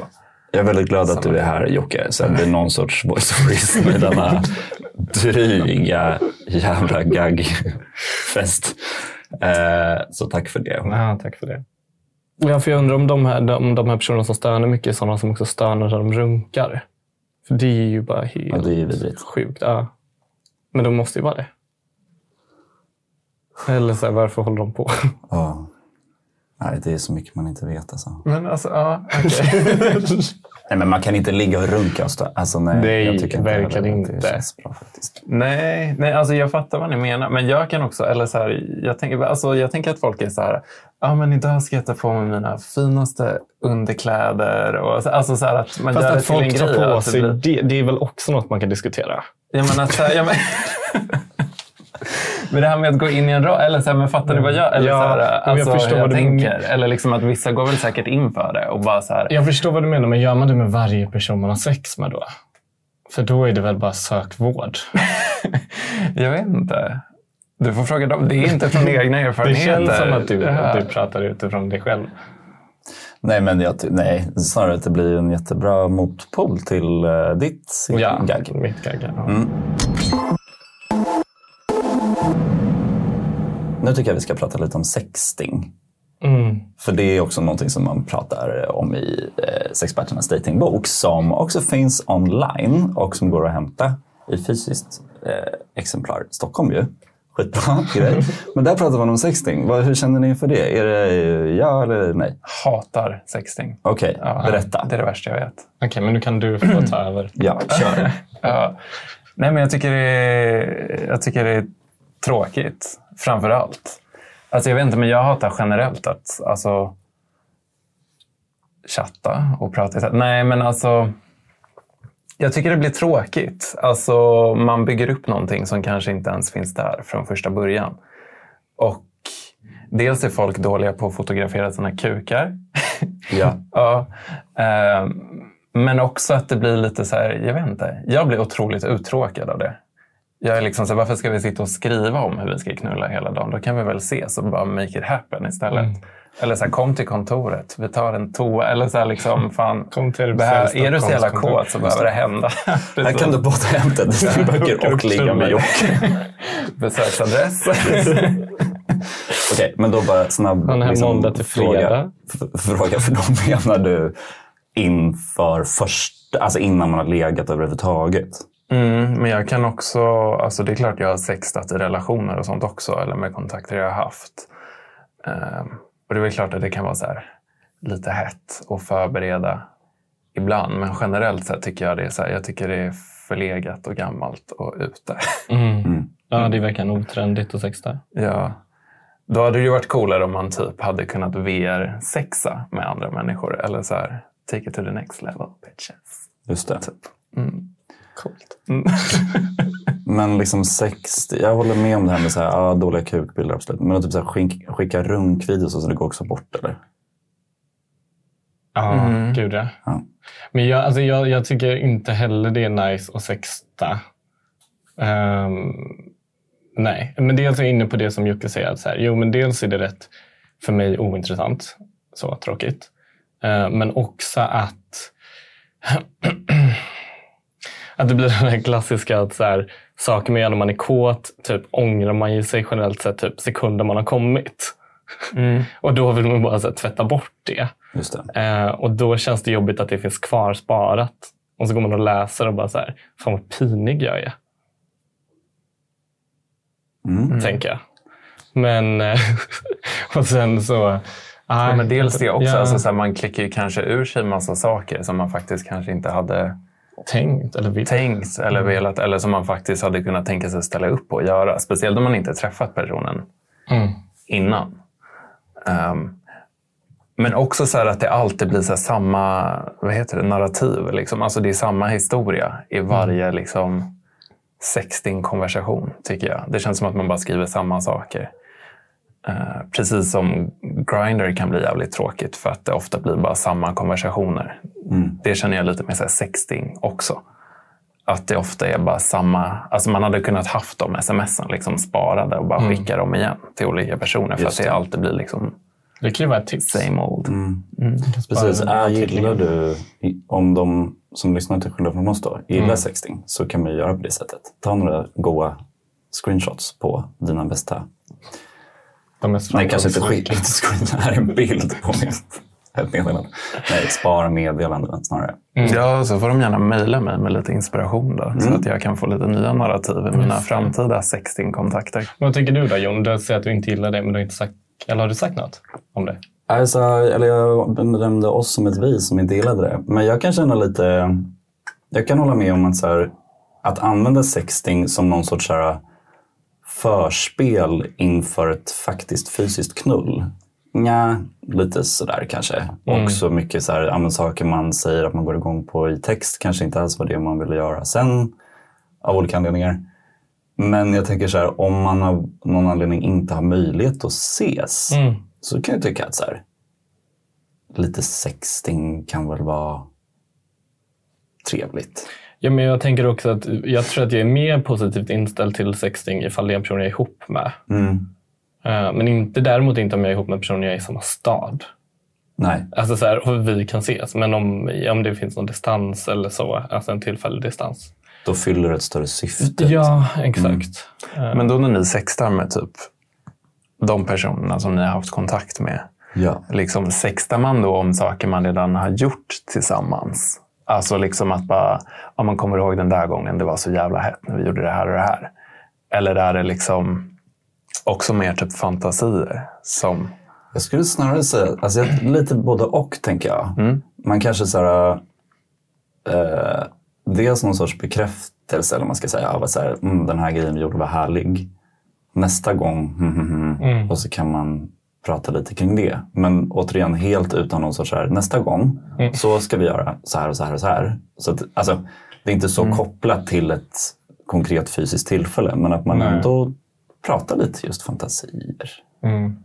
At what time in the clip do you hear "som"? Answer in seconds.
14.24-14.36, 15.18-15.32, 69.98-70.14, 87.70-87.84, 90.88-91.32, 93.16-93.30, 125.66-125.84, 218.12-218.28, 255.04-255.18, 259.18-259.32, 276.78-276.88, 280.12-280.52, 301.14-301.36, 328.54-328.68, 329.00-329.20, 334.88-335.10, 384.60-384.76, 399.64-400.10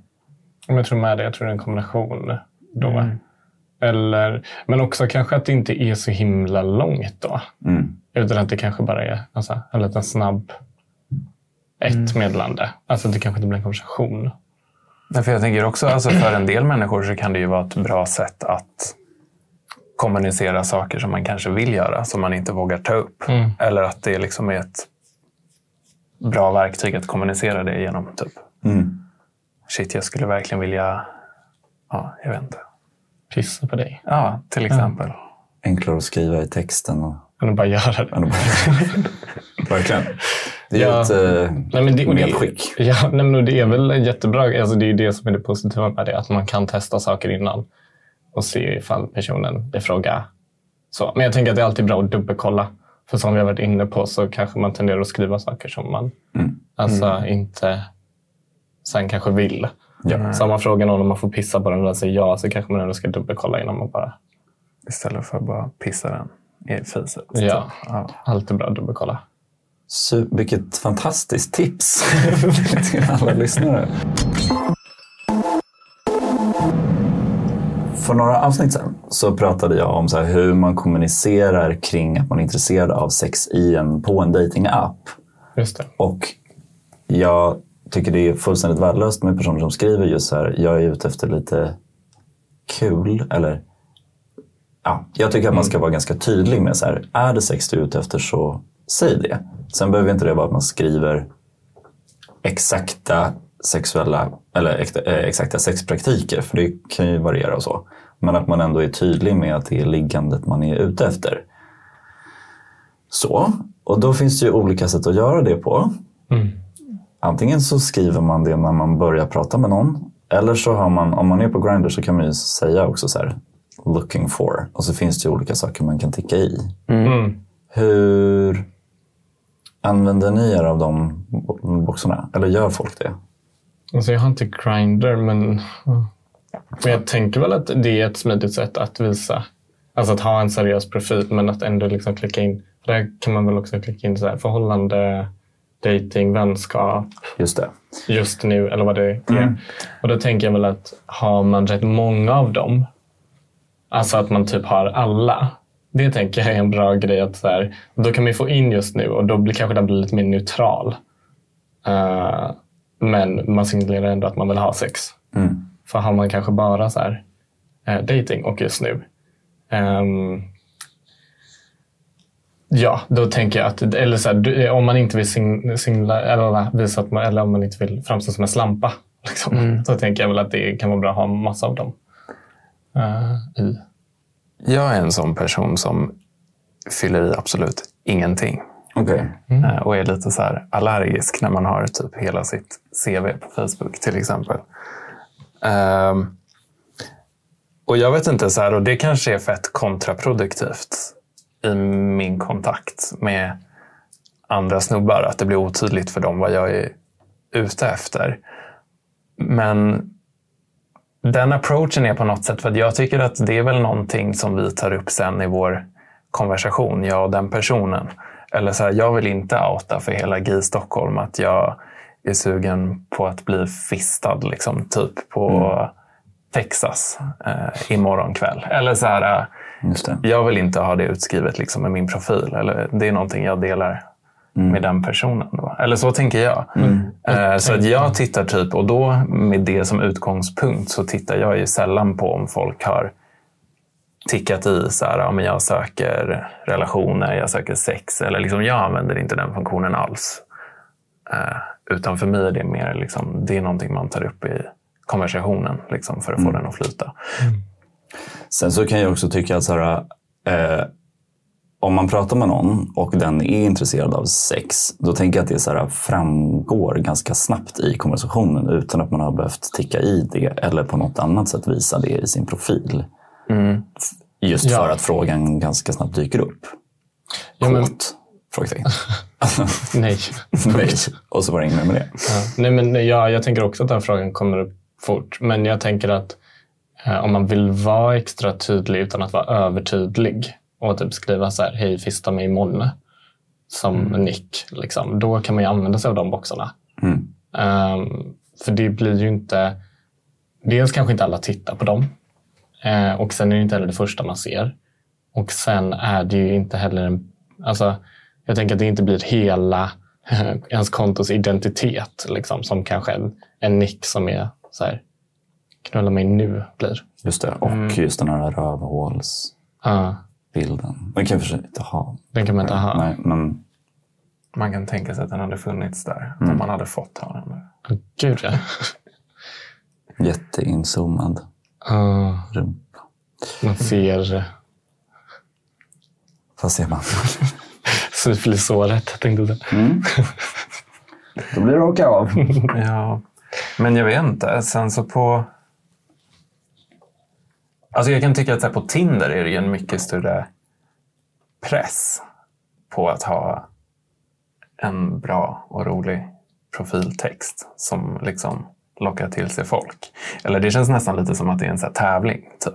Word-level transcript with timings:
Jag 0.66 0.86
tror 0.86 0.98
med 0.98 1.18
det. 1.18 1.24
Jag 1.24 1.34
tror 1.34 1.46
det 1.46 1.50
är 1.50 1.52
en 1.52 1.58
kombination 1.58 2.32
då. 2.74 3.10
Eller, 3.80 4.46
men 4.66 4.80
också 4.80 5.06
kanske 5.06 5.36
att 5.36 5.44
det 5.44 5.52
inte 5.52 5.82
är 5.82 5.94
så 5.94 6.10
himla 6.10 6.62
långt 6.62 7.16
då. 7.18 7.40
Mm. 7.64 7.96
Utan 8.14 8.38
att 8.38 8.48
det 8.48 8.56
kanske 8.56 8.82
bara 8.82 9.04
är 9.04 9.20
alltså, 9.32 9.60
en 9.72 9.82
liten 9.82 10.02
snabb 10.02 10.52
ett 11.82 12.14
meddelande. 12.14 12.70
Alltså 12.86 13.08
det 13.08 13.18
kanske 13.18 13.38
inte 13.38 13.48
blir 13.48 13.56
en 13.56 13.62
konversation. 13.62 14.30
Nej, 15.10 15.22
För 15.22 15.32
jag 15.32 15.40
tänker 15.40 15.64
också, 15.64 15.86
alltså 15.86 16.10
för 16.10 16.32
en 16.32 16.46
del 16.46 16.64
människor 16.64 17.02
så 17.02 17.16
kan 17.16 17.32
det 17.32 17.38
ju 17.38 17.46
vara 17.46 17.66
ett 17.66 17.74
bra 17.74 18.06
sätt 18.06 18.44
att 18.44 18.94
kommunicera 19.96 20.64
saker 20.64 20.98
som 20.98 21.10
man 21.10 21.24
kanske 21.24 21.50
vill 21.50 21.74
göra, 21.74 22.04
som 22.04 22.20
man 22.20 22.34
inte 22.34 22.52
vågar 22.52 22.78
ta 22.78 22.94
upp. 22.94 23.28
Mm. 23.28 23.50
Eller 23.58 23.82
att 23.82 24.02
det 24.02 24.18
liksom 24.18 24.48
är 24.48 24.54
ett 24.54 24.88
bra 26.30 26.52
verktyg 26.52 26.96
att 26.96 27.06
kommunicera 27.06 27.64
det 27.64 27.80
genom. 27.80 28.08
Typ. 28.16 28.32
Mm. 28.64 28.98
Shit, 29.68 29.94
jag 29.94 30.04
skulle 30.04 30.26
verkligen 30.26 30.60
vilja... 30.60 31.06
Ja, 31.90 32.16
jag 32.24 32.30
vet 32.30 32.42
inte. 32.42 32.58
Pissa 33.34 33.66
på 33.66 33.76
dig. 33.76 34.02
Ja, 34.04 34.42
till 34.48 34.66
exempel. 34.66 35.10
enklare 35.64 35.96
att 35.96 36.02
skriva 36.02 36.42
i 36.42 36.46
texten. 36.48 37.02
Och, 37.02 37.14
Än 37.42 37.48
att 37.48 37.56
bara 37.56 37.66
göra 37.66 38.04
det. 38.04 38.14
Verkligen. 39.70 40.02
Det 40.70 40.82
är 40.82 40.88
Ja. 40.88 41.02
ett 41.02 41.10
eh, 41.10 41.50
Nej, 41.72 41.84
men 41.84 41.96
det, 41.96 42.06
och 42.06 42.14
det, 42.14 42.26
medskick. 42.26 42.74
ja, 42.78 42.94
nej, 43.12 43.24
men 43.26 43.44
det 43.44 43.60
är 43.60 43.66
väl 43.66 44.06
jättebra. 44.06 44.60
Alltså, 44.60 44.74
det 44.76 44.84
är 44.84 44.86
ju 44.86 44.92
det 44.92 45.12
som 45.12 45.26
är 45.28 45.32
det 45.32 45.38
positiva 45.38 45.88
med 45.88 46.06
det. 46.06 46.18
Att 46.18 46.28
man 46.30 46.46
kan 46.46 46.66
testa 46.66 47.00
saker 47.00 47.28
innan 47.28 47.64
och 48.32 48.44
se 48.44 48.74
ifall 48.78 49.06
personen 49.06 49.72
i 49.74 49.80
fråga 49.80 50.24
så. 50.90 51.12
Men 51.14 51.24
jag 51.24 51.32
tänker 51.32 51.52
att 51.52 51.56
det 51.56 51.62
är 51.62 51.66
alltid 51.66 51.84
bra 51.84 52.02
att 52.02 52.10
dubbelkolla. 52.10 52.66
För 53.12 53.18
som 53.18 53.32
vi 53.32 53.38
har 53.38 53.46
varit 53.46 53.58
inne 53.58 53.86
på 53.86 54.06
så 54.06 54.28
kanske 54.28 54.58
man 54.58 54.72
tenderar 54.72 55.00
att 55.00 55.06
skriva 55.06 55.38
saker 55.38 55.68
som 55.68 55.92
man 55.92 56.10
Mm. 56.34 56.60
alltså, 56.76 57.26
inte 57.26 57.84
sen 58.88 59.08
kanske 59.08 59.30
vill. 59.30 59.66
Ja. 60.04 60.32
Samma 60.32 60.58
fråga 60.58 60.86
någon 60.86 61.00
om 61.00 61.08
man 61.08 61.16
får 61.16 61.28
pissa 61.28 61.60
på 61.60 61.70
den 61.70 61.78
och 61.78 61.84
den 61.84 61.94
säger 61.94 62.14
ja 62.14 62.36
så 62.38 62.50
kanske 62.50 62.72
man 62.72 62.80
ändå 62.80 62.94
ska 62.94 63.08
dubbelkolla 63.08 63.62
innan 63.62 63.78
man 63.78 63.90
bara... 63.90 64.12
Istället 64.88 65.26
för 65.26 65.36
att 65.38 65.44
bara 65.44 65.70
pissa 65.84 66.08
den 66.08 66.28
i 66.78 66.84
fiset. 66.84 67.24
Ja. 67.32 67.70
Ja. 67.86 68.10
Alltid 68.24 68.56
bra 68.56 68.66
att 68.68 68.74
dubbelkolla. 68.74 69.18
Så, 69.86 70.24
vilket 70.30 70.76
fantastiskt 70.78 71.54
tips 71.54 72.04
till 72.90 73.04
alla 73.10 73.32
lyssnare. 73.32 73.88
För 78.12 78.16
några 78.16 78.40
avsnitt 78.40 78.72
sen 78.72 78.94
så 79.08 79.36
pratade 79.36 79.76
jag 79.76 79.96
om 79.96 80.08
så 80.08 80.18
här 80.18 80.24
hur 80.24 80.54
man 80.54 80.76
kommunicerar 80.76 81.74
kring 81.82 82.18
att 82.18 82.28
man 82.28 82.38
är 82.38 82.42
intresserad 82.42 82.90
av 82.90 83.08
sex 83.08 83.48
i 83.48 83.74
en, 83.74 84.02
på 84.02 84.20
en 84.20 84.32
datingapp. 84.32 84.96
Just 85.56 85.76
det. 85.76 85.84
Och 85.96 86.28
jag 87.06 87.56
tycker 87.90 88.12
det 88.12 88.28
är 88.28 88.34
fullständigt 88.34 88.80
värdelöst 88.80 89.22
med 89.22 89.36
personer 89.36 89.60
som 89.60 89.70
skriver 89.70 90.06
just 90.06 90.28
så 90.28 90.36
här, 90.36 90.54
jag 90.58 90.74
är 90.74 90.92
ute 90.92 91.08
efter 91.08 91.28
lite 91.28 91.74
kul. 92.78 93.24
Eller, 93.30 93.62
ja, 94.84 95.04
jag 95.14 95.32
tycker 95.32 95.48
att 95.48 95.54
man 95.54 95.64
ska 95.64 95.78
vara 95.78 95.90
ganska 95.90 96.14
tydlig 96.14 96.62
med 96.62 96.76
så 96.76 96.86
här, 96.86 97.08
är 97.12 97.34
det 97.34 97.42
sex 97.42 97.68
du 97.68 97.80
är 97.80 97.84
ute 97.84 97.98
efter 97.98 98.18
så 98.18 98.60
säg 98.90 99.18
det. 99.18 99.38
Sen 99.74 99.90
behöver 99.90 100.10
inte 100.10 100.24
det 100.24 100.34
vara 100.34 100.46
att 100.46 100.52
man 100.52 100.62
skriver 100.62 101.26
exakta 102.42 103.32
sexuella 103.64 104.32
eller 104.54 104.86
eh, 105.08 105.14
exakta 105.14 105.58
sexpraktiker, 105.58 106.40
för 106.40 106.56
det 106.56 106.72
kan 106.88 107.08
ju 107.08 107.18
variera 107.18 107.56
och 107.56 107.62
så. 107.62 107.88
Men 108.24 108.36
att 108.36 108.48
man 108.48 108.60
ändå 108.60 108.82
är 108.82 108.88
tydlig 108.88 109.36
med 109.36 109.56
att 109.56 109.66
det 109.66 109.80
är 109.80 109.86
liggandet 109.86 110.46
man 110.46 110.62
är 110.62 110.76
ute 110.76 111.06
efter. 111.06 111.44
Så, 113.10 113.52
och 113.84 114.00
då 114.00 114.12
finns 114.12 114.40
det 114.40 114.46
ju 114.46 114.52
olika 114.52 114.88
sätt 114.88 115.06
att 115.06 115.14
göra 115.14 115.42
det 115.42 115.54
på. 115.56 115.90
Mm. 116.30 116.48
Antingen 117.20 117.60
så 117.60 117.80
skriver 117.80 118.20
man 118.20 118.44
det 118.44 118.56
när 118.56 118.72
man 118.72 118.98
börjar 118.98 119.26
prata 119.26 119.58
med 119.58 119.70
någon. 119.70 120.10
Eller 120.28 120.54
så 120.54 120.74
har 120.74 120.88
man, 120.90 121.14
om 121.14 121.28
man 121.28 121.40
är 121.40 121.48
på 121.48 121.60
Grindr 121.60 121.88
så 121.88 122.02
kan 122.02 122.16
man 122.16 122.24
ju 122.24 122.32
säga 122.32 122.86
också 122.86 123.08
så 123.08 123.18
här, 123.18 123.36
looking 123.86 124.28
for. 124.28 124.68
Och 124.72 124.84
så 124.84 124.94
finns 124.94 125.22
det 125.22 125.28
ju 125.28 125.34
olika 125.34 125.54
saker 125.54 125.84
man 125.84 125.98
kan 125.98 126.12
ticka 126.12 126.36
i. 126.36 126.58
Mm. 126.86 127.40
Hur 127.68 128.64
använder 129.80 130.30
ni 130.30 130.52
er 130.52 130.64
av 130.64 130.78
de 130.78 131.24
bo- 131.28 131.80
boxarna? 131.86 132.28
Eller 132.34 132.46
gör 132.46 132.70
folk 132.70 132.98
det? 132.98 133.12
Alltså 133.94 134.12
jag 134.12 134.20
har 134.20 134.28
inte 134.28 134.50
Grindr, 134.64 135.16
men, 135.16 135.60
men 136.84 136.92
jag 136.92 137.06
tänker 137.06 137.40
väl 137.40 137.52
att 137.52 137.66
det 137.82 138.00
är 138.00 138.06
ett 138.06 138.16
smidigt 138.16 138.54
sätt 138.54 138.78
att 138.78 139.00
visa. 139.00 139.44
Alltså 139.94 140.12
att 140.14 140.20
ha 140.20 140.40
en 140.40 140.50
seriös 140.50 140.90
profil, 140.90 141.26
men 141.30 141.50
att 141.50 141.62
ändå 141.62 141.86
liksom 141.86 142.14
klicka 142.14 142.40
in. 142.40 142.62
Där 142.86 143.10
kan 143.20 143.34
man 143.34 143.46
väl 143.46 143.58
också 143.58 143.80
klicka 143.80 144.06
in 144.08 144.16
så 144.16 144.28
här, 144.28 144.36
förhållande, 144.36 145.28
dating, 145.84 146.32
vänskap, 146.32 147.06
Just 147.38 147.56
det. 147.56 147.70
just 148.08 148.42
nu 148.42 148.68
eller 148.68 148.84
vad 148.84 148.94
det 148.94 149.02
är. 149.04 149.20
Mm. 149.30 149.56
Och 150.02 150.08
då 150.08 150.18
tänker 150.18 150.46
jag 150.46 150.52
väl 150.52 150.64
att 150.64 150.92
har 151.06 151.42
man 151.42 151.66
rätt 151.66 151.82
många 151.82 152.32
av 152.32 152.52
dem, 152.52 152.86
Alltså 153.88 154.16
att 154.16 154.30
man 154.30 154.46
typ 154.46 154.64
har 154.64 154.86
alla. 154.86 155.48
Det 155.92 156.10
tänker 156.10 156.40
jag 156.40 156.50
är 156.50 156.58
en 156.58 156.70
bra 156.70 156.94
grej. 156.94 157.20
att 157.20 157.36
så 157.36 157.48
här, 157.48 157.74
Då 157.94 158.12
kan 158.12 158.24
man 158.24 158.34
få 158.34 158.48
in 158.48 158.72
just 158.72 158.96
nu 158.96 159.08
och 159.08 159.24
då 159.24 159.36
blir 159.38 159.54
kanske 159.54 159.74
den 159.74 159.86
blir 159.86 159.96
lite 159.96 160.14
mer 160.14 160.22
neutral. 160.24 160.94
Eh, 161.86 162.50
men 162.98 163.54
man 163.54 163.66
signalerar 163.66 164.06
ändå 164.12 164.26
att 164.26 164.36
man 164.36 164.48
vill 164.48 164.58
ha 164.58 164.72
sex. 164.72 165.00
Mm. 165.36 165.66
För 165.86 165.98
har 165.98 166.12
man 166.12 166.28
kanske 166.28 166.52
bara 166.52 166.90
så 166.90 167.00
här, 167.00 167.24
eh, 167.86 168.00
dating 168.00 168.44
och 168.44 168.60
just 168.60 168.80
nu. 168.82 169.04
ehm, 169.70 170.42
ja, 172.68 173.00
då 173.08 173.26
tänker 173.26 173.58
jag 173.58 173.68
att 173.68 173.82
eller 173.82 174.16
så 174.16 174.28
här, 174.28 174.34
du- 174.36 174.70
om 174.70 174.84
man 174.84 174.96
inte 174.96 175.16
vill 175.16 175.30
sing, 175.30 175.78
singla, 175.78 176.20
eller, 176.22 176.76
visa 176.78 177.00
att 177.00 177.10
man, 177.10 177.22
eller 177.24 177.42
om 177.42 177.52
man 177.52 177.62
inte 177.62 177.84
vill 177.86 178.02
framstå 178.02 178.32
som 178.32 178.42
en 178.44 178.48
slampa. 178.48 178.92
Liksom, 179.28 179.82
Så 179.86 179.94
tänker 179.98 180.22
jag 180.22 180.28
väl 180.28 180.38
att 180.38 180.50
det 180.50 180.76
kan 180.76 180.90
vara 180.90 181.00
bra 181.00 181.10
att 181.10 181.16
ha 181.16 181.26
massa 181.26 181.66
av 181.66 181.74
dem. 181.74 181.92
eh, 182.96 183.62
i. 183.64 183.78
Jag 184.66 184.96
är 184.96 185.00
en 185.00 185.12
sån 185.12 185.34
person 185.34 185.76
som 185.76 186.14
fyller 187.00 187.32
i 187.32 187.34
absolut 187.38 187.82
ingenting. 188.04 188.62
Okej. 188.94 189.28
Eh, 189.48 189.76
Och 189.82 189.96
är 189.96 190.04
lite 190.04 190.30
så 190.30 190.42
här 190.42 190.66
allergisk 190.70 191.42
när 191.42 191.50
man 191.50 191.64
har 191.64 191.86
typ 191.86 192.16
hela 192.16 192.44
sitt 192.44 192.76
CV 193.04 193.28
på 193.40 193.48
Facebook 193.54 194.00
till 194.00 194.16
exempel. 194.16 194.56
Um, 195.64 196.36
och 197.84 197.96
jag 197.96 198.12
vet 198.12 198.26
inte, 198.26 198.50
så 198.50 198.60
här, 198.60 198.74
och 198.74 198.82
det 198.82 198.96
kanske 198.96 199.34
är 199.34 199.38
fett 199.38 199.72
kontraproduktivt 199.72 200.96
i 201.64 201.74
min 201.74 202.38
kontakt 202.38 203.12
med 203.18 203.64
andra 204.48 204.80
snubbar. 204.80 205.22
Att 205.22 205.38
det 205.38 205.44
blir 205.44 205.56
otydligt 205.56 206.10
för 206.10 206.20
dem 206.20 206.38
vad 206.38 206.52
jag 206.52 206.70
är 206.70 206.92
ute 207.54 207.88
efter. 207.88 208.38
Men 209.36 210.10
den 211.22 211.52
approachen 211.52 212.06
är 212.06 212.14
på 212.14 212.24
något 212.24 212.44
sätt, 212.44 212.62
för 212.62 212.70
att 212.70 212.76
jag 212.76 212.94
tycker 212.94 213.18
att 213.18 213.46
det 213.46 213.58
är 213.58 213.62
väl 213.62 213.80
någonting 213.80 214.34
som 214.34 214.56
vi 214.56 214.70
tar 214.70 214.92
upp 214.92 215.10
sen 215.10 215.42
i 215.42 215.46
vår 215.46 215.86
konversation, 216.30 217.04
jag 217.04 217.24
och 217.24 217.30
den 217.30 217.50
personen. 217.50 218.06
Eller 218.52 218.72
så 218.72 218.84
här, 218.84 218.92
jag 218.92 219.12
vill 219.12 219.26
inte 219.26 219.58
outa 219.58 220.00
för 220.00 220.12
hela 220.12 220.38
GI 220.38 220.62
Stockholm 220.62 221.18
att 221.18 221.38
jag 221.38 221.80
är 222.24 222.32
sugen 222.32 223.06
på 223.16 223.26
att 223.26 223.44
bli 223.44 223.66
fistad, 223.66 224.38
liksom, 224.42 224.88
typ 224.88 225.28
på 225.28 225.90
Texas 226.52 227.18
eh, 227.46 227.92
imorgon 227.92 228.34
kväll. 228.34 228.66
Eller 228.70 228.94
så 228.94 229.06
här, 229.06 229.38
eh, 229.38 229.44
Just 229.88 230.06
det. 230.06 230.28
jag 230.28 230.44
vill 230.44 230.58
inte 230.58 230.80
ha 230.80 230.96
det 230.96 231.04
utskrivet 231.04 231.58
liksom, 231.58 231.86
i 231.86 231.88
min 231.88 232.06
profil. 232.06 232.54
Eller, 232.54 232.88
det 232.92 233.08
är 233.08 233.12
någonting 233.12 233.44
jag 233.44 233.60
delar 233.60 234.02
med 234.54 234.82
den 234.82 235.02
personen. 235.02 235.48
Då. 235.52 235.76
Eller 235.78 235.96
så 235.96 236.12
tänker 236.12 236.38
jag. 236.38 236.64
Eh, 237.28 237.56
så 237.56 237.74
att 237.74 237.84
jag 237.84 238.14
tittar 238.14 238.44
typ, 238.44 238.74
och 238.74 238.86
då 238.86 239.12
med 239.28 239.60
det 239.60 239.84
som 239.84 240.00
utgångspunkt 240.00 240.90
så 240.90 241.04
tittar 241.04 241.36
jag 241.36 241.58
ju 241.58 241.66
sällan 241.66 242.16
på 242.16 242.34
om 242.34 242.48
folk 242.48 242.84
har 242.84 243.12
tickat 244.28 244.66
i 244.66 244.90
så 244.90 245.04
här, 245.04 245.18
ja, 245.18 245.32
men 245.32 245.44
jag 245.44 245.62
söker 245.62 246.48
relationer, 246.66 247.34
jag 247.34 247.50
söker 247.50 247.74
sex. 247.74 248.20
Eller 248.20 248.40
liksom, 248.40 248.64
jag 248.64 248.80
använder 248.80 249.18
inte 249.18 249.36
den 249.36 249.54
funktionen 249.54 249.94
alls. 249.94 250.42
Eh, 251.32 251.56
utan 251.92 252.18
för 252.18 252.26
mig 252.26 252.40
är 252.46 252.52
det 252.52 252.64
mer 252.64 252.94
liksom, 252.94 253.44
det 253.46 253.56
är 253.56 253.62
någonting 253.62 253.94
man 253.94 254.08
tar 254.08 254.24
upp 254.24 254.44
i 254.44 254.62
konversationen 255.06 255.76
liksom, 255.90 256.20
för 256.20 256.32
att 256.32 256.42
få 256.44 256.50
den 256.50 256.66
att 256.66 256.74
flyta. 256.74 257.12
Sen 258.48 258.72
så 258.72 258.86
kan 258.86 259.00
jag 259.00 259.12
också 259.12 259.28
tycka 259.30 259.56
att 259.56 259.64
så 259.64 259.72
här, 259.78 260.04
eh, 260.46 260.84
om 261.80 261.94
man 261.94 262.08
pratar 262.08 262.36
med 262.36 262.48
någon 262.48 262.92
och 262.96 263.10
den 263.18 263.42
är 263.42 263.64
intresserad 263.66 264.14
av 264.14 264.24
sex, 264.24 264.76
då 264.98 265.12
tänker 265.12 265.38
jag 265.38 265.44
att 265.44 265.48
det 265.48 265.58
så 265.58 265.70
här, 265.70 265.86
framgår 265.88 266.94
ganska 266.94 267.34
snabbt 267.34 267.78
i 267.80 267.94
konversationen 267.96 268.68
utan 268.68 269.00
att 269.00 269.10
man 269.10 269.20
har 269.20 269.32
behövt 269.32 269.62
ticka 269.76 270.00
i 270.00 270.28
det 270.32 270.46
eller 270.46 270.84
på 270.84 270.96
något 270.96 271.18
annat 271.18 271.48
sätt 271.48 271.68
visa 271.68 271.98
det 271.98 272.10
i 272.18 272.26
sin 272.26 272.46
profil. 272.46 273.04
F- 273.48 274.18
Just 274.40 274.70
Ja. 274.70 274.76
för 274.76 274.88
att 274.88 275.00
frågan 275.00 275.60
ganska 275.60 275.92
snabbt 275.92 276.14
dyker 276.14 276.38
upp. 276.38 276.60
Ja, 277.58 277.68
men- 277.70 277.82
Kåt? 277.84 278.14
Frågetecken. 278.54 278.84
Nej. 279.94 280.18
Nej. 280.76 280.88
Och 281.28 281.44
så 281.44 281.52
var 281.52 281.60
det 281.60 281.66
inget 281.66 281.78
mer 281.78 281.92
med 281.92 281.94
det. 281.94 282.08
Ja. 282.12 282.62
Nej, 282.62 282.70
men 282.70 283.06
ja, 283.06 283.30
jag 283.30 283.42
tänker 283.42 283.62
också 283.62 283.82
att 283.82 283.88
den 283.88 284.02
frågan 284.02 284.32
kommer 284.32 284.58
upp 284.58 284.72
fort. 285.02 285.38
Men 285.40 285.64
jag 285.64 285.80
tänker 285.80 286.08
att 286.08 286.36
eh, 287.06 287.24
om 287.24 287.32
man 287.32 287.46
vill 287.46 287.70
vara 287.70 288.16
extra 288.16 288.52
tydlig 288.52 289.00
utan 289.00 289.22
att 289.22 289.32
vara 289.32 289.56
övertydlig 289.56 290.54
och 290.80 290.98
typ 290.98 291.14
skriva 291.14 291.50
så 291.50 291.62
här, 291.62 291.72
hej 291.72 291.98
fista 291.98 292.30
mig 292.30 292.44
imorgon 292.44 292.88
som 293.68 294.02
nick, 294.02 294.64
liksom, 294.70 295.18
då 295.18 295.40
kan 295.40 295.54
man 295.54 295.64
ju 295.64 295.70
använda 295.70 295.98
sig 295.98 296.08
av 296.08 296.14
de 296.14 296.30
boxarna. 296.30 296.74
Mm. 297.02 297.34
Ehm, 297.56 298.34
för 298.64 298.72
det 298.72 298.88
blir 298.88 299.20
ju 299.20 299.28
inte... 299.28 299.76
Dels 300.64 300.92
kanske 300.92 301.12
inte 301.12 301.24
alla 301.24 301.38
tittar 301.38 301.76
på 301.76 301.84
dem. 301.84 302.06
Eh, 302.84 303.20
och 303.20 303.32
sen 303.32 303.52
är 303.52 303.56
det 303.56 303.62
inte 303.62 303.74
heller 303.74 303.86
det 303.86 303.92
första 303.92 304.22
man 304.22 304.36
ser. 304.36 304.76
Och 305.34 305.52
sen 305.52 305.92
är 305.92 306.24
det 306.24 306.36
ju 306.36 306.54
inte 306.54 306.76
heller 306.76 307.02
en... 307.02 307.32
Alltså, 307.64 307.96
jag 308.44 308.56
tänker 308.56 308.74
att 308.74 308.78
det 308.78 308.84
inte 308.86 309.02
blir 309.02 309.18
hela 309.20 309.92
ens 310.70 310.90
kontos 310.90 311.30
identitet. 311.30 312.26
Liksom, 312.28 312.62
som 312.62 312.84
kanske 312.84 313.12
en, 313.12 313.36
en 313.60 313.78
nick 313.78 314.04
som 314.04 314.28
är 314.28 314.48
så 314.70 314.84
här, 314.84 315.02
knulla 315.82 316.10
mig 316.10 316.24
nu 316.24 316.64
blir. 316.78 317.04
Just 317.24 317.42
det. 317.42 317.50
Och 317.52 317.98
just 317.98 318.18
den 318.18 318.28
här 318.28 318.50
rövhålsbilden. 318.50 319.58
Ja, 320.54 320.94
Den 321.14 321.26
kan 321.26 321.40
sig 321.40 321.58
inte 321.58 321.82
ha. 321.82 322.16
den 322.30 322.46
kan 322.46 322.56
man 322.56 322.64
inte 322.64 322.74
ha. 322.74 322.98
Nej, 322.98 323.16
men 323.18 323.64
Man 324.56 324.72
kan 324.72 324.86
tänka 324.86 325.14
sig 325.14 325.24
att 325.24 325.30
den 325.30 325.40
hade 325.40 325.56
funnits 325.58 326.04
där 326.04 326.32
Mm. 326.40 326.52
om 326.52 326.58
man 326.58 326.68
hade 326.68 326.86
fått 326.86 327.18
ha 327.18 327.32
den. 327.32 327.60
Gud 328.20 328.38
ja. 328.42 328.52
jätteinzoomad 330.24 331.40
Ah, 331.78 332.32
rumpa. 332.52 332.98
man 333.62 333.76
ser 333.76 334.44
Vad 336.62 336.72
ser 336.72 336.86
man? 336.88 337.00
syfilissåret, 338.24 339.20
tänkte 339.20 339.42
jag 339.42 339.58
säga. 339.58 340.24
Då 341.54 341.60
blir 341.60 341.74
det 341.74 341.82
åka 341.82 342.06
av. 342.06 342.30
Ja, 342.76 343.20
men 343.78 343.96
jag 343.96 344.04
vet 344.04 344.22
inte. 344.22 344.62
Sen 344.62 344.90
så 344.90 345.04
på... 345.04 345.44
Alltså 347.90 348.12
jag 348.12 348.22
kan 348.22 348.34
tycka 348.34 348.54
att 348.54 348.72
på 348.72 348.80
Tinder 348.80 349.30
är 349.30 349.44
det 349.44 349.50
ju 349.50 349.56
en 349.56 349.70
mycket 349.70 350.00
större 350.00 350.46
press 351.68 352.22
på 352.94 353.08
att 353.08 353.22
ha 353.22 353.68
en 354.76 355.20
bra 355.20 355.66
och 355.68 355.86
rolig 355.86 356.28
profiltext 356.76 357.68
som 357.76 358.18
liksom 358.22 358.66
lockar 359.00 359.28
till 359.28 359.50
sig 359.50 359.64
folk. 359.64 360.12
Eller 360.44 360.60
det 360.60 360.70
känns 360.70 360.88
nästan 360.88 361.16
lite 361.16 361.34
som 361.34 361.50
att 361.50 361.58
det 361.58 361.66
är 361.66 361.70
en 361.70 361.78
så 361.78 361.86
här 361.86 361.92
tävling 361.92 362.48
typ 362.58 362.74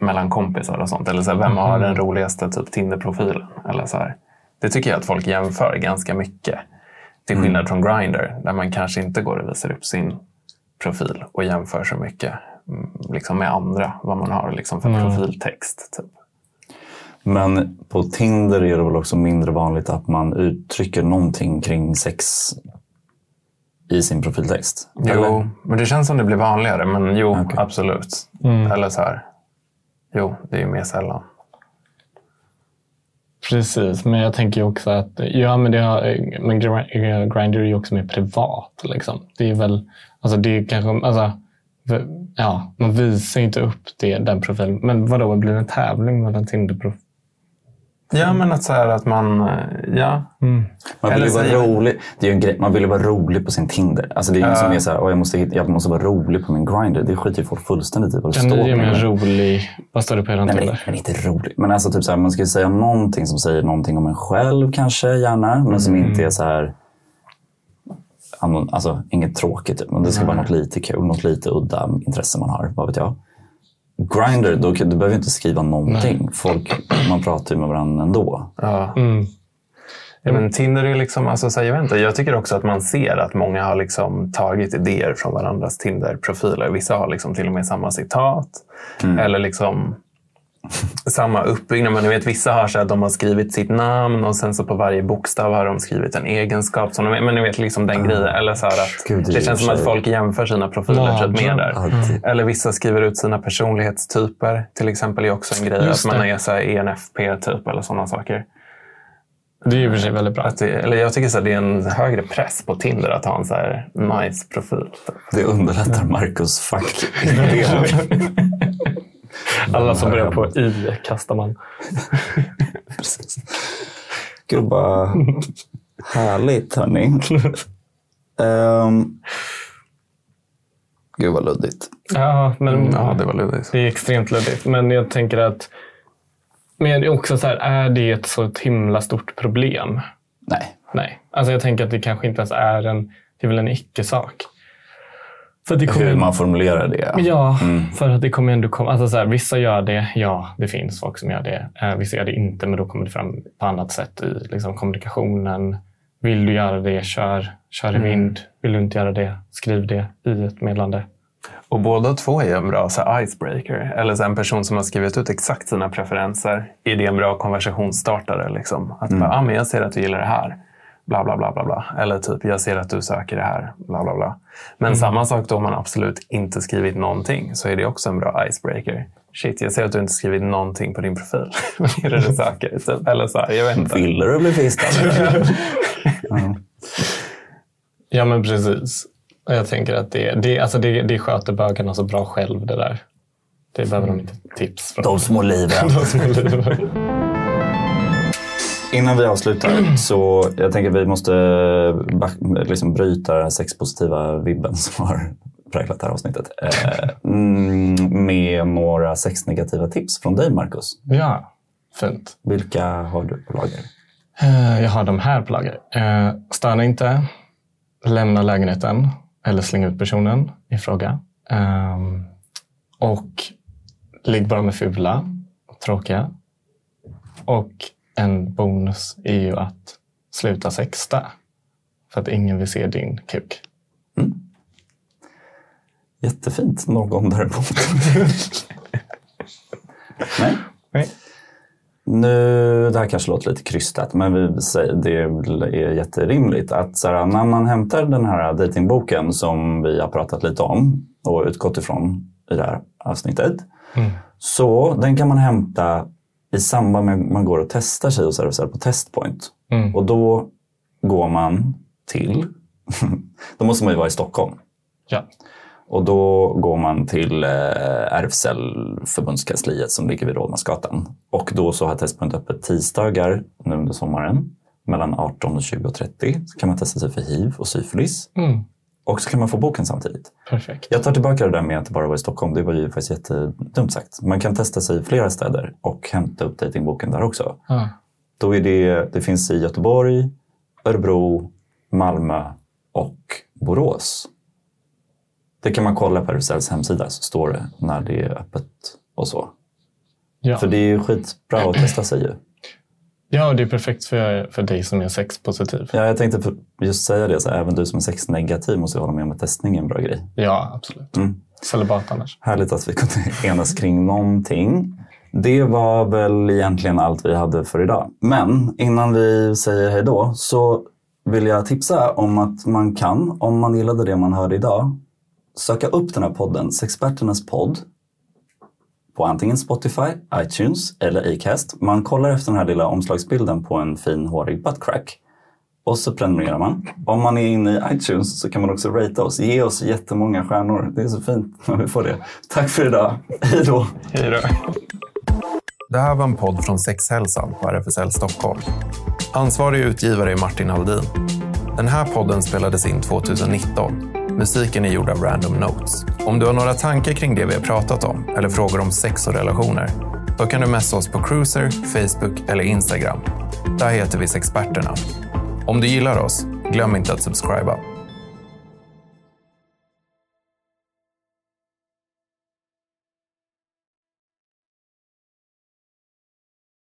mellan 0.00 0.30
kompisar 0.30 0.78
och 0.78 0.88
sånt. 0.88 1.08
Eller 1.08 1.22
så 1.22 1.30
här, 1.30 1.38
vem 1.38 1.56
har 1.56 1.78
den 1.78 1.96
roligaste 1.96 2.50
typ 2.50 2.70
Tinder-profilen? 2.70 3.46
Eller 3.68 3.86
så 3.86 3.96
här. 3.96 4.16
Det 4.60 4.68
tycker 4.68 4.90
jag 4.90 4.98
att 4.98 5.06
folk 5.06 5.26
jämför 5.26 5.76
ganska 5.76 6.14
mycket. 6.14 6.58
Till 7.26 7.36
skillnad 7.36 7.68
från 7.68 7.82
Grindr 7.82 8.40
där 8.44 8.52
man 8.52 8.72
kanske 8.72 9.00
inte 9.00 9.22
går 9.22 9.36
och 9.36 9.50
visar 9.50 9.72
upp 9.72 9.84
sin 9.84 10.18
profil 10.82 11.24
och 11.32 11.44
jämför 11.44 11.84
så 11.84 11.96
mycket 11.96 12.32
mm, 12.68 12.90
liksom 13.10 13.38
med 13.38 13.52
andra, 13.52 13.92
vad 14.02 14.16
man 14.16 14.30
har 14.30 14.52
liksom 14.52 14.82
för 14.82 15.00
profiltext. 15.00 15.96
Typ. 15.96 16.06
Men 17.22 17.78
på 17.88 18.02
Tinder 18.02 18.64
är 18.64 18.76
det 18.76 18.84
väl 18.84 18.96
också 18.96 19.16
mindre 19.16 19.50
vanligt 19.50 19.88
att 19.88 20.08
man 20.08 20.32
uttrycker 20.36 21.02
någonting 21.02 21.60
kring 21.60 21.96
sex 21.96 22.50
i 23.90 24.02
sin 24.02 24.22
profiltext? 24.22 24.88
Jo, 24.94 25.46
men 25.62 25.78
det 25.78 25.86
känns 25.86 26.06
som 26.06 26.16
det 26.16 26.24
blir 26.24 26.36
vanligare. 26.36 26.86
Men 26.86 27.16
jo, 27.16 27.30
Okej. 27.30 27.58
absolut. 27.58 28.28
Eller 28.72 28.88
så 28.88 29.00
här. 29.00 29.24
Jo, 30.14 30.36
det 30.50 30.56
är 30.56 30.60
ju 30.60 30.66
mer 30.66 30.84
sällan. 30.84 31.22
Precis, 33.50 34.04
men 34.04 34.20
jag 34.20 34.32
tänker 34.34 34.62
också 34.62 34.90
att 34.90 35.10
ja, 35.16 35.56
men, 35.56 35.72
det 35.72 35.78
har, 35.78 36.00
men 36.40 36.60
Grindr 37.30 37.58
är 37.58 37.64
ju 37.64 37.74
också 37.74 37.94
mer 37.94 38.04
privat. 38.04 38.82
Liksom. 38.84 39.26
Det 39.38 39.50
är 39.50 39.54
väl, 39.54 39.90
alltså 40.20 40.38
det 40.38 40.50
är 40.50 40.64
kanske, 40.64 41.06
alltså, 41.06 41.32
ja, 42.36 42.74
man 42.76 42.92
visar 42.92 43.40
inte 43.40 43.60
upp 43.60 43.82
det, 43.96 44.18
den 44.18 44.40
profilen. 44.40 44.78
Men 44.82 45.06
vadå, 45.06 45.36
blir 45.36 45.52
det 45.52 45.58
en 45.58 45.66
tävling 45.66 46.22
mellan 46.22 46.46
Tinder-profiler? 46.46 47.05
Ja, 48.12 48.32
men 48.32 48.52
att, 48.52 48.62
så 48.62 48.72
här, 48.72 48.88
att 48.88 49.06
man... 49.06 49.40
eh, 49.40 49.48
Ja, 49.94 50.22
Man 51.00 51.14
vill 51.14 51.24
ju 51.24 51.30
vara 51.30 51.44
rolig. 51.46 52.00
Det 52.20 52.26
är 52.26 52.30
ju 52.30 52.34
en 52.34 52.40
grej. 52.40 52.56
Man 52.60 52.72
vill 52.72 52.82
ju 52.82 52.88
vara 52.88 53.02
rolig 53.02 53.44
på 53.44 53.50
sin 53.50 53.68
Tinder. 53.68 54.12
Alltså 54.16 54.32
det 54.32 54.38
är 54.38 54.40
ingen 54.40 54.56
som 54.56 54.72
är 54.72 54.78
så 54.78 54.90
här, 54.90 55.00
"Åh, 55.00 55.08
jag, 55.10 55.18
måste, 55.18 55.38
jag 55.38 55.68
måste 55.68 55.90
vara 55.90 56.02
rolig 56.02 56.46
på 56.46 56.52
min 56.52 56.64
Grindr. 56.64 57.02
Det 57.02 57.16
skiter 57.16 57.42
ju 57.42 57.48
folk 57.48 57.66
fullständigt 57.66 58.14
i. 58.14 58.18
Vad 58.20 58.32
det 58.34 58.40
Kan 58.40 58.50
står 58.50 58.62
på 58.62 58.68
ge 58.68 58.76
mig 58.76 58.86
en 58.88 58.94
rolig... 59.02 59.70
Vad 59.92 60.04
står 60.04 60.16
det 60.16 60.22
på 60.22 60.32
er 60.32 60.36
Nej, 60.36 60.46
men, 60.46 60.56
Tinder? 60.56 60.82
men 60.86 60.94
inte 60.94 61.12
roligt. 61.28 61.58
Men 61.58 61.70
alltså 61.70 61.90
typ 61.92 62.04
så 62.04 62.10
här, 62.10 62.18
man 62.18 62.30
ska 62.30 62.42
ju 62.42 62.46
säga 62.46 62.68
någonting 62.68 63.26
som 63.26 63.38
säger 63.38 63.62
någonting 63.62 63.98
om 63.98 64.06
en 64.06 64.14
själv 64.14 64.72
kanske 64.72 65.16
gärna. 65.16 65.64
Men 65.64 65.80
som 65.80 65.94
Mm. 65.94 66.08
inte 66.10 66.24
är 66.24 66.30
så 66.30 66.42
här... 66.44 66.74
Alltså 68.72 69.02
inget 69.10 69.34
tråkigt. 69.36 69.78
Typ. 69.78 69.90
Men 69.90 70.02
det 70.02 70.12
ska 70.12 70.24
vara 70.26 70.36
något 70.36 70.50
lite 70.50 70.80
kul. 70.80 71.04
Något 71.04 71.24
lite 71.24 71.50
udda 71.50 71.90
intresse 72.06 72.38
man 72.38 72.50
har. 72.50 72.72
Vad 72.76 72.86
vet 72.86 72.96
jag. 72.96 73.14
Grindr, 73.98 74.56
då, 74.56 74.72
du 74.72 74.96
behöver 74.96 75.16
inte 75.16 75.30
skriva 75.30 75.62
någonting. 75.62 76.30
Folk, 76.32 76.72
man 77.08 77.22
pratar 77.22 77.54
ju 77.54 77.60
med 77.60 77.68
varandra 77.68 78.02
ändå. 78.02 78.50
ja. 78.56 78.92
Mm. 78.96 79.26
Ja, 80.22 80.32
men 80.32 80.52
Tinder 80.52 80.84
är 80.84 80.94
liksom, 80.94 81.26
alltså, 81.26 81.50
så 81.50 81.60
här, 81.60 81.66
jag, 81.66 81.74
vet 81.74 81.82
inte, 81.82 81.96
jag 81.96 82.14
tycker 82.14 82.34
också 82.34 82.56
att 82.56 82.62
man 82.62 82.82
ser 82.82 83.16
att 83.16 83.34
många 83.34 83.64
har 83.64 83.76
liksom 83.76 84.32
tagit 84.32 84.74
idéer 84.74 85.14
från 85.14 85.32
varandras 85.34 85.78
Tinder-profiler. 85.78 86.70
Vissa 86.70 86.96
har 86.96 87.08
liksom 87.08 87.34
till 87.34 87.46
och 87.46 87.52
med 87.52 87.66
samma 87.66 87.90
citat. 87.90 88.48
Eller 89.18 89.38
liksom 89.38 89.94
samma 91.06 91.42
uppbyggnad. 91.42 91.92
Men 91.92 92.02
ni 92.02 92.08
vet, 92.08 92.26
vissa 92.26 92.52
har 92.52 92.66
så 92.66 92.78
att 92.78 92.88
de 92.88 93.02
har 93.02 93.08
skrivit 93.08 93.54
sitt 93.54 93.70
namn 93.70 94.24
och 94.24 94.36
sen 94.36 94.54
så 94.54 94.64
på 94.64 94.74
varje 94.74 95.02
bokstav 95.02 95.52
har 95.52 95.64
de 95.66 95.80
skrivit 95.80 96.14
en 96.14 96.26
egenskap. 96.26 96.94
Som 96.94 97.04
de, 97.04 97.24
men 97.24 97.34
ni 97.34 97.40
vet 97.40 97.58
liksom 97.58 97.86
den 97.86 98.04
grejen. 98.04 98.22
Eller 98.24 98.54
så 98.54 98.66
att 98.66 98.74
Gud, 99.08 99.24
det 99.26 99.40
känns 99.40 99.60
som 99.64 99.74
att 99.74 99.84
folk 99.84 100.06
jämför 100.06 100.46
sina 100.46 100.68
profiler 100.68 101.02
Ja, 101.02 101.18
typ 101.18 101.40
mer 101.42 101.54
där. 101.56 101.70
alltid. 101.76 102.24
Eller 102.24 102.44
vissa 102.44 102.72
skriver 102.72 103.02
ut 103.02 103.16
sina 103.18 103.38
personlighetstyper. 103.38 104.66
Till 104.74 104.88
exempel 104.88 105.24
är 105.24 105.30
också 105.30 105.54
en 105.62 105.68
grej 105.68 105.84
Just 105.86 106.06
att 106.06 106.12
man 106.12 106.20
det. 106.26 106.30
är 106.32 106.38
så 106.38 106.50
här 106.52 106.60
ENFP 106.60 107.36
typ 107.36 107.66
eller 107.68 107.82
sådana 107.82 108.06
saker. 108.06 108.44
Det 109.64 109.76
är 109.76 109.80
ju 109.80 109.90
för 109.90 109.96
sig 109.98 110.10
väldigt 110.10 110.34
bra. 110.34 110.44
Att 110.44 110.58
det, 110.58 110.68
eller 110.68 110.96
jag 110.96 111.12
tycker 111.12 111.28
så 111.28 111.40
det 111.40 111.52
är 111.52 111.56
en 111.56 111.86
högre 111.86 112.22
press 112.22 112.62
på 112.66 112.74
Tinder 112.76 113.10
att 113.10 113.24
ha 113.24 113.38
en 113.38 113.44
så 113.44 113.54
här 113.54 113.88
nice 113.94 114.46
profil. 114.54 114.86
Det 115.32 115.44
underlättar 115.44 116.04
Marcus 116.04 116.60
fack. 116.60 116.94
Alla 119.72 119.94
som 119.94 120.10
börjar 120.10 120.30
på 120.30 120.46
i 120.48 120.98
kastar 121.04 121.34
man. 121.34 121.58
Precis. 122.96 123.36
Gud 124.46 124.64
vad 124.64 125.08
härligt 126.14 126.74
hörni. 126.74 127.20
Um, 128.38 129.20
gud 131.16 131.32
vad 131.32 131.44
luddigt. 131.44 131.88
Ja, 132.14 132.54
men 132.58 132.92
Ja, 132.92 133.14
det 133.18 133.24
var 133.24 133.34
luddigt. 133.34 133.72
det 133.72 133.78
är 133.78 133.86
extremt 133.86 134.30
luddigt. 134.30 134.64
Men 134.64 134.90
jag 134.90 135.10
tänker 135.10 135.38
att 135.38 135.68
men 136.78 137.08
också 137.08 137.38
så 137.38 137.46
här, 137.46 137.56
är 137.56 137.90
det 137.90 138.10
ett 138.10 138.26
så 138.26 138.42
ett 138.44 138.58
himla 138.58 139.00
stort 139.00 139.36
problem? 139.36 140.00
Nej. 140.40 140.76
Nej. 140.94 141.20
Alltså 141.30 141.52
jag 141.52 141.60
tänker 141.60 141.84
att 141.84 141.90
det 141.90 141.98
kanske 142.00 142.26
inte 142.26 142.40
ens 142.40 142.50
är 142.50 142.86
en, 142.86 143.06
det 143.40 143.46
är 143.46 143.48
väl 143.48 143.58
en 143.58 143.68
icke-sak. 143.68 144.34
För 145.68 145.76
det 145.76 145.86
kommer, 145.86 146.06
Hur 146.06 146.16
man 146.16 146.32
formulerar 146.32 146.88
det. 146.88 147.14
Ja, 147.16 147.58
för 147.94 148.08
att 148.08 148.20
det 148.20 148.30
kommer 148.30 148.52
ändå 148.52 148.68
komma... 148.68 148.90
Alltså 148.90 149.08
så 149.08 149.16
här, 149.16 149.26
vissa 149.26 149.58
gör 149.58 149.82
det, 149.82 150.08
ja, 150.14 150.48
det 150.58 150.68
finns 150.68 151.00
folk 151.00 151.18
som 151.18 151.30
gör 151.30 151.42
det. 151.42 151.68
Eh, 151.82 151.96
vissa 151.96 152.16
gör 152.16 152.24
det 152.24 152.32
inte, 152.32 152.66
men 152.66 152.78
då 152.78 152.86
kommer 152.86 153.04
det 153.04 153.10
fram 153.10 153.36
på 153.60 153.66
annat 153.66 153.92
sätt 153.92 154.22
i 154.22 154.48
liksom, 154.52 154.74
kommunikationen. 154.74 155.76
Vill 156.20 156.46
du 156.46 156.52
göra 156.52 156.80
det, 156.80 157.04
kör. 157.04 157.52
Kör 157.70 157.96
i 157.96 157.98
vind. 157.98 158.40
Vill 158.62 158.72
du 158.72 158.78
inte 158.78 158.98
göra 158.98 159.12
det, 159.12 159.36
skriv 159.50 159.86
det 159.86 160.06
i 160.26 160.44
ett 160.44 160.60
meddelande. 160.60 161.02
Och 161.68 161.80
båda 161.80 162.12
två 162.12 162.42
är 162.42 162.56
en 162.56 162.68
bra 162.68 162.88
så 162.88 163.20
icebreaker. 163.20 163.94
Eller 163.96 164.14
så 164.14 164.24
en 164.24 164.36
person 164.36 164.64
som 164.64 164.76
har 164.76 164.84
skrivit 164.84 165.18
ut 165.18 165.30
exakt 165.30 165.68
sina 165.68 165.88
preferenser. 165.88 166.72
Är 166.84 166.96
det 166.96 167.06
en 167.06 167.16
bra 167.16 167.38
konversationsstartare? 167.38 168.48
Liksom? 168.48 168.94
Att 169.00 169.10
bara, 169.10 169.30
ah, 169.30 169.42
men 169.42 169.54
jag 169.54 169.66
ser 169.66 169.82
att 169.82 169.92
du 169.92 170.00
gillar 170.00 170.18
det 170.18 170.26
här. 170.26 170.56
Bla, 171.06 171.24
bla, 171.24 171.36
bla, 171.36 171.52
bla, 171.52 171.64
bla. 171.64 171.84
Eller 171.98 172.18
typ, 172.18 172.44
jag 172.44 172.60
ser 172.60 172.76
att 172.76 172.90
du 172.90 173.02
söker 173.02 173.36
det 173.36 173.42
här. 173.42 173.72
Bla, 173.76 174.02
bla, 174.02 174.14
bla. 174.14 174.38
Men 174.78 174.96
samma 174.96 175.24
sak 175.24 175.48
då 175.48 175.56
om 175.56 175.62
man 175.62 175.74
absolut 175.74 176.26
inte 176.28 176.60
skrivit 176.60 176.96
någonting. 176.96 177.54
Så 177.54 177.68
är 177.68 177.76
det 177.76 177.86
också 177.86 178.08
en 178.08 178.18
bra 178.18 178.46
icebreaker. 178.48 179.06
Shit, 179.34 179.60
jag 179.60 179.72
ser 179.72 179.84
att 179.84 179.92
du 179.92 179.98
inte 179.98 180.12
skrivit 180.12 180.42
någonting 180.42 180.94
på 180.94 181.00
din 181.00 181.14
profil. 181.14 181.50
Vad 181.78 182.04
är 182.04 182.10
det 182.10 182.28
du 182.28 182.34
söker? 182.34 182.78
Typ. 182.78 183.08
Eller 183.08 183.26
så 183.26 183.38
här, 183.38 183.52
jag 183.52 183.64
vet 183.64 183.76
inte. 183.76 183.94
Vill 183.94 184.18
du 184.18 184.38
bli 184.38 184.52
fistad? 184.52 184.86
Ja, 188.08 188.24
men 188.24 188.42
precis. 188.42 189.06
Jag 189.46 189.68
tänker 189.68 189.94
att 189.94 190.12
det, 190.12 190.34
det, 190.42 190.58
alltså 190.58 190.78
det, 190.78 191.02
det 191.02 191.18
sköter 191.18 191.52
bögarna 191.52 191.94
så 191.94 192.04
bra 192.04 192.24
själv 192.24 192.66
det 192.66 192.76
där. 192.76 192.98
Det 193.72 193.90
behöver 193.90 194.08
de 194.08 194.20
inte 194.20 194.34
tips 194.56 194.92
från. 194.92 195.02
De 195.02 195.20
små 195.20 195.42
liven. 195.42 195.88
De 195.94 196.06
små 196.06 196.22
liven. 196.26 196.88
Innan 198.92 199.16
vi 199.16 199.24
avslutar 199.24 199.96
så 199.96 200.48
jag 200.56 200.72
tänker 200.72 200.90
att 200.90 200.96
vi 200.96 201.06
måste 201.06 201.32
liksom 202.66 202.94
bryta 202.94 203.34
den 203.34 203.50
sexpositiva 203.50 204.38
vibben 204.38 204.74
som 204.76 205.06
har 205.06 205.34
präglat 205.72 206.00
det 206.00 206.06
här 206.06 206.12
avsnittet. 206.12 206.50
Eh, 206.62 207.08
mm, 207.24 208.26
med 208.26 208.68
några 208.68 209.16
sexnegativa 209.16 209.86
tips 209.88 210.20
från 210.20 210.34
dig 210.34 210.50
Marcus. 210.50 210.92
Ja, 211.04 211.52
fint. 212.00 212.36
Vilka 212.44 212.86
har 212.86 213.24
du 213.24 213.42
på 213.42 213.52
lager? 213.52 213.80
Eh, 214.42 214.82
Jag 214.82 214.90
har 214.90 215.04
de 215.04 215.18
här 215.18 215.42
på 215.42 215.52
lager. 215.52 215.78
Eh, 215.94 216.34
Stöna 216.50 216.84
inte. 216.84 217.22
Lämna 218.06 218.42
lägenheten 218.42 219.08
eller 219.46 219.62
släng 219.62 219.84
ut 219.84 219.98
personen 219.98 220.50
i 220.70 220.78
fråga. 220.78 221.20
Ehm, 221.50 222.24
Och 222.98 223.30
ligg 224.24 224.48
bara 224.48 224.62
med 224.62 224.74
fula 224.74 225.24
tråkiga. 225.84 226.30
Och 227.44 227.70
en 228.16 228.54
bonus 228.54 229.16
är 229.24 229.40
ju 229.40 229.56
att 229.56 229.98
sluta 230.30 230.70
sexta. 230.70 231.26
För 232.12 232.20
att 232.20 232.28
ingen 232.28 232.58
vill 232.58 232.70
se 232.70 232.86
din 232.86 233.20
kuk. 233.26 233.60
Jättefint. 236.20 236.88
Någon 236.88 237.30
däremot. 237.30 237.54
Nej. 240.40 240.56
Nej. 240.90 241.08
Nu, 242.04 242.90
det 242.90 242.98
här 242.98 243.08
kanske 243.08 243.30
låter 243.30 243.50
lite 243.50 243.62
krystat, 243.62 244.14
men 244.14 244.54
vi 244.54 244.60
säger, 244.60 244.92
det 244.92 245.10
är 245.78 245.92
jätterimligt 245.92 246.72
att 246.72 246.96
så 246.98 247.08
här, 247.08 247.26
när 247.26 247.44
man 247.44 247.66
hämtar 247.66 248.06
den 248.06 248.24
här 248.24 248.52
datingboken 248.52 249.32
som 249.32 249.82
vi 249.82 250.00
har 250.00 250.08
pratat 250.08 250.42
lite 250.42 250.62
om 250.62 251.06
och 251.24 251.44
utgått 251.46 251.78
ifrån 251.78 252.32
i 252.50 252.54
det 252.54 252.62
här 252.62 252.80
avsnittet. 252.98 253.56
Mm. 253.94 254.10
Så 254.38 254.94
den 254.94 255.16
kan 255.16 255.28
man 255.28 255.38
hämta 255.38 256.06
i 256.52 256.60
samband 256.60 257.06
med 257.06 257.14
att 257.14 257.32
man 257.32 257.44
går 257.44 257.58
och 257.58 257.70
testar 257.70 258.10
sig 258.10 258.24
hos 258.24 258.40
RFSL 258.40 258.68
på 258.68 258.78
Testpoint. 258.78 259.48
Mm. 259.70 259.94
Och 259.94 260.06
då 260.06 260.48
går 261.02 261.28
man 261.28 261.74
till, 262.06 262.46
då 263.58 263.64
måste 263.64 263.84
man 263.84 263.92
ju 263.92 263.96
vara 263.96 264.06
i 264.06 264.10
Stockholm. 264.10 264.54
Ja. 265.08 265.26
Och 265.88 266.04
då 266.04 266.52
går 266.52 266.76
man 266.76 267.06
till 267.06 267.44
eh, 267.44 267.50
RFSL 268.12 268.58
förbundskansliet 269.06 269.90
som 269.90 270.08
ligger 270.08 270.26
vid 270.26 270.34
Rådmansgatan. 270.34 271.14
Och 271.30 271.52
då 271.54 271.72
så 271.72 271.86
har 271.86 271.94
Testpoint 271.94 272.34
öppet 272.34 272.62
tisdagar 272.62 273.44
nu 273.64 273.74
under 273.74 273.92
sommaren 273.92 274.56
mellan 274.86 275.14
18 275.14 275.56
och 275.56 275.62
20 275.62 275.88
och 275.88 275.94
30. 275.94 276.46
Så 276.46 276.58
kan 276.58 276.68
man 276.68 276.78
testa 276.78 277.00
sig 277.00 277.10
för 277.10 277.20
hiv 277.20 277.54
och 277.58 277.68
syfilis. 277.68 278.30
Mm. 278.34 278.64
Och 279.06 279.20
så 279.20 279.30
kan 279.30 279.40
man 279.40 279.48
få 279.48 279.56
boken 279.56 279.86
samtidigt. 279.86 280.32
Perfekt. 280.50 280.86
Jag 280.90 281.02
tar 281.02 281.12
tillbaka 281.12 281.44
det 281.46 281.50
där 281.50 281.62
med 281.62 281.78
att 281.78 281.84
det 281.84 281.92
bara 281.92 282.06
var 282.06 282.14
i 282.14 282.18
Stockholm. 282.18 282.54
Det 282.54 282.62
var 282.62 282.72
ju 282.72 282.86
faktiskt 282.86 283.10
jättedumt 283.10 283.92
sagt. 283.92 284.22
Man 284.22 284.40
kan 284.40 284.54
testa 284.54 284.80
sig 284.80 284.98
i 284.98 285.02
flera 285.02 285.30
städer 285.30 285.74
och 285.80 286.08
hämta 286.12 286.44
upp 286.44 286.58
datingboken 286.58 287.10
där 287.10 287.22
också. 287.22 287.56
Ja. 287.68 287.88
Då 288.38 288.54
är 288.54 288.60
det, 288.60 289.12
det 289.12 289.20
finns 289.20 289.50
i 289.50 289.58
Göteborg, 289.58 290.30
Örebro, 290.84 291.52
Malmö 291.92 292.52
och 292.92 293.18
Borås. 293.54 294.28
Det 295.60 295.70
kan 295.70 295.84
man 295.84 295.94
kolla 295.94 296.24
på 296.24 296.32
RFSLs 296.32 296.68
hemsida 296.68 297.10
så 297.10 297.22
står 297.22 297.48
det 297.48 297.66
när 297.78 298.00
det 298.00 298.22
är 298.22 298.38
öppet 298.38 298.70
och 299.14 299.28
så. 299.28 299.48
Ja. 300.40 300.58
För 300.58 300.66
det 300.66 300.76
är 300.76 300.86
ju 300.86 301.00
skitbra 301.00 301.70
att 301.70 301.74
testa 301.74 302.02
sig 302.04 302.20
ju. 302.22 302.32
Ja, 303.28 303.52
det 303.52 303.62
är 303.62 303.66
perfekt 303.66 304.04
för, 304.04 304.48
för 304.50 304.62
dig 304.62 304.82
som 304.82 305.00
är 305.00 305.08
sexpositiv. 305.08 305.90
Ja, 305.92 306.06
jag 306.06 306.16
tänkte 306.16 306.52
just 306.80 307.04
säga 307.04 307.28
det, 307.28 307.40
så 307.40 307.50
även 307.50 307.74
du 307.74 307.86
som 307.86 307.96
är 307.96 308.00
sexnegativ 308.00 308.78
måste 308.78 308.98
ju 308.98 309.00
hålla 309.00 309.12
med 309.12 309.24
om 309.24 309.32
att 309.32 309.38
testning 309.38 309.76
är 309.76 309.80
en 309.80 309.88
bra 309.88 310.00
grej. 310.00 310.26
Ja, 310.34 310.72
absolut. 310.74 311.16
Mm. 311.16 311.40
Celibat 311.62 312.10
annars. 312.10 312.38
Härligt 312.40 312.72
att 312.72 312.88
vi 312.88 312.92
kunde 312.92 313.14
enas 313.44 313.74
kring 313.74 314.06
någonting. 314.06 314.98
Det 315.32 315.62
var 315.62 316.04
väl 316.04 316.50
egentligen 316.50 316.98
allt 316.98 317.24
vi 317.24 317.34
hade 317.34 317.64
för 317.64 317.82
idag. 317.82 318.10
Men 318.20 318.74
innan 318.78 319.12
vi 319.12 319.56
säger 319.56 319.90
hej 319.90 320.02
då 320.02 320.32
så 320.34 320.82
vill 321.24 321.46
jag 321.46 321.66
tipsa 321.66 322.12
om 322.12 322.38
att 322.38 322.66
man 322.66 322.94
kan, 322.94 323.36
om 323.40 323.58
man 323.58 323.74
gillade 323.74 324.04
det 324.04 324.16
man 324.16 324.32
hörde 324.32 324.54
idag, 324.54 324.98
söka 325.58 325.86
upp 325.86 326.14
den 326.14 326.22
här 326.22 326.30
podden, 326.30 326.72
Sexperternas 326.72 327.46
podd, 327.46 327.78
på 329.16 329.24
antingen 329.24 329.56
Spotify, 329.56 330.10
iTunes 330.34 331.00
eller 331.00 331.34
Acast. 331.34 331.80
Man 331.80 332.02
kollar 332.02 332.30
efter 332.30 332.52
den 332.52 332.58
här 332.58 332.66
lilla 332.66 332.86
omslagsbilden 332.86 333.64
på 333.64 333.74
en 333.74 333.96
fin 333.96 334.26
hårig 334.26 334.62
buttcrack. 334.64 335.18
Och 335.84 335.98
så 335.98 336.12
prenumererar 336.12 336.58
man. 336.58 336.86
Om 337.06 337.20
man 337.22 337.38
är 337.38 337.46
inne 337.46 337.70
i 337.70 337.94
iTunes 337.94 338.40
så 338.40 338.50
kan 338.50 338.60
man 338.60 338.70
också 338.70 338.90
ratea 338.90 339.24
oss. 339.24 339.40
Ge 339.40 339.62
oss 339.62 339.82
jättemånga 339.82 340.44
stjärnor. 340.44 340.92
Det 340.96 341.02
är 341.02 341.08
så 341.08 341.20
fint 341.20 341.56
när 341.68 341.76
vi 341.76 341.88
får 341.88 342.02
det. 342.02 342.16
Tack 342.48 342.68
för 342.68 342.86
idag. 342.86 343.18
Hej 343.40 343.64
då! 343.64 343.86
Hej 344.12 344.30
då. 344.30 344.38
Det 345.88 345.98
här 345.98 346.14
var 346.14 346.24
en 346.24 346.36
podd 346.36 346.64
från 346.64 346.78
Sexhälsan 346.78 347.54
på 347.60 347.68
RFSL 347.68 348.10
Stockholm. 348.10 348.60
Ansvarig 349.32 349.80
utgivare 349.80 350.32
är 350.32 350.36
Martin 350.36 350.70
Haldin. 350.70 351.02
Den 351.76 351.88
här 351.88 352.04
podden 352.04 352.42
spelades 352.42 352.86
in 352.86 353.00
2019. 353.00 354.15
Musiken 354.38 354.84
är 354.84 354.88
gjord 354.88 355.08
av 355.08 355.22
Random 355.22 355.52
Notes. 355.52 356.04
Om 356.26 356.38
du 356.38 356.46
har 356.46 356.52
några 356.52 356.74
tankar 356.74 357.12
kring 357.12 357.34
det 357.34 357.46
vi 357.46 357.54
har 357.54 357.60
pratat 357.60 358.04
om 358.04 358.28
eller 358.36 358.48
frågor 358.48 358.80
om 358.80 358.92
sex 358.92 359.26
och 359.26 359.34
relationer, 359.34 359.90
då 360.38 360.46
kan 360.46 360.60
du 360.60 360.66
messa 360.66 360.96
oss 360.96 361.08
på 361.08 361.22
Cruiser, 361.22 361.70
Facebook 361.70 362.42
eller 362.48 362.64
Instagram. 362.64 363.20
Där 363.78 363.90
heter 363.90 364.18
vi 364.18 364.28
Sexperterna. 364.28 364.94
Om 365.66 365.80
du 365.80 365.86
gillar 365.86 366.18
oss, 366.18 366.46
glöm 366.72 366.96
inte 366.96 367.12
att 367.12 367.22
subscriba. 367.22 367.78